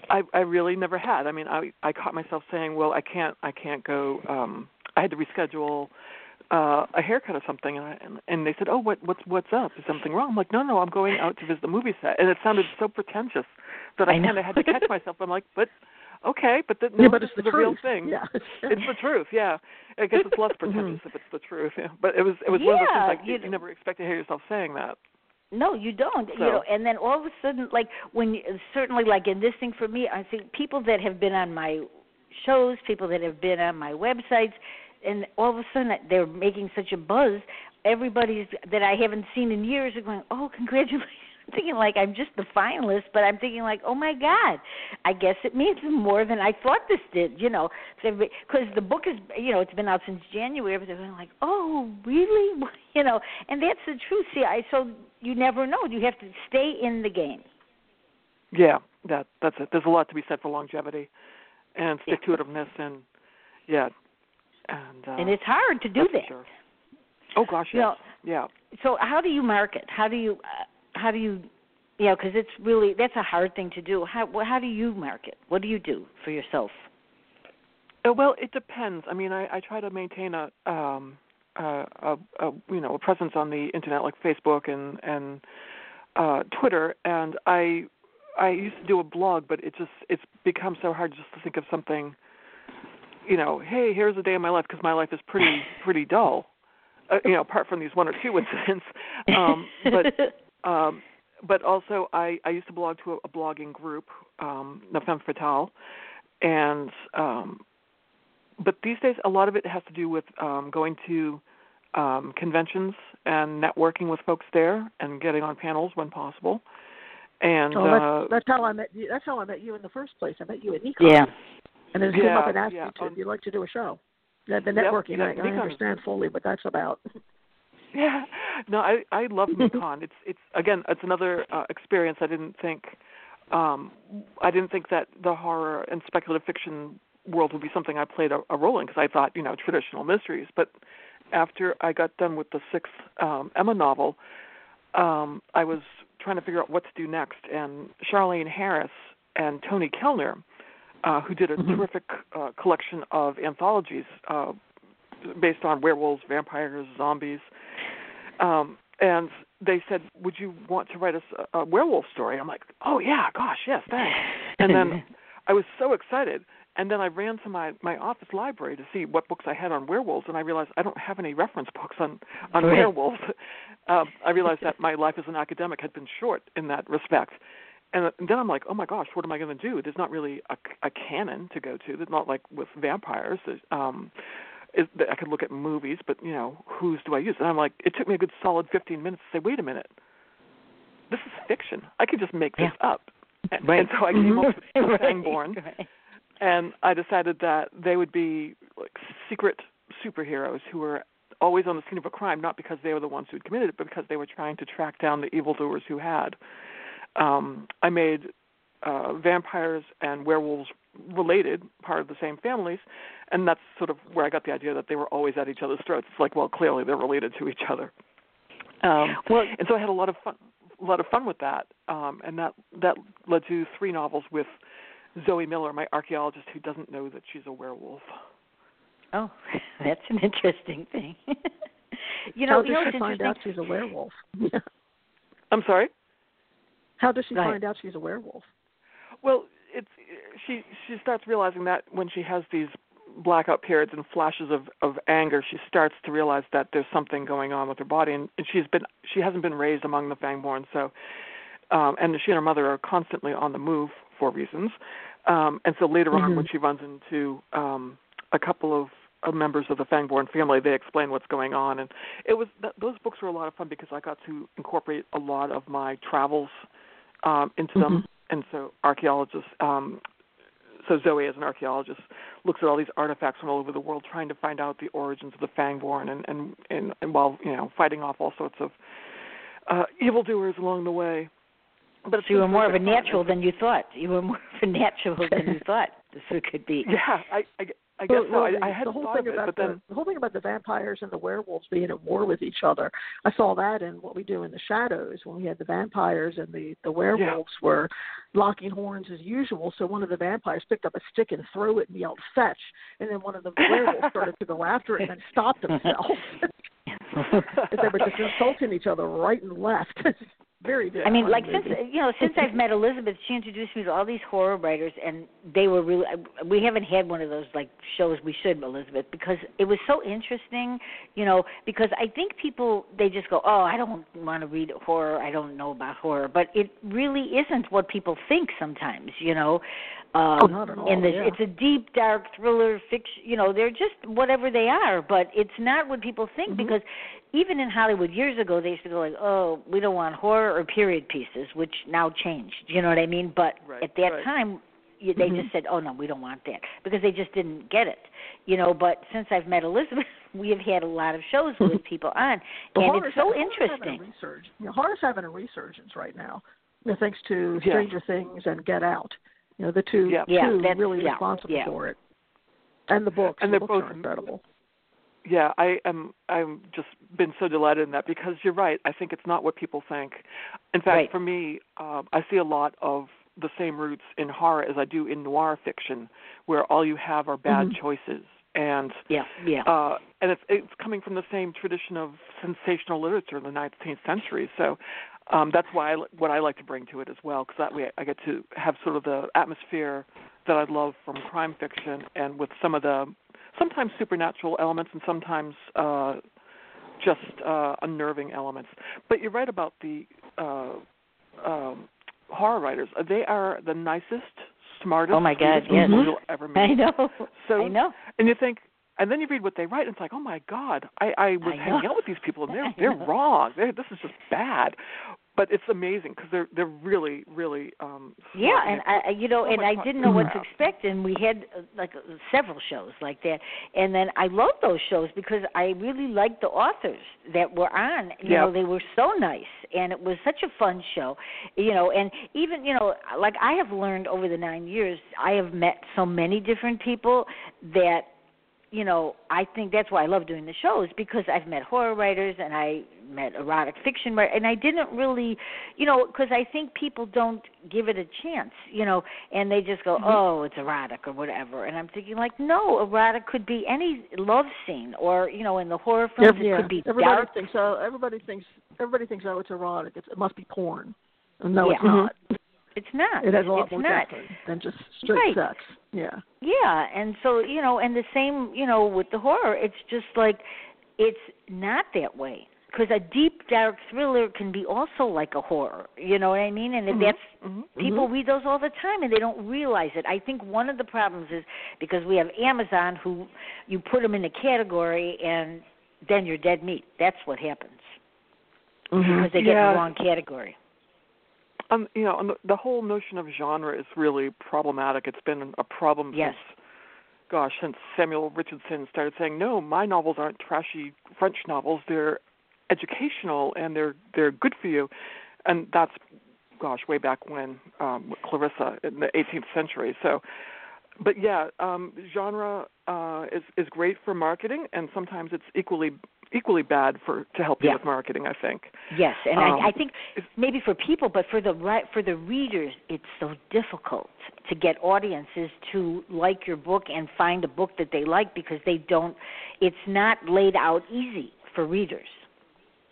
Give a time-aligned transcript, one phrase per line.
[0.09, 1.27] I I really never had.
[1.27, 4.67] I mean, I I caught myself saying, "Well, I can't I can't go um
[4.97, 5.87] I had to reschedule
[6.49, 9.53] uh a haircut or something and I and, and they said, "Oh, what what's what's
[9.53, 9.71] up?
[9.77, 12.19] Is something wrong?" I'm like, "No, no, I'm going out to visit the movie set."
[12.19, 13.45] And it sounded so pretentious
[13.99, 15.17] that I, I kind of had to catch myself.
[15.19, 15.69] I'm like, "But
[16.25, 18.07] okay, but the, no, yeah, but it's the, the real thing.
[18.07, 18.25] Yeah.
[18.33, 19.27] it's the truth.
[19.31, 19.57] Yeah,
[19.97, 21.07] I guess it's less pretentious mm-hmm.
[21.07, 21.73] if it's the truth.
[21.77, 21.87] Yeah.
[22.01, 23.69] But it was it was yeah, one of those things like you, you, you never
[23.69, 24.97] expect to hear yourself saying that.
[25.51, 26.29] No, you don't.
[26.29, 26.33] So.
[26.33, 28.41] You know, and then all of a sudden, like when you,
[28.73, 31.81] certainly like in this thing for me, I think people that have been on my
[32.45, 34.53] shows, people that have been on my websites,
[35.05, 37.41] and all of a sudden they're making such a buzz.
[37.83, 41.09] Everybody's that I haven't seen in years are going, "Oh, congratulations!"
[41.51, 44.59] Thinking like I'm just the finalist, but I'm thinking like, "Oh my God,
[45.05, 47.69] I guess it means more than I thought this did." You know,
[48.01, 50.77] because the book is, you know, it's been out since January.
[50.77, 52.61] But they're going like, "Oh, really?"
[52.93, 54.25] You know, and that's the truth.
[54.35, 54.91] See, I so
[55.21, 55.77] you never know.
[55.89, 57.41] You have to stay in the game.
[58.51, 59.69] Yeah, that that's it.
[59.71, 61.09] There's a lot to be said for longevity
[61.75, 62.97] and stick to itiveness and
[63.67, 63.89] yeah.
[64.69, 66.23] And uh, and it's hard to do that.
[66.27, 66.45] Sure.
[67.35, 67.73] Oh gosh, yes.
[67.73, 68.47] You know, yeah.
[68.83, 69.85] So how do you market?
[69.87, 70.65] How do you uh,
[71.01, 71.41] how do you
[71.97, 74.05] you know because it's really that's a hard thing to do.
[74.05, 75.37] How how do you market?
[75.49, 76.71] What do you do for yourself?
[78.03, 79.05] Uh, well, it depends.
[79.09, 81.17] I mean, I, I try to maintain a um
[81.59, 85.41] uh, a, a you know a presence on the internet like Facebook and and
[86.15, 87.85] uh Twitter and I
[88.39, 91.41] I used to do a blog but it just it's become so hard just to
[91.41, 92.15] think of something
[93.27, 96.05] you know hey here's a day in my life because my life is pretty pretty
[96.05, 96.47] dull
[97.11, 98.85] uh, you know apart from these one or two incidents
[99.37, 101.01] um but um
[101.47, 104.05] but also I I used to belong to a, a blogging group
[104.39, 105.71] um La Femme Fatale
[106.41, 107.61] and um
[108.63, 111.41] but these days a lot of it has to do with um, going to
[111.93, 112.93] um, conventions
[113.25, 116.61] and networking with folks there and getting on panels when possible.
[117.41, 119.07] And oh, uh, that's, that's how I met you.
[119.09, 120.35] That's how I met you in the first place.
[120.39, 121.11] I met you at Necon.
[121.11, 121.25] Yeah.
[121.93, 122.85] And then yeah, came up and asked yeah.
[122.85, 123.99] you to, um, if you'd like to do a show.
[124.47, 126.99] The, the networking, yep, I, I understand fully what that's about.
[127.95, 128.23] Yeah,
[128.69, 130.01] no, I I love Necon.
[130.03, 132.19] it's it's again, it's another uh, experience.
[132.21, 132.85] I didn't think,
[133.51, 133.91] um,
[134.41, 138.31] I didn't think that the horror and speculative fiction world would be something I played
[138.31, 140.47] a, a role in because I thought you know traditional mysteries.
[140.55, 140.71] But
[141.33, 144.15] after I got done with the sixth um, Emma novel,
[144.95, 145.79] um, I was
[146.19, 148.91] trying to figure out what to do next, and Charlaine Harris
[149.35, 150.41] and Toni Kelner,
[151.03, 151.75] uh, who did a Mhm.
[151.75, 152.03] terrific
[152.35, 154.51] uh, collection of anthologies uh,
[155.39, 157.39] based on werewolves, vampires, zombies,
[158.39, 159.29] um, and
[159.65, 162.99] they said, "Would you want to write us a, a werewolf story?" I'm like, "Oh
[162.99, 164.17] yeah, gosh, yes, thanks."
[164.59, 165.03] And then
[165.47, 166.43] I was so excited.
[166.77, 169.71] And then I ran to my my office library to see what books I had
[169.71, 172.19] on werewolves, and I realized I don't have any reference books on
[172.53, 172.77] on Right.
[172.77, 173.19] werewolves.
[173.87, 177.33] um, I realized that my life as an academic had been short in that respect.
[177.93, 179.81] And then I'm like, oh my gosh, what am I going to do?
[179.81, 181.97] There's not really a, a canon to go to.
[181.97, 183.39] There's not like with vampires.
[183.71, 184.11] Um,
[184.73, 187.35] is, I could look at movies, but you know, whose do I use?
[187.39, 189.63] And I'm like, it took me a good solid 15 minutes to say, wait a
[189.63, 189.87] minute,
[191.09, 191.81] this is fiction.
[191.99, 193.11] I could just make this up.
[193.51, 193.79] And, Right.
[193.79, 195.87] and so I came up with Right, right.
[196.39, 198.95] and I decided that they would be like
[199.29, 199.59] secret
[200.05, 201.03] superheroes who were
[201.41, 203.43] always on the scene of a crime, not because they were the ones who had
[203.43, 206.35] committed it, but because they were trying to track down the evildoers who had.
[207.15, 208.27] Um, I made
[208.83, 210.69] uh, vampires and werewolves
[211.13, 212.79] related, part of the same families,
[213.31, 215.59] and that's sort of where I got the idea that they were always at each
[215.63, 216.05] other's throats.
[216.11, 217.91] It's like, well, clearly they're related to each other.
[218.83, 220.35] Um, Well, and so I had a lot of fun,
[220.81, 222.95] a lot of fun with that, um, and that that
[223.27, 224.47] led to three novels with
[225.25, 228.01] Zoe Miller, my archaeologist who doesn't know that she's a werewolf.
[229.13, 229.29] oh,
[229.83, 231.15] that's an interesting thing.
[232.35, 234.11] you know, How you does know, she find out she's a werewolf?
[235.51, 235.89] I'm sorry.
[236.97, 237.45] How does she Right.
[237.51, 238.43] find out she's a werewolf?
[239.21, 239.87] Well, it's
[240.45, 242.67] she she starts realizing that when she has these
[243.17, 247.53] blackout periods and flashes of of anger, she starts to realize that there's something going
[247.53, 250.65] on with her body, and, and she's been she hasn't been raised among the Fangborn,
[250.73, 250.91] so
[251.71, 254.71] um, and she and her mother are constantly on the move for reasons,
[255.27, 256.35] um, and so later on Mhm.
[256.35, 257.97] when she runs into um,
[258.31, 258.89] a couple of
[259.23, 261.91] uh, members of the Fangborn family, they explain what's going on, and
[262.25, 265.05] it was th- those books were a lot of fun because I got to incorporate
[265.13, 266.49] a lot of my travels
[267.23, 268.05] um, into them Mhm.
[268.31, 270.01] And so archaeologists um
[270.87, 271.99] so Zoe as an archaeologist
[272.43, 274.87] looks at all these artifacts from all over the world trying to find out the
[274.89, 278.55] origins of the Fangborn and and and, and while you know fighting off all sorts
[278.59, 278.71] of
[279.69, 281.29] uh evildoers along the way.
[282.03, 282.85] But So you were more of a fun.
[282.85, 283.85] natural than you thought.
[283.93, 285.89] You were more of a natural than you thought.
[286.13, 286.83] This it could be.
[286.89, 287.65] Yeah, I I,
[288.01, 288.57] I guess well, so.
[288.57, 290.17] I, I, I hadn't the whole thing it, about but the, then the whole thing
[290.17, 292.91] about the vampires and the werewolves being at war with each other.
[293.25, 296.35] I saw that in what we do in the shadows when we had the vampires
[296.37, 297.87] and the the werewolves were
[298.33, 299.71] locking horns as usual.
[299.77, 302.59] So one of the vampires picked up a stick and threw it and yelled "fetch,"
[302.99, 306.07] and then one of the werewolves started to go after it and then stopped himself.
[307.13, 309.99] they were just insulting each other right and left.
[310.63, 311.05] Very very.
[311.05, 311.59] I mean, like movie.
[311.67, 314.91] since you know, since I've met Elizabeth, she introduced me to all these horror writers,
[315.03, 316.05] and they were really.
[316.45, 318.17] We haven't had one of those like shows.
[318.23, 320.77] We should, Elizabeth, because it was so interesting.
[321.15, 324.71] You know, because I think people they just go, oh, I don't want to read
[324.85, 325.17] horror.
[325.19, 329.11] I don't know about horror, but it really isn't what people think sometimes.
[329.19, 329.61] You know,
[330.13, 331.23] um, Oh, not at all, and the, yeah.
[331.27, 333.23] it's a deep, dark thriller fiction.
[333.23, 336.57] You know, they're just whatever they are, but it's not what people think Mhm.
[336.57, 336.81] because
[337.33, 340.53] even in Hollywood years ago, they used to go like, "Oh, we don't want horror
[340.53, 342.55] or period pieces," which now changed.
[342.67, 343.29] You know what I mean?
[343.35, 344.23] But Right, at that right.
[344.25, 344.61] time,
[344.99, 345.41] they Mhm.
[345.41, 348.05] just said, "Oh no, we don't want that," because they just didn't get it.
[348.45, 348.73] You know.
[348.73, 352.41] But since I've met Elizabeth, we have had a lot of shows with people on,
[352.73, 353.93] But and it's so having- horror's interesting.
[353.93, 354.45] Having a resurge.
[354.59, 356.43] You know, horror's having a resurgence right now,
[356.99, 357.71] thanks to Yeah.
[357.71, 359.15] Stranger Things and Get Out.
[359.61, 360.23] You know, the two Yeah.
[360.27, 361.65] Yeah, two that's- really yeah, responsible yeah.
[361.65, 361.97] for it.
[362.89, 363.37] And the books.
[363.43, 364.41] And the they're books both- are incredible.
[365.23, 366.15] Yeah, I am.
[366.29, 368.81] I'm just been so delighted in that because you're right.
[368.85, 370.23] I think it's not what people think.
[370.73, 371.11] In fact, Right.
[371.11, 373.07] for me, um, I see a lot of
[373.37, 376.09] the same roots in horror as I do in noir fiction,
[376.47, 377.75] where all you have are bad Mhm.
[377.75, 378.23] choices,
[378.55, 379.61] and Yeah, yeah.
[379.67, 384.03] uh, and it's it's coming from the same tradition of sensational literature in the 19th
[384.03, 384.49] century.
[384.57, 384.79] So
[385.31, 387.73] um, that's why I, what I like to bring to it as well, because that
[387.73, 390.05] way I get to have sort of the atmosphere
[390.47, 393.05] that I love from crime fiction, and with some of the
[393.59, 396.15] sometimes supernatural elements and sometimes uh,
[397.03, 398.69] just uh, unnerving elements.
[399.09, 400.05] But you're right about the
[400.37, 400.73] uh,
[401.45, 401.89] um,
[402.29, 402.89] horror writers.
[403.07, 404.35] They are the nicest,
[404.83, 405.87] smartest, Oh, my God, yes.
[405.87, 406.57] people you'll ever meet.
[406.59, 407.09] I know.
[407.47, 407.91] So I know.
[408.19, 408.59] and you think,
[408.99, 411.29] and then you read what they write, and it's like, oh my God, I, I
[411.37, 413.51] was I hanging out with these people, and they're they're wrong.
[413.55, 414.75] They're, this is just bad.
[415.37, 419.45] But it's amazing because they're they're really really um Yeah, and I, I- you know,
[419.45, 422.57] so and I didn't know what to expect, and we had uh, like uh, several
[422.69, 423.39] shows like that,
[423.73, 427.01] and then I loved those shows because I really liked the authors
[427.33, 428.09] that were on.
[428.21, 428.41] You Yeah.
[428.41, 431.15] know, they were so nice, and it was such a fun show.
[431.55, 435.31] You know, and even you know, like I have learned over the nine years, I
[435.31, 437.25] have met so many different people
[437.73, 438.01] that
[438.71, 441.93] you know, I think that's why I love doing the shows because I've met horror
[441.93, 445.37] writers and I met erotic fiction writers, and I didn't really,
[445.75, 449.03] you know, because I think people don't give it a chance, you know,
[449.33, 450.05] and they just go, mm-hmm.
[450.05, 454.45] oh, it's erotic or whatever, and I'm thinking like, no, erotic could be any love
[454.65, 457.33] scene, or you know, in the horror films yeah, it could be everybody dark.
[457.33, 458.45] thinks oh everybody thinks
[458.79, 459.93] everybody thinks oh it's erotic.
[459.97, 460.95] It's, it must be porn.
[461.43, 461.75] No, Yeah.
[461.75, 462.13] it's not.
[462.31, 462.35] Mm-hmm.
[462.75, 463.25] It's not.
[463.25, 464.07] It has a lot it's more not.
[464.47, 465.35] than just straight Right.
[465.35, 465.57] sex.
[465.91, 466.21] Yeah.
[466.41, 470.05] Yeah, and so you know, and the same, you know, with the horror, it's just
[470.15, 470.39] like
[470.97, 471.19] it's
[471.49, 475.87] not that way because a deep dark thriller can be also like a horror.
[475.97, 476.75] You know what I mean?
[476.75, 477.63] And Mhm, that's mhm.
[477.77, 480.05] people read those all the time and they don't realize it.
[480.05, 481.43] I think one of the problems is
[481.79, 483.27] because we have Amazon who
[483.67, 485.61] you put them in a category and
[486.07, 486.85] then you're dead meat.
[486.97, 487.79] That's what happens
[488.89, 490.55] because they get in the wrong category.
[491.71, 495.05] Um, you know, the, the whole notion of genre is really problematic.
[495.07, 496.35] It's been a problem Yes.
[496.35, 496.59] since,
[497.31, 501.81] gosh, since Samuel Richardson started saying, "No, my novels aren't trashy French novels.
[501.87, 502.19] They're
[502.69, 504.89] educational and they're they're good for you,"
[505.45, 505.93] and that's,
[506.59, 509.95] gosh, way back when um, with Clarissa in the 18th century.
[510.03, 510.21] So,
[510.99, 515.91] but yeah, um, genre uh, is is great for marketing, and sometimes it's equally
[516.33, 517.75] equally bad for to help you Yeah.
[517.75, 518.25] with marketing.
[518.27, 518.63] I think.
[518.97, 519.91] Yes, and Um, I, I think
[520.37, 524.09] maybe for people, but for the right for the readers, it's so difficult
[524.49, 528.59] to get audiences to like your book and find a book that they like because
[528.65, 529.15] they don't.
[529.59, 532.07] It's not laid out easy for readers.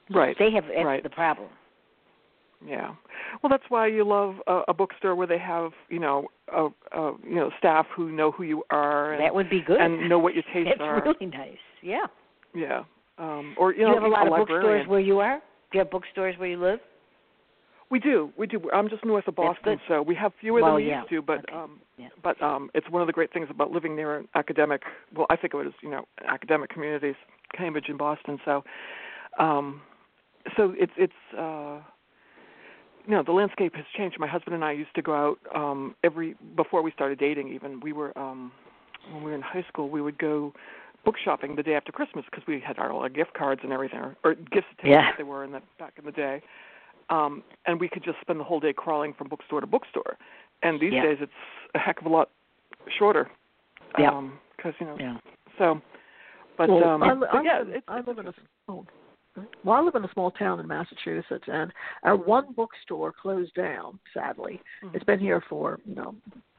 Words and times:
Right. 0.10 0.36
They 0.40 0.52
have 0.52 0.66
that's 0.68 0.86
right. 0.86 1.04
the 1.04 1.10
problem. 1.10 1.50
Yeah. 2.66 2.94
Well, 3.42 3.50
that's 3.50 3.64
why 3.70 3.88
you 3.88 4.04
love 4.04 4.36
a, 4.48 4.62
a 4.68 4.74
bookstore 4.74 5.16
where 5.16 5.28
they 5.28 5.38
have, 5.38 5.72
you 5.88 6.00
know, 6.00 6.28
a, 6.54 6.66
a 6.92 7.14
you 7.24 7.36
know, 7.36 7.52
staff 7.58 7.86
who 7.96 8.12
know 8.12 8.32
who 8.32 8.44
you 8.44 8.64
are 8.70 9.14
and, 9.14 9.24
that 9.24 9.34
would 9.34 9.50
be 9.50 9.62
good. 9.62 9.80
and 9.80 10.10
know 10.10 10.20
what 10.20 10.34
your 10.34 10.44
tastes 10.54 10.72
That's 10.78 10.82
are. 10.82 11.02
really 11.04 11.28
nice. 11.28 11.58
Yeah. 11.82 12.08
Yeah. 12.54 12.84
Um 13.20 13.53
or 13.57 13.72
you 13.74 13.80
Do 13.80 13.84
know, 13.86 13.89
you 13.89 13.93
have 13.95 14.03
a 14.03 14.07
lot 14.07 14.28
of 14.28 14.32
librarian. 14.32 14.61
bookstores 14.86 14.88
where 14.88 14.99
you 14.99 15.20
are? 15.20 15.38
Do 15.72 15.78
you 15.78 15.80
have 15.80 15.91
bookstores 15.91 16.36
where 16.38 16.49
you 16.49 16.57
live? 16.57 16.80
We 17.91 17.99
do. 17.99 18.32
We 18.38 18.45
do. 18.45 18.70
I'm 18.72 18.88
just 18.88 19.03
north 19.03 19.28
of 19.28 19.36
Boston, 19.36 19.80
so 19.88 20.01
we 20.03 20.13
have 20.15 20.32
fewer 20.39 20.61
Well, 20.61 20.76
than 20.76 20.84
we 20.84 20.89
yeah. 20.89 20.99
used 20.99 21.09
to, 21.09 21.22
but 21.22 21.39
Okay. 21.39 21.53
um 21.53 21.80
Yeah. 21.97 22.09
but 22.24 22.41
um 22.41 22.70
it's 22.74 22.89
one 22.89 23.01
of 23.01 23.07
the 23.07 23.13
great 23.13 23.32
things 23.34 23.47
about 23.49 23.72
living 23.72 23.95
near 23.95 24.17
an 24.17 24.28
academic 24.36 24.84
well, 25.15 25.26
I 25.30 25.36
think 25.36 25.53
of 25.53 25.61
it 25.61 25.67
as, 25.67 25.74
you 25.82 25.89
know, 25.89 26.05
academic 26.28 26.70
communities, 26.70 27.15
Cambridge 27.57 27.89
and 27.89 27.97
Boston. 27.97 28.39
So 28.45 28.63
um 29.39 29.82
so 30.55 30.74
it's 30.78 30.93
it's 30.97 31.13
uh 31.38 31.80
you 33.05 33.15
know 33.15 33.24
the 33.24 33.32
landscape 33.32 33.74
has 33.76 33.86
changed. 33.97 34.20
My 34.20 34.28
husband 34.28 34.53
and 34.55 34.63
I 34.63 34.72
used 34.72 34.93
to 34.95 35.01
go 35.01 35.13
out 35.15 35.39
um 35.55 35.95
every 36.03 36.36
before 36.55 36.82
we 36.84 36.91
started 36.91 37.17
dating. 37.20 37.49
Even 37.49 37.80
we 37.80 37.91
were 37.91 38.15
um 38.17 38.51
when 39.11 39.24
we 39.24 39.32
were 39.32 39.36
in 39.36 39.41
high 39.41 39.65
school, 39.67 39.89
we 39.89 40.01
would 40.01 40.20
go 40.20 40.53
book 41.06 41.16
shopping 41.24 41.56
the 41.56 41.64
day 41.64 41.76
after 41.76 41.91
Christmas 41.91 42.26
because 42.30 42.45
we 42.47 42.60
had 42.60 42.78
our, 42.78 42.91
our 42.91 43.10
gift 43.10 43.34
cards 43.34 43.62
and 43.64 43.72
everything, 43.72 44.00
or, 44.00 44.16
or 44.24 44.36
gift 44.36 44.68
certificates 44.72 44.84
Yeah. 44.84 45.12
they 45.18 45.24
were 45.24 45.43
in 45.43 45.52
the 45.52 45.62
back 45.78 45.93
in 45.97 46.06
the 46.06 46.12
day. 46.12 46.41
Um, 47.10 47.43
and 47.66 47.80
we 47.80 47.89
could 47.89 48.04
just 48.04 48.20
spend 48.22 48.39
the 48.39 48.43
whole 48.43 48.60
day 48.60 48.74
crawling 48.74 49.14
from 49.14 49.30
bookstore 49.30 49.62
to 49.62 49.68
bookstore. 49.68 50.18
And 50.62 50.80
these 50.80 50.93
Yeah. 50.93 51.04
days, 51.04 51.18
it's 51.22 51.32
a 51.74 51.80
heck 51.80 52.00
of 52.02 52.06
a 52.06 52.10
lot 52.10 52.30
shorter. 52.97 53.30
Yeah. 53.97 54.12
Um, 54.12 54.39
because 54.56 54.74
you 54.80 54.86
know. 54.86 54.97
Yeah. 55.00 55.18
So, 55.58 55.82
but 56.58 56.70
well, 56.70 56.84
um, 56.84 57.04
I, 57.04 57.16
but 57.16 57.34
I, 57.34 57.41
yeah, 57.41 57.60
live, 57.60 57.70
it's, 57.70 57.86
I 57.88 58.02
live 58.02 58.18
in 58.20 58.28
a 58.28 58.34
oh, 58.68 58.86
well, 59.64 59.78
I 59.78 59.82
live 59.82 59.95
in 59.95 60.04
a 60.04 60.12
small 60.14 60.32
town 60.32 60.60
in 60.60 60.68
Massachusetts, 60.68 61.45
and 61.47 61.72
our 62.04 62.16
one 62.16 62.54
bookstore 62.54 63.14
closed 63.14 63.54
down. 63.54 64.00
Sadly, 64.14 64.62
Mhm. 64.84 64.95
it's 64.95 65.06
been 65.06 65.20
here 65.20 65.41
for 65.50 65.80
you 65.86 65.95
know 65.95 66.16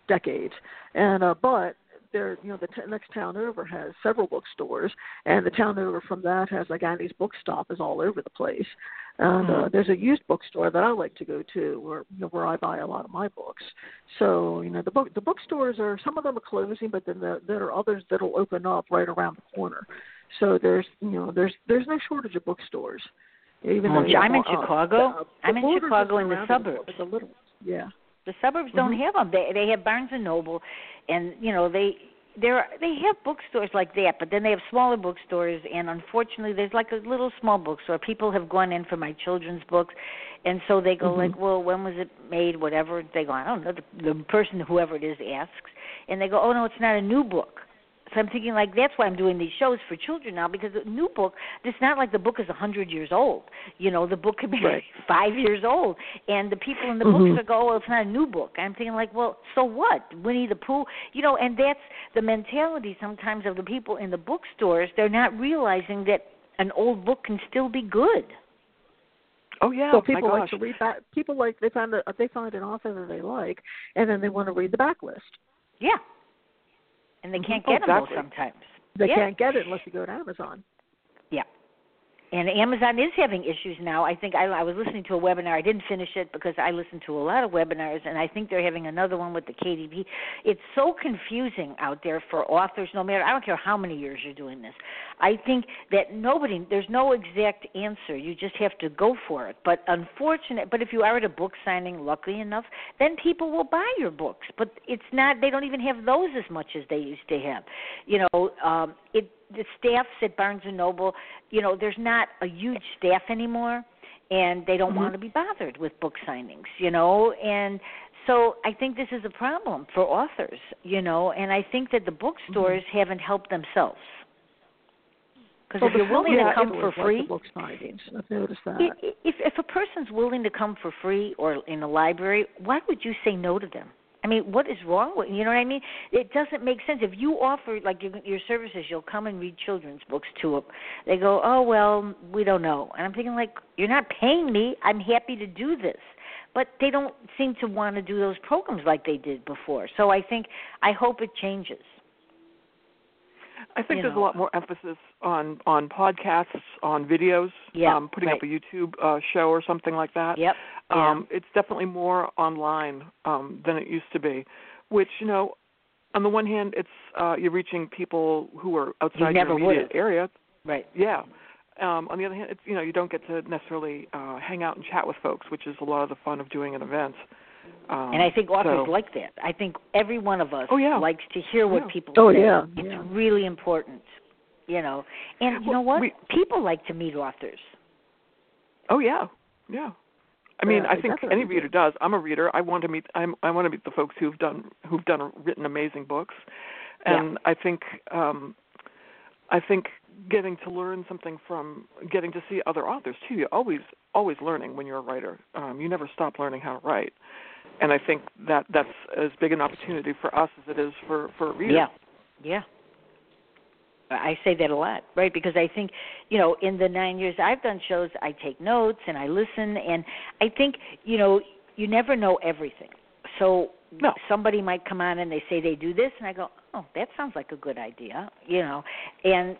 decades, 0.08 0.54
and 0.94 1.22
uh, 1.22 1.34
but 1.40 1.76
there, 2.12 2.38
you 2.42 2.48
know, 2.50 2.56
the 2.56 2.66
t- 2.68 2.82
next 2.88 3.12
town 3.12 3.36
over 3.36 3.64
has 3.64 3.92
several 4.02 4.26
bookstores, 4.26 4.92
and 5.26 5.44
the 5.44 5.50
town 5.50 5.78
over 5.78 6.00
from 6.00 6.22
that 6.22 6.48
has 6.50 6.66
like 6.70 6.82
Annie's 6.82 7.12
Book 7.12 7.32
Stop 7.40 7.70
is 7.70 7.80
all 7.80 8.00
over 8.00 8.22
the 8.22 8.30
place. 8.30 8.66
And 9.18 9.50
uh, 9.50 9.52
Mhm. 9.52 9.72
there's 9.72 9.88
a 9.90 9.96
used 9.96 10.26
bookstore 10.28 10.70
that 10.70 10.82
I 10.82 10.90
like 10.90 11.14
to 11.16 11.24
go 11.24 11.42
to, 11.52 11.80
where 11.80 12.04
you 12.14 12.20
know, 12.20 12.28
where 12.28 12.46
I 12.46 12.56
buy 12.56 12.78
a 12.78 12.86
lot 12.86 13.04
of 13.04 13.10
my 13.10 13.28
books. 13.28 13.62
So 14.18 14.62
you 14.62 14.70
know, 14.70 14.82
the 14.82 14.90
book 14.90 15.12
the 15.14 15.20
bookstores 15.20 15.78
are 15.78 15.98
some 16.04 16.16
of 16.16 16.24
them 16.24 16.36
are 16.38 16.40
closing, 16.48 16.88
but 16.88 17.04
then 17.04 17.20
the, 17.20 17.40
there 17.46 17.62
are 17.64 17.72
others 17.72 18.02
that'll 18.10 18.36
open 18.36 18.64
up 18.66 18.86
right 18.90 19.08
around 19.08 19.36
the 19.36 19.54
corner. 19.54 19.86
So 20.38 20.58
there's 20.60 20.86
you 21.00 21.10
know 21.10 21.30
there's 21.32 21.52
there's 21.66 21.86
no 21.86 21.98
shortage 22.08 22.34
of 22.36 22.44
bookstores. 22.44 23.02
Even 23.62 23.92
Well, 23.92 24.02
though 24.02 24.08
you 24.08 24.16
I'm 24.16 24.34
in 24.34 24.40
uh, 24.46 24.60
Chicago. 24.62 25.08
uh, 25.20 25.24
I'm 25.44 25.56
in 25.58 25.80
Chicago 25.82 26.16
are 26.16 26.20
in 26.22 26.28
with 26.28 26.38
suburbs. 26.48 26.92
The 26.96 27.04
little, 27.04 27.28
yeah. 27.62 27.88
The 28.30 28.36
suburbs 28.40 28.70
don't 28.76 28.92
Mhm. 28.92 29.04
have 29.04 29.14
them. 29.14 29.30
They 29.32 29.52
they 29.52 29.66
have 29.70 29.82
Barnes 29.82 30.10
and 30.12 30.22
Noble, 30.22 30.62
and 31.08 31.34
you 31.40 31.52
know 31.52 31.68
they 31.68 31.96
there 32.36 32.68
they 32.80 32.94
have 33.06 33.16
bookstores 33.24 33.70
like 33.74 33.92
that, 33.96 34.20
but 34.20 34.30
then 34.30 34.44
they 34.44 34.50
have 34.50 34.62
smaller 34.70 34.96
bookstores, 34.96 35.60
and 35.74 35.90
unfortunately, 35.90 36.52
there's 36.52 36.72
like 36.72 36.92
a 36.92 37.02
little 37.12 37.32
small 37.40 37.58
bookstore. 37.58 37.98
People 37.98 38.30
have 38.30 38.48
gone 38.48 38.70
in 38.70 38.84
for 38.84 38.96
my 38.96 39.12
children's 39.24 39.64
books, 39.64 39.92
and 40.44 40.62
so 40.68 40.80
they 40.80 40.94
go 40.94 41.10
Mhm. 41.10 41.16
like, 41.16 41.36
"Well, 41.36 41.60
when 41.60 41.82
was 41.82 41.96
it 41.96 42.08
made? 42.30 42.54
Whatever." 42.54 43.02
They 43.02 43.24
go, 43.24 43.32
"I 43.32 43.42
don't 43.42 43.64
know." 43.64 43.72
The, 43.72 43.82
the 44.00 44.14
person, 44.28 44.60
whoever 44.60 44.94
it 44.94 45.02
is, 45.02 45.18
asks, 45.20 45.72
and 46.06 46.20
they 46.20 46.28
go, 46.28 46.40
"Oh 46.40 46.52
no, 46.52 46.64
it's 46.66 46.78
not 46.78 46.94
a 46.94 47.02
new 47.02 47.24
book." 47.24 47.66
So 48.12 48.20
I'm 48.20 48.28
thinking 48.28 48.54
like 48.54 48.74
that's 48.74 48.92
why 48.96 49.06
I'm 49.06 49.14
doing 49.16 49.38
these 49.38 49.52
shows 49.58 49.78
for 49.88 49.94
children 49.96 50.34
now 50.34 50.48
because 50.48 50.72
a 50.74 50.88
new 50.88 51.08
book. 51.14 51.34
It's 51.64 51.78
not 51.80 51.96
like 51.96 52.10
the 52.10 52.18
book 52.18 52.36
is 52.40 52.48
a 52.48 52.52
hundred 52.52 52.90
years 52.90 53.10
old. 53.12 53.42
You 53.78 53.90
know, 53.90 54.06
the 54.06 54.16
book 54.16 54.38
could 54.38 54.50
be 54.50 54.58
Right. 54.64 54.82
five 55.06 55.36
years 55.38 55.62
old, 55.64 55.96
and 56.28 56.50
the 56.50 56.56
people 56.56 56.90
in 56.90 56.98
the 56.98 57.04
Mhm. 57.04 57.12
books 57.28 57.40
are 57.40 57.44
go, 57.44 57.66
"Well, 57.66 57.76
it's 57.76 57.88
not 57.88 58.02
a 58.06 58.08
new 58.08 58.26
book." 58.26 58.54
I'm 58.58 58.74
thinking 58.74 58.94
like, 58.94 59.14
well, 59.14 59.38
so 59.54 59.62
what? 59.64 60.02
Winnie 60.24 60.46
the 60.48 60.56
Pooh, 60.56 60.84
you 61.12 61.22
know, 61.22 61.36
and 61.36 61.56
that's 61.56 61.80
the 62.14 62.22
mentality 62.22 62.96
sometimes 63.00 63.46
of 63.46 63.56
the 63.56 63.62
people 63.62 63.96
in 63.96 64.10
the 64.10 64.18
bookstores. 64.18 64.90
They're 64.96 65.08
not 65.08 65.38
realizing 65.38 66.04
that 66.04 66.26
an 66.58 66.72
old 66.72 67.04
book 67.04 67.22
can 67.24 67.38
still 67.48 67.68
be 67.68 67.82
good. 67.82 68.24
oh 69.62 69.70
yeah, 69.70 69.92
so 69.92 69.98
my 69.98 70.02
people 70.14 70.28
gosh. 70.30 70.40
like 70.40 70.50
to 70.50 70.56
read 70.56 70.78
back. 70.78 70.96
People 71.14 71.36
like 71.36 71.58
they 71.60 71.68
find 71.70 71.94
a, 71.94 72.02
they 72.18 72.28
find 72.28 72.54
an 72.54 72.62
author 72.62 72.92
that 72.94 73.08
they 73.08 73.22
like, 73.22 73.62
and 73.94 74.08
then 74.08 74.20
they 74.20 74.28
want 74.28 74.48
to 74.48 74.52
read 74.52 74.72
the 74.72 74.78
backlist. 74.78 75.20
Yeah, 75.78 75.98
and 77.22 77.32
they 77.32 77.38
Mhm. 77.38 77.46
can't 77.46 77.64
Oh, 77.66 77.72
get 77.72 77.80
them 77.86 77.90
exactly. 77.90 78.16
sometimes. 78.16 78.64
They 78.96 79.08
Yeah. 79.08 79.14
can't 79.14 79.36
get 79.36 79.56
it 79.56 79.66
unless 79.66 79.84
you 79.86 79.92
go 79.92 80.04
to 80.04 80.12
Amazon. 80.12 80.64
Yeah. 81.30 81.44
And 82.32 82.48
Amazon 82.48 82.98
is 82.98 83.10
having 83.16 83.42
issues 83.42 83.76
now. 83.80 84.04
I 84.04 84.14
think 84.14 84.36
I, 84.36 84.46
I 84.46 84.62
was 84.62 84.76
listening 84.76 85.02
to 85.04 85.14
a 85.14 85.20
webinar. 85.20 85.52
I 85.52 85.62
didn't 85.62 85.82
finish 85.88 86.10
it 86.14 86.32
because 86.32 86.54
I 86.58 86.70
listen 86.70 87.00
to 87.06 87.18
a 87.18 87.22
lot 87.22 87.42
of 87.42 87.50
webinars, 87.50 88.00
and 88.06 88.16
I 88.16 88.28
think 88.28 88.48
they're 88.48 88.62
having 88.62 88.86
another 88.86 89.16
one 89.16 89.34
with 89.34 89.46
the 89.46 89.52
KDP. 89.52 90.04
It's 90.44 90.60
so 90.76 90.94
confusing 91.00 91.74
out 91.80 91.98
there 92.04 92.22
for 92.30 92.48
authors. 92.48 92.88
No 92.94 93.02
matter, 93.02 93.24
I 93.24 93.32
don't 93.32 93.44
care 93.44 93.56
how 93.56 93.76
many 93.76 93.98
years 93.98 94.20
you're 94.24 94.34
doing 94.34 94.62
this. 94.62 94.74
I 95.20 95.38
think 95.44 95.64
that 95.90 96.14
nobody, 96.14 96.64
there's 96.70 96.88
no 96.88 97.12
exact 97.12 97.66
answer. 97.74 98.16
You 98.16 98.36
just 98.36 98.54
have 98.56 98.78
to 98.78 98.88
go 98.90 99.16
for 99.26 99.48
it. 99.48 99.56
But 99.64 99.82
unfortunate, 99.88 100.70
but 100.70 100.82
if 100.82 100.92
you 100.92 101.02
are 101.02 101.16
at 101.16 101.24
a 101.24 101.28
book 101.28 101.52
signing, 101.64 102.06
luckily 102.06 102.40
enough, 102.40 102.64
then 103.00 103.16
people 103.20 103.50
will 103.50 103.64
buy 103.64 103.92
your 103.98 104.12
books. 104.12 104.46
But 104.56 104.70
it's 104.86 105.02
not. 105.12 105.40
They 105.40 105.50
don't 105.50 105.64
even 105.64 105.80
have 105.80 106.04
those 106.04 106.28
as 106.38 106.48
much 106.48 106.68
as 106.76 106.84
they 106.88 106.98
used 106.98 107.26
to 107.28 107.40
have. 107.40 107.64
You 108.06 108.26
know, 108.32 108.50
um, 108.64 108.94
it 109.14 109.28
the 109.54 109.64
staffs 109.78 110.08
at 110.22 110.36
Barnes 110.36 110.62
and 110.64 110.76
Noble, 110.76 111.14
you 111.50 111.60
know, 111.62 111.76
there's 111.76 111.98
not 111.98 112.28
a 112.40 112.46
huge 112.46 112.82
staff 112.98 113.22
anymore, 113.28 113.84
and 114.30 114.64
they 114.66 114.76
don't 114.76 114.92
Mhm. 114.92 114.96
want 114.96 115.12
to 115.12 115.18
be 115.18 115.28
bothered 115.28 115.76
with 115.78 115.98
book 116.00 116.16
signings, 116.26 116.66
you 116.78 116.90
know, 116.90 117.32
and 117.32 117.80
so 118.26 118.56
I 118.64 118.72
think 118.72 118.96
this 118.96 119.10
is 119.10 119.24
a 119.24 119.30
problem 119.30 119.86
for 119.94 120.02
authors, 120.02 120.60
you 120.82 121.02
know, 121.02 121.32
and 121.32 121.52
I 121.52 121.62
think 121.62 121.90
that 121.90 122.04
the 122.04 122.12
bookstores 122.12 122.84
haven't 122.84 123.18
helped 123.18 123.50
themselves. 123.50 124.00
Because 125.66 125.82
Well, 125.82 125.90
if 125.90 125.96
you're 125.96 126.06
willing 126.06 126.36
to 126.36 126.52
come 126.52 126.70
for 126.70 126.92
free, 126.92 127.22
the 127.22 127.28
book 127.28 127.46
signings. 127.56 128.00
I've 128.16 128.28
noticed 128.30 128.64
that. 128.64 128.80
i- 128.80 129.06
i- 129.06 129.14
if 129.24 129.40
if 129.40 129.58
a 129.58 129.62
person's 129.62 130.10
willing 130.10 130.42
to 130.42 130.50
come 130.50 130.74
for 130.76 130.90
free 130.90 131.34
or 131.38 131.62
in 131.66 131.82
a 131.82 131.88
library, 131.88 132.46
why 132.58 132.80
would 132.88 133.04
you 133.04 133.14
say 133.24 133.36
no 133.36 133.58
to 133.58 133.68
them? 133.68 133.88
I 134.22 134.28
mean, 134.28 134.52
what 134.52 134.70
is 134.70 134.76
wrong 134.86 135.12
with 135.16 135.28
you 135.30 135.44
know 135.44 135.50
what 135.50 135.56
I 135.56 135.64
mean? 135.64 135.80
It 136.12 136.32
doesn't 136.32 136.64
make 136.64 136.78
sense. 136.86 137.00
If 137.02 137.12
you 137.16 137.34
offer 137.34 137.80
like 137.84 138.02
your, 138.02 138.12
your 138.24 138.38
services, 138.46 138.84
you'll 138.88 139.02
come 139.02 139.26
and 139.26 139.40
read 139.40 139.56
children's 139.64 140.02
books 140.08 140.28
to 140.42 140.52
them. 140.52 140.62
They 141.06 141.16
go, 141.16 141.40
oh 141.42 141.62
well, 141.62 142.14
we 142.32 142.44
don't 142.44 142.62
know, 142.62 142.90
and 142.96 143.06
I'm 143.06 143.12
thinking 143.12 143.34
like, 143.34 143.54
you're 143.76 143.88
not 143.88 144.04
paying 144.20 144.52
me. 144.52 144.76
I'm 144.82 145.00
happy 145.00 145.36
to 145.36 145.46
do 145.46 145.76
this, 145.76 146.00
but 146.54 146.68
they 146.80 146.90
don't 146.90 147.14
seem 147.38 147.54
to 147.60 147.66
want 147.66 147.96
to 147.96 148.02
do 148.02 148.18
those 148.18 148.36
programs 148.42 148.82
like 148.84 149.04
they 149.06 149.16
did 149.16 149.44
before. 149.44 149.88
So 149.96 150.10
I 150.10 150.20
think 150.22 150.46
I 150.82 150.92
hope 150.92 151.22
it 151.22 151.30
changes. 151.40 151.78
I 153.76 153.82
think 153.82 154.02
there's 154.02 154.14
know. 154.14 154.20
a 154.20 154.24
lot 154.24 154.36
more 154.36 154.54
emphasis 154.54 154.96
on 155.22 155.60
on 155.66 155.88
podcasts, 155.88 156.60
on 156.82 157.04
videos, 157.06 157.50
Yeah, 157.72 157.96
um, 157.96 158.08
putting 158.12 158.28
up 158.28 158.42
a. 158.42 158.46
YouTube 158.46 158.94
uh, 159.02 159.20
show 159.32 159.48
or 159.48 159.62
something 159.66 159.94
like 159.94 160.12
that. 160.14 160.38
Yep. 160.38 160.54
Yeah. 160.90 161.10
Um, 161.10 161.26
it's 161.30 161.46
definitely 161.54 161.84
more 161.86 162.30
online 162.36 163.04
um, 163.24 163.62
than 163.64 163.76
it 163.76 163.86
used 163.86 164.10
to 164.12 164.20
be. 164.20 164.44
Which 164.88 165.08
you 165.20 165.26
know, 165.26 165.54
on 166.14 166.22
the 166.22 166.28
one 166.28 166.46
hand, 166.46 166.74
it's 166.76 166.88
uh, 167.18 167.36
you're 167.36 167.52
reaching 167.52 167.86
people 167.86 168.48
who 168.58 168.76
are 168.76 168.92
outside 169.00 169.34
never 169.34 169.58
your 169.58 169.72
immediate 169.72 169.92
area. 169.94 170.28
right. 170.64 170.86
Yeah. 170.94 171.22
Um, 171.80 172.08
on 172.10 172.18
the 172.18 172.26
other 172.26 172.34
hand, 172.34 172.48
it's 172.50 172.60
you 172.64 172.74
know 172.74 172.82
you 172.82 172.92
don't 172.92 173.10
get 173.10 173.26
to 173.28 173.42
necessarily 173.48 174.08
uh, 174.12 174.38
hang 174.38 174.62
out 174.62 174.76
and 174.76 174.84
chat 174.84 175.06
with 175.06 175.16
folks, 175.22 175.46
which 175.50 175.66
is 175.66 175.76
a 175.80 175.84
lot 175.84 176.02
of 176.02 176.08
the 176.08 176.16
fun 176.24 176.40
of 176.40 176.48
doing 176.50 176.74
an 176.74 176.82
event. 176.82 177.14
Um, 177.88 178.12
And 178.12 178.22
I 178.22 178.30
think 178.30 178.50
authors 178.50 178.84
so, 178.86 178.90
like 178.90 179.12
that. 179.14 179.32
I 179.42 179.52
think 179.52 179.76
every 179.94 180.18
one 180.18 180.40
of 180.40 180.54
us 180.54 180.68
Oh, 180.70 180.76
yeah. 180.76 180.96
likes 180.96 181.24
to 181.32 181.40
hear 181.50 181.66
what 181.66 181.82
Yeah. 181.86 181.92
people 181.92 182.14
Oh, 182.16 182.32
say. 182.32 182.40
yeah, 182.40 182.64
It's 182.76 182.88
yeah. 182.88 183.02
really 183.10 183.46
important. 183.46 184.02
You 184.68 184.82
know. 184.82 185.04
And 185.40 185.64
you 185.64 185.70
Well, 185.70 185.80
know 185.80 185.80
what? 185.80 186.00
we- 186.00 186.14
people 186.28 186.60
like 186.60 186.84
to 186.86 186.94
meet 186.94 187.16
authors. 187.16 187.58
Oh 188.88 188.98
yeah, 189.00 189.26
yeah. 189.68 189.90
I 190.62 190.66
mean, 190.66 190.84
Yeah, 190.84 190.90
I 190.90 191.00
think 191.00 191.22
any 191.24 191.44
reader 191.44 191.68
does. 191.68 191.94
I'm 192.00 192.12
a 192.14 192.18
reader. 192.18 192.54
I 192.54 192.60
want 192.60 192.82
to 192.82 192.88
meet. 192.88 193.06
I'm, 193.14 193.34
I 193.42 193.50
want 193.50 193.64
to 193.66 193.70
meet 193.70 193.82
the 193.84 193.90
folks 193.90 194.14
who've 194.18 194.38
done 194.38 194.70
who've 194.86 195.04
done 195.06 195.32
written 195.42 195.64
amazing 195.66 196.04
books, 196.04 196.34
and 197.06 197.38
I 197.44 197.54
think 197.54 197.82
um, 198.12 198.54
I 199.50 199.58
think 199.58 199.86
getting 200.28 200.56
to 200.58 200.70
learn 200.70 201.04
something 201.08 201.38
from 201.48 201.88
getting 202.10 202.30
to 202.32 202.42
see 202.48 202.60
other 202.66 202.86
authors 202.88 203.16
too. 203.26 203.34
You're 203.36 203.48
always 203.52 203.80
always 204.14 204.36
learning 204.42 204.76
when 204.76 204.86
you're 204.86 204.98
a 204.98 205.02
writer. 205.02 205.38
Um, 205.54 205.80
you 205.80 205.88
never 205.88 206.08
stop 206.12 206.38
learning 206.38 206.60
how 206.60 206.78
to 206.78 206.86
write, 206.86 207.12
and 207.80 207.92
I 207.92 207.98
think 207.98 208.22
that 208.46 208.66
that's 208.72 208.88
as 209.16 209.30
big 209.40 209.52
an 209.52 209.60
opportunity 209.60 210.12
for 210.20 210.34
us 210.38 210.50
as 210.58 210.76
it 210.76 210.80
is 210.80 210.92
for 211.06 211.30
for 211.38 211.50
a 211.50 211.52
reader. 211.52 211.74
Yeah. 211.74 211.86
Yeah. 212.42 212.62
I 214.10 214.36
say 214.42 214.56
that 214.56 214.70
a 214.70 214.76
lot, 214.76 215.04
right? 215.14 215.32
Because 215.32 215.52
I 215.54 215.68
think, 215.72 215.90
you 216.30 216.38
know, 216.38 216.56
in 216.62 216.76
the 216.78 216.88
nine 216.88 217.18
years 217.18 217.36
I've 217.38 217.62
done 217.62 217.80
shows, 217.88 218.10
I 218.22 218.32
take 218.32 218.60
notes 218.60 218.98
and 219.06 219.16
I 219.16 219.28
listen, 219.28 219.76
and 219.76 220.04
I 220.40 220.48
think, 220.48 220.74
you 221.04 221.16
know, 221.16 221.40
you 221.76 221.86
never 221.86 222.16
know 222.16 222.36
everything. 222.42 222.88
So 223.38 223.70
No. 223.92 224.12
somebody 224.28 224.60
might 224.60 224.84
come 224.84 225.00
on 225.00 225.20
and 225.20 225.30
they 225.30 225.42
say 225.48 225.60
they 225.60 225.76
do 225.76 225.94
this, 225.94 226.10
and 226.18 226.26
I 226.26 226.32
go, 226.32 226.50
oh, 226.74 226.84
that 226.96 227.08
sounds 227.16 227.36
like 227.36 227.52
a 227.52 227.56
good 227.56 227.78
idea, 227.78 228.30
you 228.46 228.62
know, 228.62 228.82
and 229.24 229.56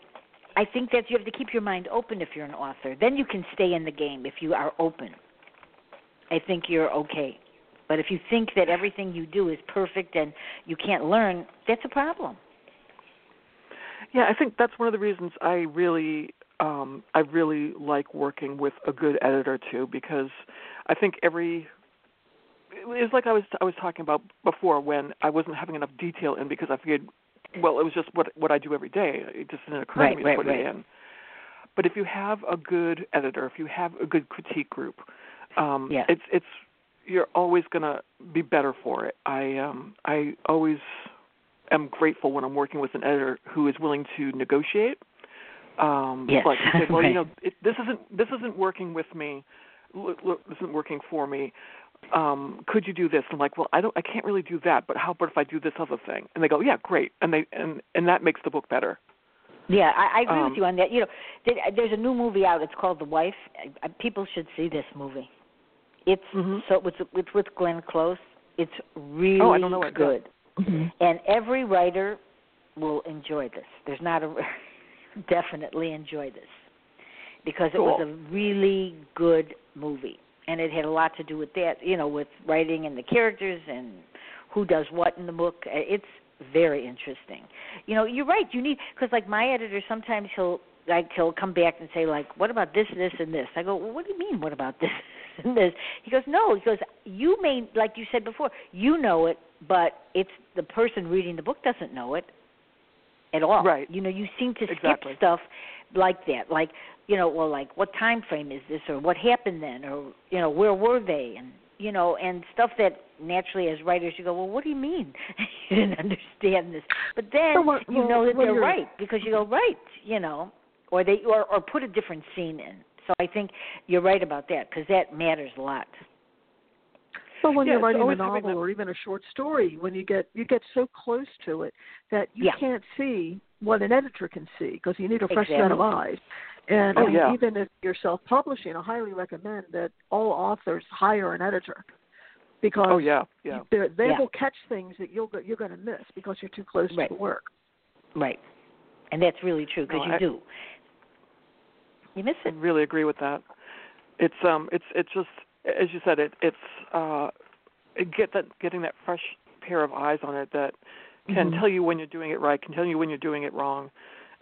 I 0.57 0.65
think 0.65 0.91
that 0.91 1.09
you 1.09 1.17
have 1.17 1.25
to 1.25 1.31
keep 1.31 1.53
your 1.53 1.61
mind 1.61 1.87
open 1.87 2.21
if 2.21 2.29
you're 2.35 2.45
an 2.45 2.53
author. 2.53 2.95
Then 2.99 3.15
you 3.15 3.25
can 3.25 3.45
stay 3.53 3.73
in 3.73 3.85
the 3.85 3.91
game 3.91 4.25
if 4.25 4.35
you 4.41 4.53
are 4.53 4.73
open. 4.79 5.15
I 6.29 6.39
think 6.39 6.65
you're 6.67 6.91
okay. 6.91 7.39
But 7.91 7.99
if 7.99 8.05
you 8.09 8.21
think 8.29 8.51
that 8.55 8.69
everything 8.69 9.13
you 9.13 9.25
do 9.25 9.49
is 9.49 9.57
perfect 9.67 10.15
and 10.15 10.31
you 10.65 10.77
can't 10.77 11.03
learn, 11.03 11.45
that's 11.67 11.81
a 11.83 11.89
problem. 11.89 12.37
Yeah, 14.13 14.27
I 14.29 14.33
think 14.33 14.53
that's 14.57 14.71
one 14.77 14.87
of 14.87 14.93
the 14.93 14.97
reasons 14.97 15.33
I 15.41 15.65
really 15.75 16.33
um 16.61 17.03
I 17.15 17.19
really 17.19 17.73
like 17.77 18.13
working 18.13 18.55
with 18.55 18.71
a 18.87 18.93
good 18.93 19.19
editor 19.21 19.59
too 19.69 19.89
because 19.91 20.29
I 20.87 20.95
think 20.95 21.15
every 21.21 21.67
it's 22.71 23.11
like 23.11 23.27
I 23.27 23.33
was 23.33 23.43
I 23.59 23.65
was 23.65 23.73
talking 23.81 24.03
about 24.03 24.21
before 24.45 24.79
when 24.79 25.11
I 25.21 25.29
wasn't 25.29 25.57
having 25.57 25.75
enough 25.75 25.91
detail 25.99 26.35
in 26.35 26.47
because 26.47 26.69
I 26.71 26.77
figured 26.77 27.09
well 27.61 27.77
it 27.81 27.83
was 27.83 27.93
just 27.93 28.07
what 28.13 28.27
what 28.37 28.53
I 28.53 28.57
do 28.57 28.73
every 28.73 28.87
day 28.87 29.25
it 29.27 29.51
just 29.51 29.65
didn't 29.65 29.81
occur 29.81 29.99
Right, 29.99 30.11
to 30.11 30.15
me 30.15 30.23
right, 30.23 30.37
to 30.37 30.37
put 30.37 30.47
right. 30.47 30.61
it 30.61 30.65
in. 30.65 30.85
But 31.75 31.85
if 31.85 31.97
you 31.97 32.05
have 32.05 32.39
a 32.49 32.55
good 32.55 33.05
editor, 33.11 33.45
if 33.45 33.59
you 33.59 33.65
have 33.65 33.91
a 34.01 34.05
good 34.05 34.29
critique 34.29 34.69
group, 34.69 35.01
um 35.57 35.89
Yeah. 35.91 36.05
it's 36.07 36.21
it's 36.31 36.45
you're 37.11 37.27
always 37.35 37.63
going 37.71 37.83
to 37.83 38.01
be 38.33 38.41
better 38.41 38.73
for 38.83 39.05
it. 39.05 39.15
I 39.25 39.57
um 39.57 39.95
I 40.05 40.33
always 40.47 40.77
am 41.71 41.87
grateful 41.91 42.31
when 42.31 42.43
I'm 42.43 42.55
working 42.55 42.79
with 42.79 42.93
an 42.95 43.03
editor 43.03 43.37
who 43.53 43.67
is 43.67 43.75
willing 43.79 44.05
to 44.17 44.31
negotiate. 44.33 44.97
Um, 45.79 46.27
Yes, 46.29 46.45
like 46.45 46.57
say, 46.73 46.79
well, 46.89 46.99
right. 46.99 47.07
you 47.07 47.13
know, 47.13 47.27
it, 47.41 47.53
this 47.63 47.75
isn't 47.83 47.99
this 48.17 48.27
isn't 48.37 48.57
working 48.57 48.93
with 48.93 49.07
me. 49.15 49.43
Look, 49.93 50.19
look, 50.23 50.47
this 50.47 50.57
isn't 50.61 50.73
working 50.73 50.99
for 51.09 51.27
me. 51.27 51.51
um, 52.13 52.63
could 52.67 52.87
you 52.87 52.93
do 52.93 53.07
this? 53.07 53.23
I'm 53.31 53.37
like, 53.39 53.57
well, 53.57 53.67
I 53.73 53.79
don't, 53.81 53.95
I 53.97 54.01
can't 54.01 54.25
really 54.25 54.41
do 54.41 54.59
that, 54.65 54.87
but 54.87 54.97
how 54.97 55.11
about 55.11 55.29
if 55.29 55.37
I 55.37 55.43
do 55.43 55.59
this 55.59 55.73
other 55.79 55.97
thing? 56.05 56.27
And 56.33 56.43
they 56.43 56.47
go, 56.47 56.59
yeah, 56.61 56.77
great, 56.81 57.11
and 57.21 57.31
they 57.33 57.45
and 57.51 57.81
and 57.95 58.07
that 58.07 58.23
makes 58.23 58.41
the 58.43 58.49
book 58.49 58.67
better. 58.69 58.99
Yeah, 59.69 59.91
I, 59.95 60.19
I 60.19 60.21
agree 60.23 60.37
Um, 60.41 60.49
with 60.49 60.57
you 60.57 60.65
on 60.65 60.75
that. 60.77 60.91
You 60.91 61.01
know, 61.01 61.07
there, 61.45 61.55
there's 61.75 61.93
a 61.93 61.97
new 61.97 62.13
movie 62.13 62.43
out. 62.45 62.61
It's 62.61 62.73
called 62.79 62.99
The 62.99 63.05
Wife. 63.05 63.35
People 63.99 64.25
should 64.33 64.47
see 64.57 64.67
this 64.67 64.83
movie. 64.95 65.29
It's 66.05 66.23
Mhm. 66.33 66.63
so 66.67 66.81
it's 66.85 66.97
it's 67.15 67.33
with 67.33 67.53
Glenn 67.55 67.81
Close. 67.83 68.17
It's 68.57 68.71
really 68.95 69.41
Oh, 69.41 69.51
I 69.51 69.59
don't 69.59 69.71
know 69.71 69.83
it. 69.83 69.93
good, 69.93 70.27
Mm-hmm. 70.59 70.85
and 70.99 71.19
every 71.27 71.63
writer 71.63 72.17
will 72.75 73.01
enjoy 73.01 73.49
this. 73.49 73.65
There's 73.85 74.01
not 74.01 74.23
a 74.23 74.33
definitely 75.27 75.91
enjoy 75.91 76.31
this 76.31 76.49
because 77.45 77.71
it 77.73 77.79
was 77.79 77.99
a 78.01 78.05
really 78.33 78.95
good 79.15 79.55
movie, 79.75 80.19
and 80.47 80.59
it 80.61 80.71
had 80.71 80.85
a 80.85 80.89
lot 80.89 81.15
to 81.17 81.23
do 81.23 81.37
with 81.37 81.53
that. 81.53 81.85
You 81.85 81.97
know, 81.97 82.07
with 82.07 82.27
writing 82.47 82.85
and 82.85 82.97
the 82.97 83.03
characters 83.03 83.61
and 83.67 83.91
who 84.49 84.65
does 84.65 84.85
what 84.91 85.17
in 85.17 85.25
the 85.25 85.31
book. 85.31 85.63
Uh, 85.67 85.71
It's 85.73 86.05
very 86.51 86.85
interesting. 86.87 87.43
You 87.85 87.95
know, 87.95 88.05
you're 88.05 88.25
right. 88.25 88.47
You 88.51 88.61
need 88.61 88.77
because 88.95 89.11
like 89.11 89.27
my 89.27 89.49
editor 89.49 89.81
sometimes 89.87 90.29
he'll 90.35 90.59
like 90.87 91.09
he'll 91.15 91.31
come 91.31 91.53
back 91.53 91.75
and 91.79 91.87
say 91.93 92.05
like, 92.07 92.35
what 92.37 92.49
about 92.49 92.73
this, 92.73 92.87
this, 92.95 93.13
and 93.19 93.31
this? 93.33 93.47
I 93.55 93.61
go, 93.63 93.75
well, 93.75 93.91
what 93.93 94.05
do 94.05 94.11
you 94.13 94.17
mean? 94.19 94.41
What 94.41 94.51
about 94.53 94.79
this 94.79 94.89
and 95.43 95.55
this? 95.55 95.73
He 96.03 96.11
goes, 96.11 96.23
no. 96.27 96.55
He 96.55 96.61
goes, 96.61 96.77
you 97.05 97.37
may 97.41 97.69
like 97.75 97.93
you 97.95 98.05
said 98.11 98.23
before, 98.23 98.49
you 98.71 98.97
know 98.97 99.27
it, 99.27 99.37
but 99.67 99.93
it's 100.13 100.29
the 100.55 100.63
person 100.63 101.07
reading 101.07 101.35
the 101.35 101.41
book 101.41 101.57
doesn't 101.63 101.93
know 101.93 102.15
it 102.15 102.25
at 103.33 103.43
all. 103.43 103.63
Right. 103.63 103.89
You 103.89 104.01
know, 104.01 104.09
you 104.09 104.27
seem 104.39 104.53
to 104.55 104.63
Exactly. 104.63 105.13
skip 105.13 105.17
stuff 105.17 105.39
like 105.95 106.25
that, 106.27 106.49
like 106.51 106.69
you 107.07 107.17
know, 107.17 107.27
well, 107.27 107.49
like 107.49 107.75
what 107.77 107.89
time 107.99 108.21
frame 108.29 108.51
is 108.51 108.61
this, 108.69 108.81
or 108.87 108.99
what 108.99 109.17
happened 109.17 109.61
then, 109.61 109.83
or 109.85 110.13
you 110.29 110.39
know, 110.39 110.49
where 110.49 110.73
were 110.73 110.99
they, 110.99 111.35
and 111.37 111.51
you 111.77 111.91
know, 111.91 112.15
and 112.17 112.43
stuff 112.53 112.69
that 112.77 113.01
naturally 113.21 113.67
as 113.69 113.81
writers 113.83 114.13
you 114.17 114.23
go, 114.23 114.33
well, 114.33 114.47
what 114.47 114.63
do 114.63 114.69
you 114.69 114.75
mean 114.75 115.13
you 115.69 115.75
didn't 115.77 115.99
understand 115.99 116.73
this? 116.73 116.83
But 117.15 117.25
then 117.33 117.55
So 117.55 117.61
what- 117.61 117.89
you 117.89 117.99
well, 117.99 118.09
know 118.09 118.25
that 118.25 118.37
they're 118.37 118.53
right 118.53 118.87
because 118.97 119.19
you 119.23 119.31
go 119.31 119.45
right, 119.45 119.77
you 120.03 120.19
know, 120.19 120.51
or 120.91 121.03
they 121.03 121.21
or 121.25 121.45
or 121.45 121.59
put 121.61 121.83
a 121.83 121.87
different 121.87 122.23
scene 122.35 122.59
in. 122.59 122.75
So 123.07 123.13
I 123.19 123.27
think 123.27 123.51
you're 123.87 124.01
right 124.01 124.21
about 124.21 124.47
that 124.49 124.69
because 124.69 124.85
that 124.89 125.15
matters 125.17 125.51
a 125.57 125.61
lot. 125.61 125.87
But 127.41 127.55
when 127.55 127.65
Yeah, 127.65 127.73
you're 127.73 127.81
writing 127.81 128.01
a 128.01 128.15
novel 128.15 128.51
or 128.51 128.69
even 128.69 128.89
a 128.89 128.93
short 129.03 129.23
story, 129.31 129.75
when 129.79 129.95
you 129.95 130.03
get 130.03 130.27
you 130.33 130.45
get 130.45 130.61
so 130.73 130.87
close 130.93 131.25
to 131.45 131.63
it 131.63 131.73
that 132.11 132.29
you 132.35 132.45
Yeah. 132.45 132.55
can't 132.59 132.83
see 132.97 133.41
what 133.61 133.81
an 133.81 133.91
editor 133.91 134.27
can 134.27 134.47
see 134.59 134.71
because 134.71 134.99
you 134.99 135.07
need 135.07 135.23
a 135.23 135.27
fresh 135.27 135.47
set 135.47 135.71
of 135.71 135.81
eyes. 135.81 136.19
And 136.67 136.97
Oh, 136.97 137.01
I 137.01 137.05
mean, 137.05 137.15
yeah. 137.15 137.33
even 137.33 137.57
if 137.57 137.67
you're 137.81 137.95
self-publishing, 137.95 138.75
I 138.75 138.81
highly 138.81 139.13
recommend 139.13 139.65
that 139.71 139.91
all 140.11 140.31
authors 140.31 140.85
hire 140.91 141.33
an 141.33 141.41
editor 141.41 141.83
because 142.61 142.85
Oh 142.87 142.97
yeah, 142.99 143.23
yeah. 143.43 143.61
they're- 143.71 143.89
they 143.89 144.09
Yeah. 144.09 144.19
will 144.19 144.29
catch 144.29 144.55
things 144.69 144.95
that 144.97 145.09
you'll 145.09 145.27
go- 145.27 145.39
you're 145.39 145.57
going 145.57 145.71
to 145.71 145.77
miss 145.77 146.03
because 146.13 146.39
you're 146.43 146.49
too 146.49 146.63
close 146.63 146.95
Right. 146.95 147.07
to 147.09 147.15
the 147.15 147.19
work. 147.19 147.45
Right. 148.15 148.39
And 149.11 149.21
that's 149.21 149.41
really 149.43 149.65
true 149.65 149.85
because 149.87 150.01
No, 150.01 150.05
you 150.05 150.13
I- 150.13 150.17
do. 150.19 150.41
You 152.15 152.23
miss 152.23 152.35
I 152.45 152.49
really 152.49 152.83
agree 152.83 153.05
with 153.05 153.17
that. 153.19 153.41
It's 154.19 154.33
um, 154.45 154.69
it's 154.71 154.85
it's 154.95 155.09
just 155.13 155.29
as 155.65 155.89
you 155.93 155.99
said, 156.03 156.19
it 156.19 156.33
it's 156.41 156.55
uh, 156.93 157.29
get 158.17 158.33
that 158.33 158.45
getting 158.59 158.81
that 158.81 158.95
fresh 159.05 159.21
pair 159.61 159.83
of 159.83 159.93
eyes 159.93 160.19
on 160.23 160.35
it 160.35 160.49
that 160.53 160.73
can 161.27 161.51
Mhm. 161.51 161.59
tell 161.59 161.69
you 161.69 161.83
when 161.83 161.97
you're 161.97 162.07
doing 162.07 162.31
it 162.31 162.39
right, 162.39 162.61
can 162.61 162.73
tell 162.73 162.85
you 162.85 162.97
when 162.97 163.09
you're 163.09 163.17
doing 163.17 163.43
it 163.43 163.53
wrong, 163.53 163.91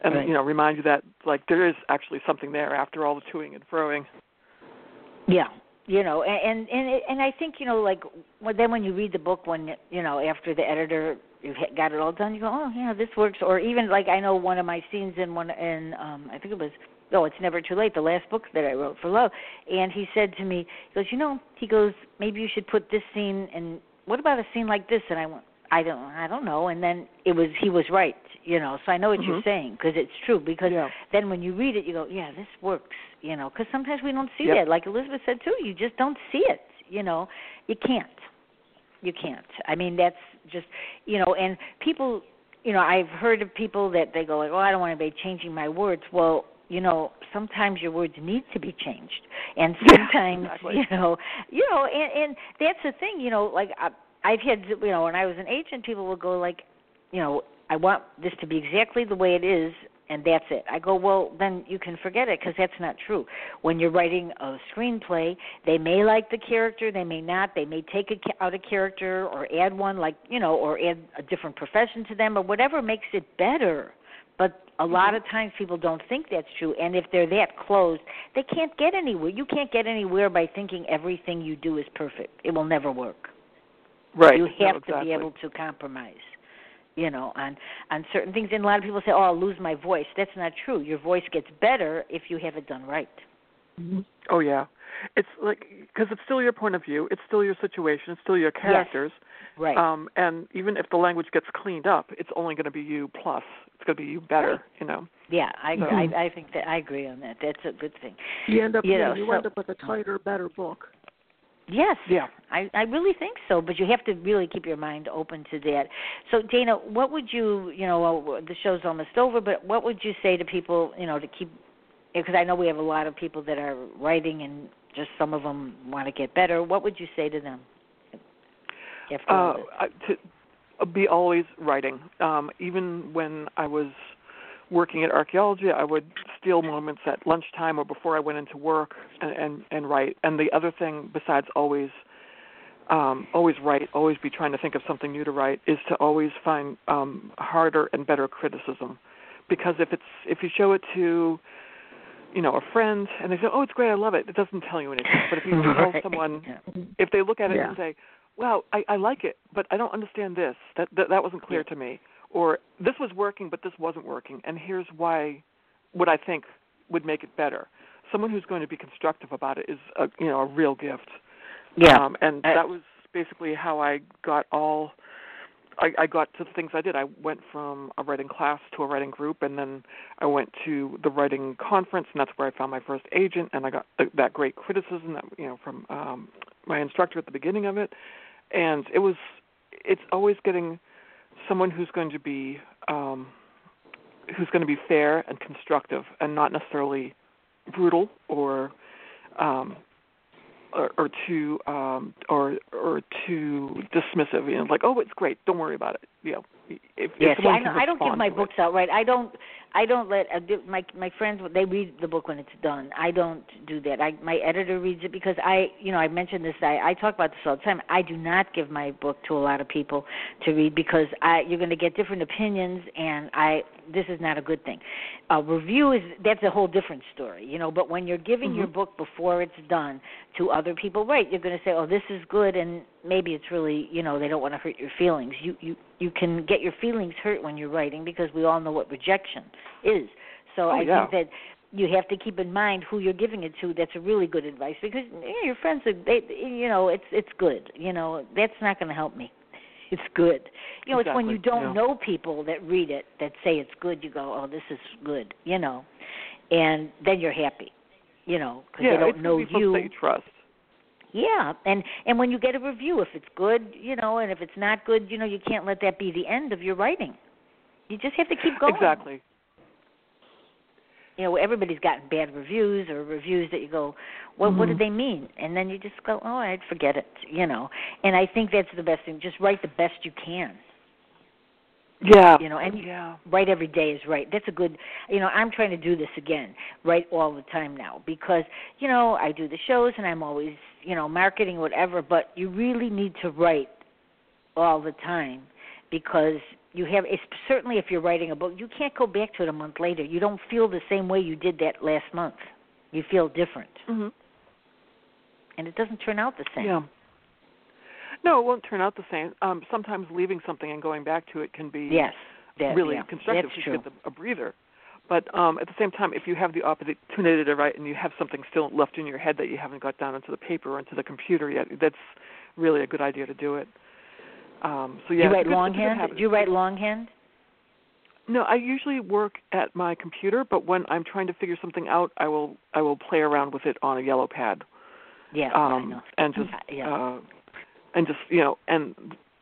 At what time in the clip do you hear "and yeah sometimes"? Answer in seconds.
49.57-50.45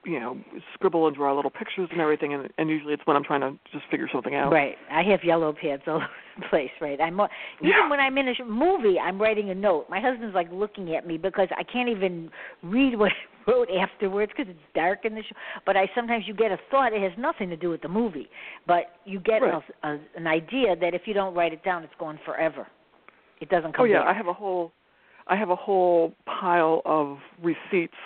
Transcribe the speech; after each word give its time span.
you 0.08 0.20
know 0.20 0.38
scribble 0.74 1.08
and 1.08 1.16
draw 1.16 1.36
little 1.36 1.52
pictures 1.52 1.90
and 1.92 2.00
everything, 2.00 2.34
and, 2.34 2.50
and 2.58 2.70
usually 2.70 2.94
it's 2.94 3.06
when 3.06 3.18
I'm 3.18 3.24
trying 3.24 3.42
to 3.42 3.52
just 3.72 3.86
figure 3.92 4.08
something 4.12 4.34
out. 4.34 4.52
Right. 4.52 4.76
I 4.90 5.04
have 5.04 5.20
yellow 5.24 5.54
pads 5.54 5.84
all 5.86 5.96
over 5.96 6.08
the 6.40 6.46
place. 6.50 6.72
Right. 6.80 7.00
I'm 7.00 7.16
even 7.16 7.28
yeah. 7.62 7.90
when 7.90 8.00
I'm 8.00 8.18
in 8.18 8.28
a 8.30 8.46
movie, 8.46 8.98
I'm 9.00 9.22
writing 9.22 9.50
a 9.50 9.56
note. 9.56 9.88
My 9.90 10.00
husband's 10.00 10.34
like 10.34 10.48
looking 10.52 10.96
at 10.96 11.06
me 11.06 11.18
because 11.18 11.50
I 11.58 11.64
can't 11.64 11.90
even 11.90 12.30
read 12.64 12.98
what 12.98 13.12
I 13.12 13.52
wrote 13.52 13.70
afterwards 13.70 14.32
because 14.36 14.50
it's 14.50 14.74
dark 14.74 15.04
in 15.04 15.14
the 15.14 15.22
show. 15.22 15.36
But 15.66 15.76
I 15.76 15.90
sometimes 15.94 16.24
you 16.28 16.34
get 16.34 16.52
a 16.52 16.58
thought. 16.72 16.94
It 16.94 17.02
has 17.02 17.18
nothing 17.18 17.50
to 17.50 17.58
do 17.58 17.70
with 17.70 17.82
the 17.82 17.90
movie, 17.90 18.30
but 18.66 18.94
you 19.06 19.20
get 19.20 19.42
right. 19.42 19.62
a, 19.84 19.88
a, 19.88 20.00
an 20.16 20.28
idea 20.28 20.76
that 20.80 20.94
if 20.94 21.02
you 21.06 21.14
don't 21.14 21.36
write 21.36 21.54
it 21.54 21.64
down, 21.64 21.84
it's 21.84 21.94
gone 22.00 22.20
forever. 22.26 22.68
It 23.42 23.50
doesn't 23.50 23.70
oh, 23.70 23.74
come. 23.74 23.82
Oh 23.82 23.86
yeah, 23.86 24.00
back. 24.00 24.16
I 24.16 24.18
have 24.18 24.28
a 24.28 24.34
whole 24.34 24.72
I 25.30 25.36
have 25.36 25.50
a 25.50 25.56
whole 25.56 26.14
pile 26.26 26.82
of 26.86 27.18
receipts 27.44 27.98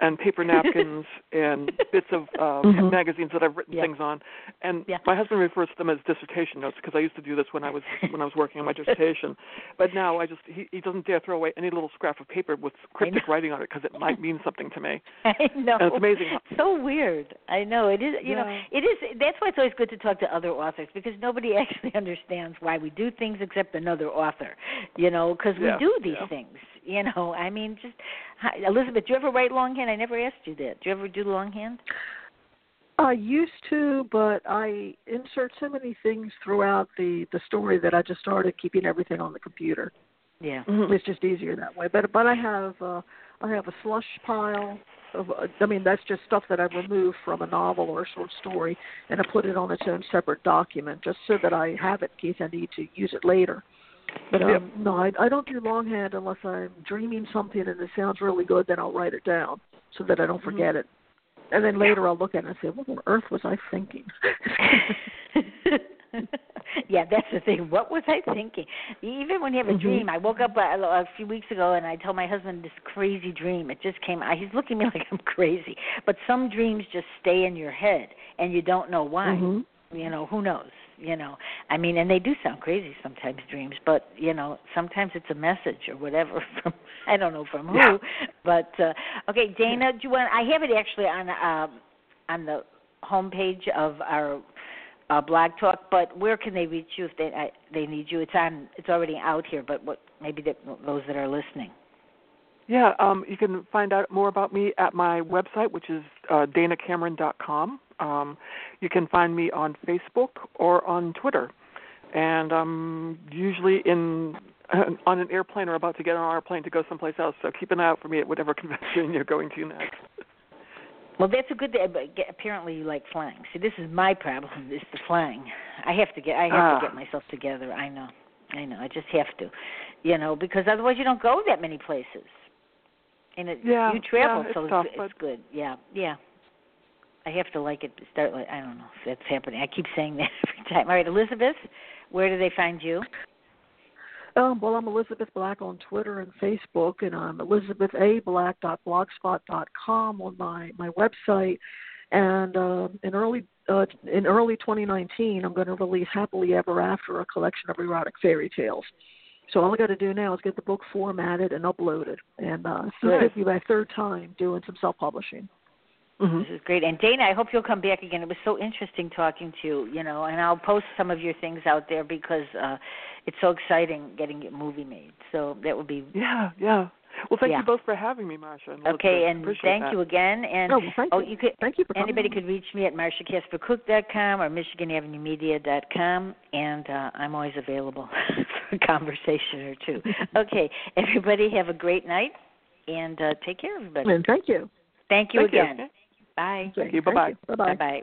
and 0.00 0.18
paper 0.18 0.44
napkins 0.44 1.04
and 1.32 1.70
bits 1.92 2.06
of 2.12 2.22
uh, 2.38 2.66
mm-hmm. 2.66 2.90
magazines 2.90 3.30
that 3.32 3.42
I've 3.42 3.56
written 3.56 3.74
yeah. 3.74 3.82
things 3.82 3.98
on. 4.00 4.20
And 4.62 4.84
yeah. 4.88 4.98
my 5.06 5.16
husband 5.16 5.40
refers 5.40 5.68
to 5.68 5.74
them 5.76 5.90
as 5.90 5.98
dissertation 6.06 6.60
notes 6.60 6.76
because 6.80 6.96
I 6.96 7.00
used 7.00 7.16
to 7.16 7.22
do 7.22 7.36
this 7.36 7.46
when 7.52 7.64
I 7.64 7.70
was 7.70 7.82
when 8.10 8.20
I 8.20 8.24
was 8.24 8.34
working 8.36 8.60
on 8.60 8.66
my 8.66 8.72
dissertation. 8.80 9.36
But 9.78 9.94
now 9.94 10.18
I 10.18 10.26
just 10.26 10.40
he, 10.46 10.68
he 10.72 10.80
doesn't 10.80 11.06
dare 11.06 11.20
throw 11.20 11.36
away 11.36 11.52
any 11.56 11.70
little 11.70 11.90
scrap 11.94 12.20
of 12.20 12.28
paper 12.28 12.56
with 12.56 12.72
cryptic 12.94 13.28
writing 13.28 13.52
on 13.52 13.62
it 13.62 13.68
because 13.68 13.84
it 13.84 13.98
might 13.98 14.20
mean 14.20 14.40
something 14.44 14.70
to 14.70 14.80
me. 14.80 15.02
I 15.24 15.34
know. 15.56 15.76
And 15.80 15.92
it's 15.92 15.96
amazing. 15.96 16.38
So 16.56 16.80
weird. 16.82 17.34
I 17.48 17.64
know 17.64 17.88
it 17.88 18.02
is. 18.02 18.14
You 18.22 18.34
yeah. 18.34 18.42
know, 18.42 18.60
it 18.72 18.84
is. 18.84 19.18
That's 19.18 19.36
why 19.40 19.48
it's 19.48 19.58
always 19.58 19.72
good 19.76 19.90
to 19.90 19.96
talk 19.98 20.18
to 20.20 20.34
other 20.34 20.50
authors 20.50 20.88
because 20.94 21.12
nobody 21.20 21.54
actually 21.56 21.94
understands 21.94 22.56
why 22.60 22.78
we 22.78 22.90
do 22.90 23.10
things 23.10 23.38
except 23.40 23.74
another 23.74 24.08
author. 24.08 24.56
You 24.96 25.10
know, 25.10 25.34
because 25.34 25.58
we 25.60 25.70
do 25.78 25.98
these 26.02 26.28
things. 26.28 26.56
You 26.90 27.04
know, 27.04 27.32
I 27.34 27.50
mean, 27.50 27.78
just 27.80 27.94
hi, 28.40 28.58
Elizabeth. 28.66 29.06
Do 29.06 29.12
you 29.12 29.16
ever 29.16 29.30
write 29.30 29.52
longhand? 29.52 29.88
I 29.88 29.94
never 29.94 30.20
asked 30.20 30.44
you 30.44 30.56
that. 30.56 30.80
Do 30.80 30.90
you 30.90 30.92
ever 30.92 31.06
do 31.06 31.22
longhand? 31.22 31.78
I 32.98 33.12
used 33.12 33.52
to, 33.70 34.08
but 34.10 34.42
I 34.44 34.94
insert 35.06 35.52
so 35.60 35.68
many 35.68 35.96
things 36.02 36.32
throughout 36.42 36.88
the 36.98 37.26
the 37.32 37.40
story 37.46 37.78
that 37.78 37.94
I 37.94 38.02
just 38.02 38.20
started 38.20 38.60
keeping 38.60 38.84
everything 38.84 39.20
on 39.20 39.32
the 39.32 39.38
computer. 39.38 39.92
Yeah, 40.40 40.64
mm-hmm. 40.64 40.92
it's 40.92 41.04
just 41.04 41.22
easier 41.22 41.54
that 41.56 41.76
way. 41.76 41.86
But 41.92 42.10
but 42.10 42.26
I 42.26 42.34
have 42.34 42.74
uh, 42.82 43.02
I 43.40 43.50
have 43.50 43.68
a 43.68 43.72
slush 43.84 44.04
pile. 44.26 44.76
Of, 45.14 45.30
uh, 45.30 45.46
I 45.60 45.66
mean, 45.66 45.84
that's 45.84 46.02
just 46.08 46.22
stuff 46.26 46.42
that 46.50 46.58
I've 46.58 46.72
removed 46.72 47.18
from 47.24 47.42
a 47.42 47.46
novel 47.46 47.84
or 47.84 48.02
a 48.02 48.06
short 48.16 48.30
story, 48.40 48.76
and 49.10 49.20
I 49.20 49.24
put 49.32 49.44
it 49.44 49.56
on 49.56 49.70
its 49.70 49.82
own 49.86 50.02
separate 50.10 50.42
document, 50.42 51.02
just 51.04 51.18
so 51.28 51.38
that 51.42 51.52
I 51.52 51.76
have 51.80 52.02
it 52.02 52.10
in 52.20 52.32
case 52.32 52.40
I 52.40 52.48
need 52.54 52.70
to 52.74 52.86
use 52.94 53.12
it 53.12 53.24
later. 53.24 53.62
But 54.30 54.42
um, 54.42 54.50
yep. 54.50 54.62
no, 54.78 54.96
I, 54.96 55.10
I 55.18 55.28
don't 55.28 55.46
do 55.46 55.60
longhand 55.60 56.14
unless 56.14 56.36
I'm 56.44 56.70
dreaming 56.86 57.26
something 57.32 57.60
and 57.60 57.80
it 57.80 57.90
sounds 57.96 58.20
really 58.20 58.44
good. 58.44 58.66
Then 58.66 58.78
I'll 58.78 58.92
write 58.92 59.14
it 59.14 59.24
down 59.24 59.60
so 59.96 60.04
that 60.04 60.20
I 60.20 60.26
don't 60.26 60.38
mm-hmm. 60.38 60.50
forget 60.50 60.76
it. 60.76 60.86
And 61.52 61.64
then 61.64 61.78
later 61.78 62.06
I'll 62.06 62.16
look 62.16 62.34
at 62.34 62.44
it 62.44 62.48
and 62.48 62.56
say, 62.62 62.68
"What 62.68 62.88
on 62.88 62.98
earth 63.06 63.24
was 63.30 63.40
I 63.42 63.56
thinking?" 63.70 64.04
yeah, 66.88 67.04
that's 67.10 67.26
the 67.32 67.40
thing. 67.40 67.70
What 67.70 67.90
was 67.90 68.02
I 68.06 68.20
thinking? 68.32 68.64
Even 69.02 69.40
when 69.40 69.52
you 69.52 69.58
have 69.58 69.68
a 69.68 69.72
mm-hmm. 69.72 69.82
dream, 69.82 70.08
I 70.08 70.18
woke 70.18 70.40
up 70.40 70.56
a, 70.56 70.60
a 70.60 71.04
few 71.16 71.26
weeks 71.26 71.46
ago 71.50 71.74
and 71.74 71.86
I 71.86 71.96
told 71.96 72.16
my 72.16 72.26
husband 72.26 72.62
this 72.62 72.72
crazy 72.84 73.32
dream. 73.32 73.70
It 73.70 73.78
just 73.82 74.00
came. 74.02 74.22
He's 74.38 74.48
looking 74.54 74.80
at 74.80 74.86
me 74.86 74.90
like 75.00 75.06
I'm 75.10 75.18
crazy. 75.18 75.76
But 76.06 76.16
some 76.26 76.48
dreams 76.48 76.84
just 76.92 77.06
stay 77.20 77.44
in 77.44 77.56
your 77.56 77.72
head 77.72 78.08
and 78.38 78.52
you 78.52 78.62
don't 78.62 78.90
know 78.90 79.04
why. 79.04 79.26
Mm-hmm. 79.26 79.96
You 79.96 80.08
know, 80.08 80.26
who 80.26 80.40
knows? 80.40 80.70
You 81.00 81.16
know 81.16 81.36
i 81.70 81.76
mean 81.76 81.98
and 81.98 82.10
they 82.10 82.18
do 82.18 82.34
sound 82.42 82.60
crazy 82.60 82.94
sometimes 83.02 83.38
dreams 83.50 83.74
but 83.86 84.08
you 84.16 84.34
know 84.34 84.58
sometimes 84.74 85.10
it's 85.14 85.30
a 85.30 85.34
message 85.34 85.88
or 85.88 85.96
whatever 85.96 86.42
from 86.62 86.72
i 87.06 87.16
don't 87.16 87.32
know 87.32 87.44
from 87.50 87.68
who. 87.68 87.76
Yeah. 87.76 87.96
but 88.44 88.72
uh 88.78 88.92
okay 89.28 89.54
dana 89.58 89.92
do 89.92 89.98
you 90.02 90.10
want 90.10 90.30
i 90.32 90.42
have 90.52 90.62
it 90.62 90.70
actually 90.76 91.06
on 91.06 91.28
uh 91.28 91.66
on 92.28 92.44
the 92.44 92.62
home 93.02 93.30
page 93.30 93.68
of 93.76 94.00
our 94.02 94.40
uh 95.08 95.20
blog 95.20 95.52
talk 95.58 95.90
but 95.90 96.16
where 96.18 96.36
can 96.36 96.54
they 96.54 96.66
reach 96.66 96.88
you 96.96 97.06
if 97.06 97.16
they 97.16 97.26
uh, 97.26 97.46
they 97.72 97.86
need 97.86 98.06
you? 98.10 98.20
It's 98.20 98.32
on 98.34 98.68
it's 98.76 98.88
already 98.88 99.16
out 99.16 99.46
here 99.46 99.64
but 99.66 99.82
what 99.84 100.00
maybe 100.20 100.42
that, 100.42 100.58
those 100.84 101.02
that 101.06 101.16
are 101.16 101.28
listening 101.28 101.70
Yeah, 102.70 102.92
um, 103.00 103.24
you 103.28 103.36
can 103.36 103.66
find 103.72 103.92
out 103.92 104.08
more 104.12 104.28
about 104.28 104.52
me 104.52 104.72
at 104.78 104.94
my 104.94 105.22
website, 105.22 105.72
which 105.72 105.90
is 105.90 106.04
uh, 106.30 106.46
danacameron.com. 106.46 107.80
Um, 107.98 108.38
you 108.80 108.88
can 108.88 109.08
find 109.08 109.34
me 109.34 109.50
on 109.50 109.74
Facebook 109.84 110.28
or 110.54 110.86
on 110.86 111.12
Twitter, 111.14 111.50
and 112.14 112.52
I'm 112.52 113.18
usually 113.32 113.82
in 113.84 114.36
on 115.06 115.18
an 115.18 115.26
airplane 115.32 115.68
or 115.68 115.74
about 115.74 115.96
to 115.96 116.04
get 116.04 116.14
on 116.14 116.24
an 116.24 116.32
airplane 116.32 116.62
to 116.62 116.70
go 116.70 116.84
someplace 116.88 117.14
else. 117.18 117.34
So 117.42 117.50
keep 117.58 117.72
an 117.72 117.80
eye 117.80 117.88
out 117.88 118.00
for 118.00 118.06
me 118.06 118.20
at 118.20 118.28
whatever 118.28 118.54
convention 118.62 119.12
you're 119.12 119.24
going 119.24 119.50
to 119.56 119.66
next. 119.66 119.96
Well, 121.18 121.28
that's 121.28 121.50
a 121.50 121.56
good 121.56 121.72
thing. 121.72 121.88
But 121.92 122.24
apparently, 122.28 122.76
you 122.76 122.84
like 122.84 123.02
flying. 123.10 123.38
See, 123.52 123.58
this 123.58 123.72
is 123.78 123.90
my 123.90 124.14
problem: 124.14 124.70
is 124.72 124.80
the 124.92 125.00
flying. 125.08 125.44
I 125.84 125.92
have 125.94 126.14
to 126.14 126.20
get. 126.20 126.36
I 126.36 126.44
have 126.44 126.52
ah. 126.52 126.78
to 126.78 126.86
get 126.86 126.94
myself 126.94 127.24
together. 127.32 127.72
I 127.72 127.88
know. 127.88 128.06
I 128.52 128.64
know. 128.64 128.76
I 128.78 128.86
just 128.86 129.08
have 129.08 129.36
to, 129.38 129.50
you 130.04 130.18
know, 130.18 130.36
because 130.36 130.66
otherwise 130.70 130.94
you 130.98 131.04
don't 131.04 131.20
go 131.20 131.42
that 131.48 131.60
many 131.60 131.76
places. 131.76 132.22
And 133.40 133.48
it, 133.48 133.60
yeah, 133.64 133.92
you 133.94 134.00
travel, 134.00 134.44
yeah, 134.46 134.52
so 134.52 134.66
tough, 134.68 134.84
it's, 134.86 134.96
it's 134.98 135.14
good. 135.18 135.40
Yeah, 135.50 135.76
yeah. 135.94 136.16
I 137.24 137.30
have 137.30 137.50
to 137.52 137.62
like 137.62 137.84
it. 137.84 137.92
Start 138.12 138.34
like 138.34 138.46
I 138.50 138.60
don't 138.60 138.76
know 138.76 138.84
if 139.00 139.06
that's 139.06 139.22
happening. 139.30 139.62
I 139.62 139.66
keep 139.74 139.86
saying 139.96 140.16
that 140.18 140.28
every 140.46 140.62
time. 140.68 140.90
All 140.90 140.94
right, 140.94 141.06
Elizabeth, 141.06 141.56
where 142.10 142.28
do 142.28 142.36
they 142.38 142.52
find 142.54 142.82
you? 142.82 143.02
Um, 144.36 144.60
well, 144.60 144.76
I'm 144.76 144.86
Elizabeth 144.86 145.28
Black 145.34 145.62
on 145.62 145.78
Twitter 145.88 146.20
and 146.20 146.30
Facebook, 146.40 146.96
and 147.00 147.16
I'm 147.16 147.40
elizabeth 147.40 147.92
elizabethablack.blogspot.com 147.92 150.20
on 150.20 150.36
my 150.38 150.72
my 150.76 150.90
website. 150.90 151.58
And 152.12 152.58
uh, 152.58 152.88
in 153.02 153.14
early 153.14 153.44
uh, 153.70 153.86
in 154.12 154.26
early 154.26 154.58
2019, 154.58 155.46
I'm 155.46 155.54
going 155.54 155.68
to 155.68 155.76
release 155.76 156.08
Happily 156.12 156.52
Ever 156.54 156.82
After, 156.82 157.20
a 157.20 157.26
collection 157.26 157.70
of 157.70 157.78
erotic 157.78 158.16
fairy 158.20 158.50
tales. 158.54 158.84
So 159.52 159.60
all 159.60 159.72
I 159.72 159.76
got 159.76 159.88
to 159.88 159.96
do 159.96 160.14
now 160.14 160.32
is 160.34 160.40
get 160.42 160.56
the 160.56 160.62
book 160.62 160.80
formatted 160.92 161.52
and 161.52 161.64
uploaded, 161.64 162.16
and 162.38 162.66
uh, 162.66 162.82
so 163.00 163.08
this 163.08 163.30
will 163.34 163.44
be 163.44 163.50
my 163.50 163.60
third 163.66 163.90
time 163.94 164.34
doing 164.38 164.62
some 164.66 164.76
self-publishing. 164.80 165.48
Mm-hmm. 166.20 166.38
This 166.40 166.48
is 166.50 166.60
great. 166.64 166.84
And 166.84 166.98
Dana, 166.98 167.24
I 167.24 167.32
hope 167.32 167.48
you'll 167.52 167.62
come 167.62 167.80
back 167.80 168.02
again. 168.02 168.20
It 168.20 168.28
was 168.28 168.36
so 168.44 168.58
interesting 168.58 169.08
talking 169.08 169.52
to 169.62 169.68
you, 169.68 169.86
you 169.86 170.02
know, 170.04 170.24
and 170.24 170.38
I'll 170.40 170.56
post 170.56 170.84
some 170.96 171.10
of 171.10 171.18
your 171.18 171.32
things 171.40 171.60
out 171.64 171.88
there 171.88 172.04
because 172.04 172.44
uh 172.62 172.76
it's 173.26 173.36
so 173.40 173.50
exciting 173.50 174.10
getting 174.18 174.42
your 174.42 174.52
movie 174.52 174.84
made. 174.84 175.12
So 175.32 175.56
that 175.64 175.76
would 175.76 175.86
be 175.86 176.04
Yeah, 176.14 176.50
yeah. 176.60 176.88
Well, 177.30 177.38
thank 177.40 177.52
yeah. 177.52 177.58
you 177.58 177.64
both 177.64 177.80
for 177.84 177.94
having 177.94 178.26
me, 178.26 178.36
Marsha. 178.36 178.74
And 178.74 178.86
okay, 178.86 179.26
and 179.26 179.44
thank 179.62 179.84
that. 179.84 179.92
you 179.92 180.00
again. 180.00 180.44
And 180.44 180.72
oh, 180.72 180.78
well, 180.78 180.92
thank 180.96 181.12
oh, 181.12 181.18
you. 181.20 181.30
you 181.30 181.36
could 181.36 181.52
thank 181.60 181.78
you 181.78 181.84
for 181.84 181.96
anybody 181.98 182.28
coming. 182.28 182.44
could 182.44 182.48
reach 182.48 182.64
me 182.74 182.86
at 182.86 182.94
marshacaspercook.com 182.94 184.40
or 184.40 184.50
michiganavenuemedia.com, 184.50 186.34
and 186.52 186.90
uh, 186.90 187.10
I'm 187.14 187.34
always 187.34 187.54
available 187.56 188.08
for 188.70 188.76
a 188.76 188.78
conversation 188.78 189.60
or 189.60 189.74
two. 189.86 190.02
okay, 190.36 190.70
everybody 190.96 191.50
have 191.50 191.68
a 191.68 191.74
great 191.74 192.06
night, 192.06 192.32
and 192.88 193.20
uh, 193.20 193.34
take 193.44 193.60
care, 193.60 193.76
everybody. 193.76 194.10
And 194.10 194.24
thank 194.26 194.48
you. 194.48 194.70
Thank 195.08 195.34
you 195.34 195.40
thank 195.40 195.52
again. 195.52 195.76
You. 195.78 195.86
Bye. 196.36 196.72
Thank 196.74 196.92
you. 196.94 197.02
Bye 197.02 197.34
bye. 197.46 197.56
Bye 197.56 197.74
bye. 197.74 198.02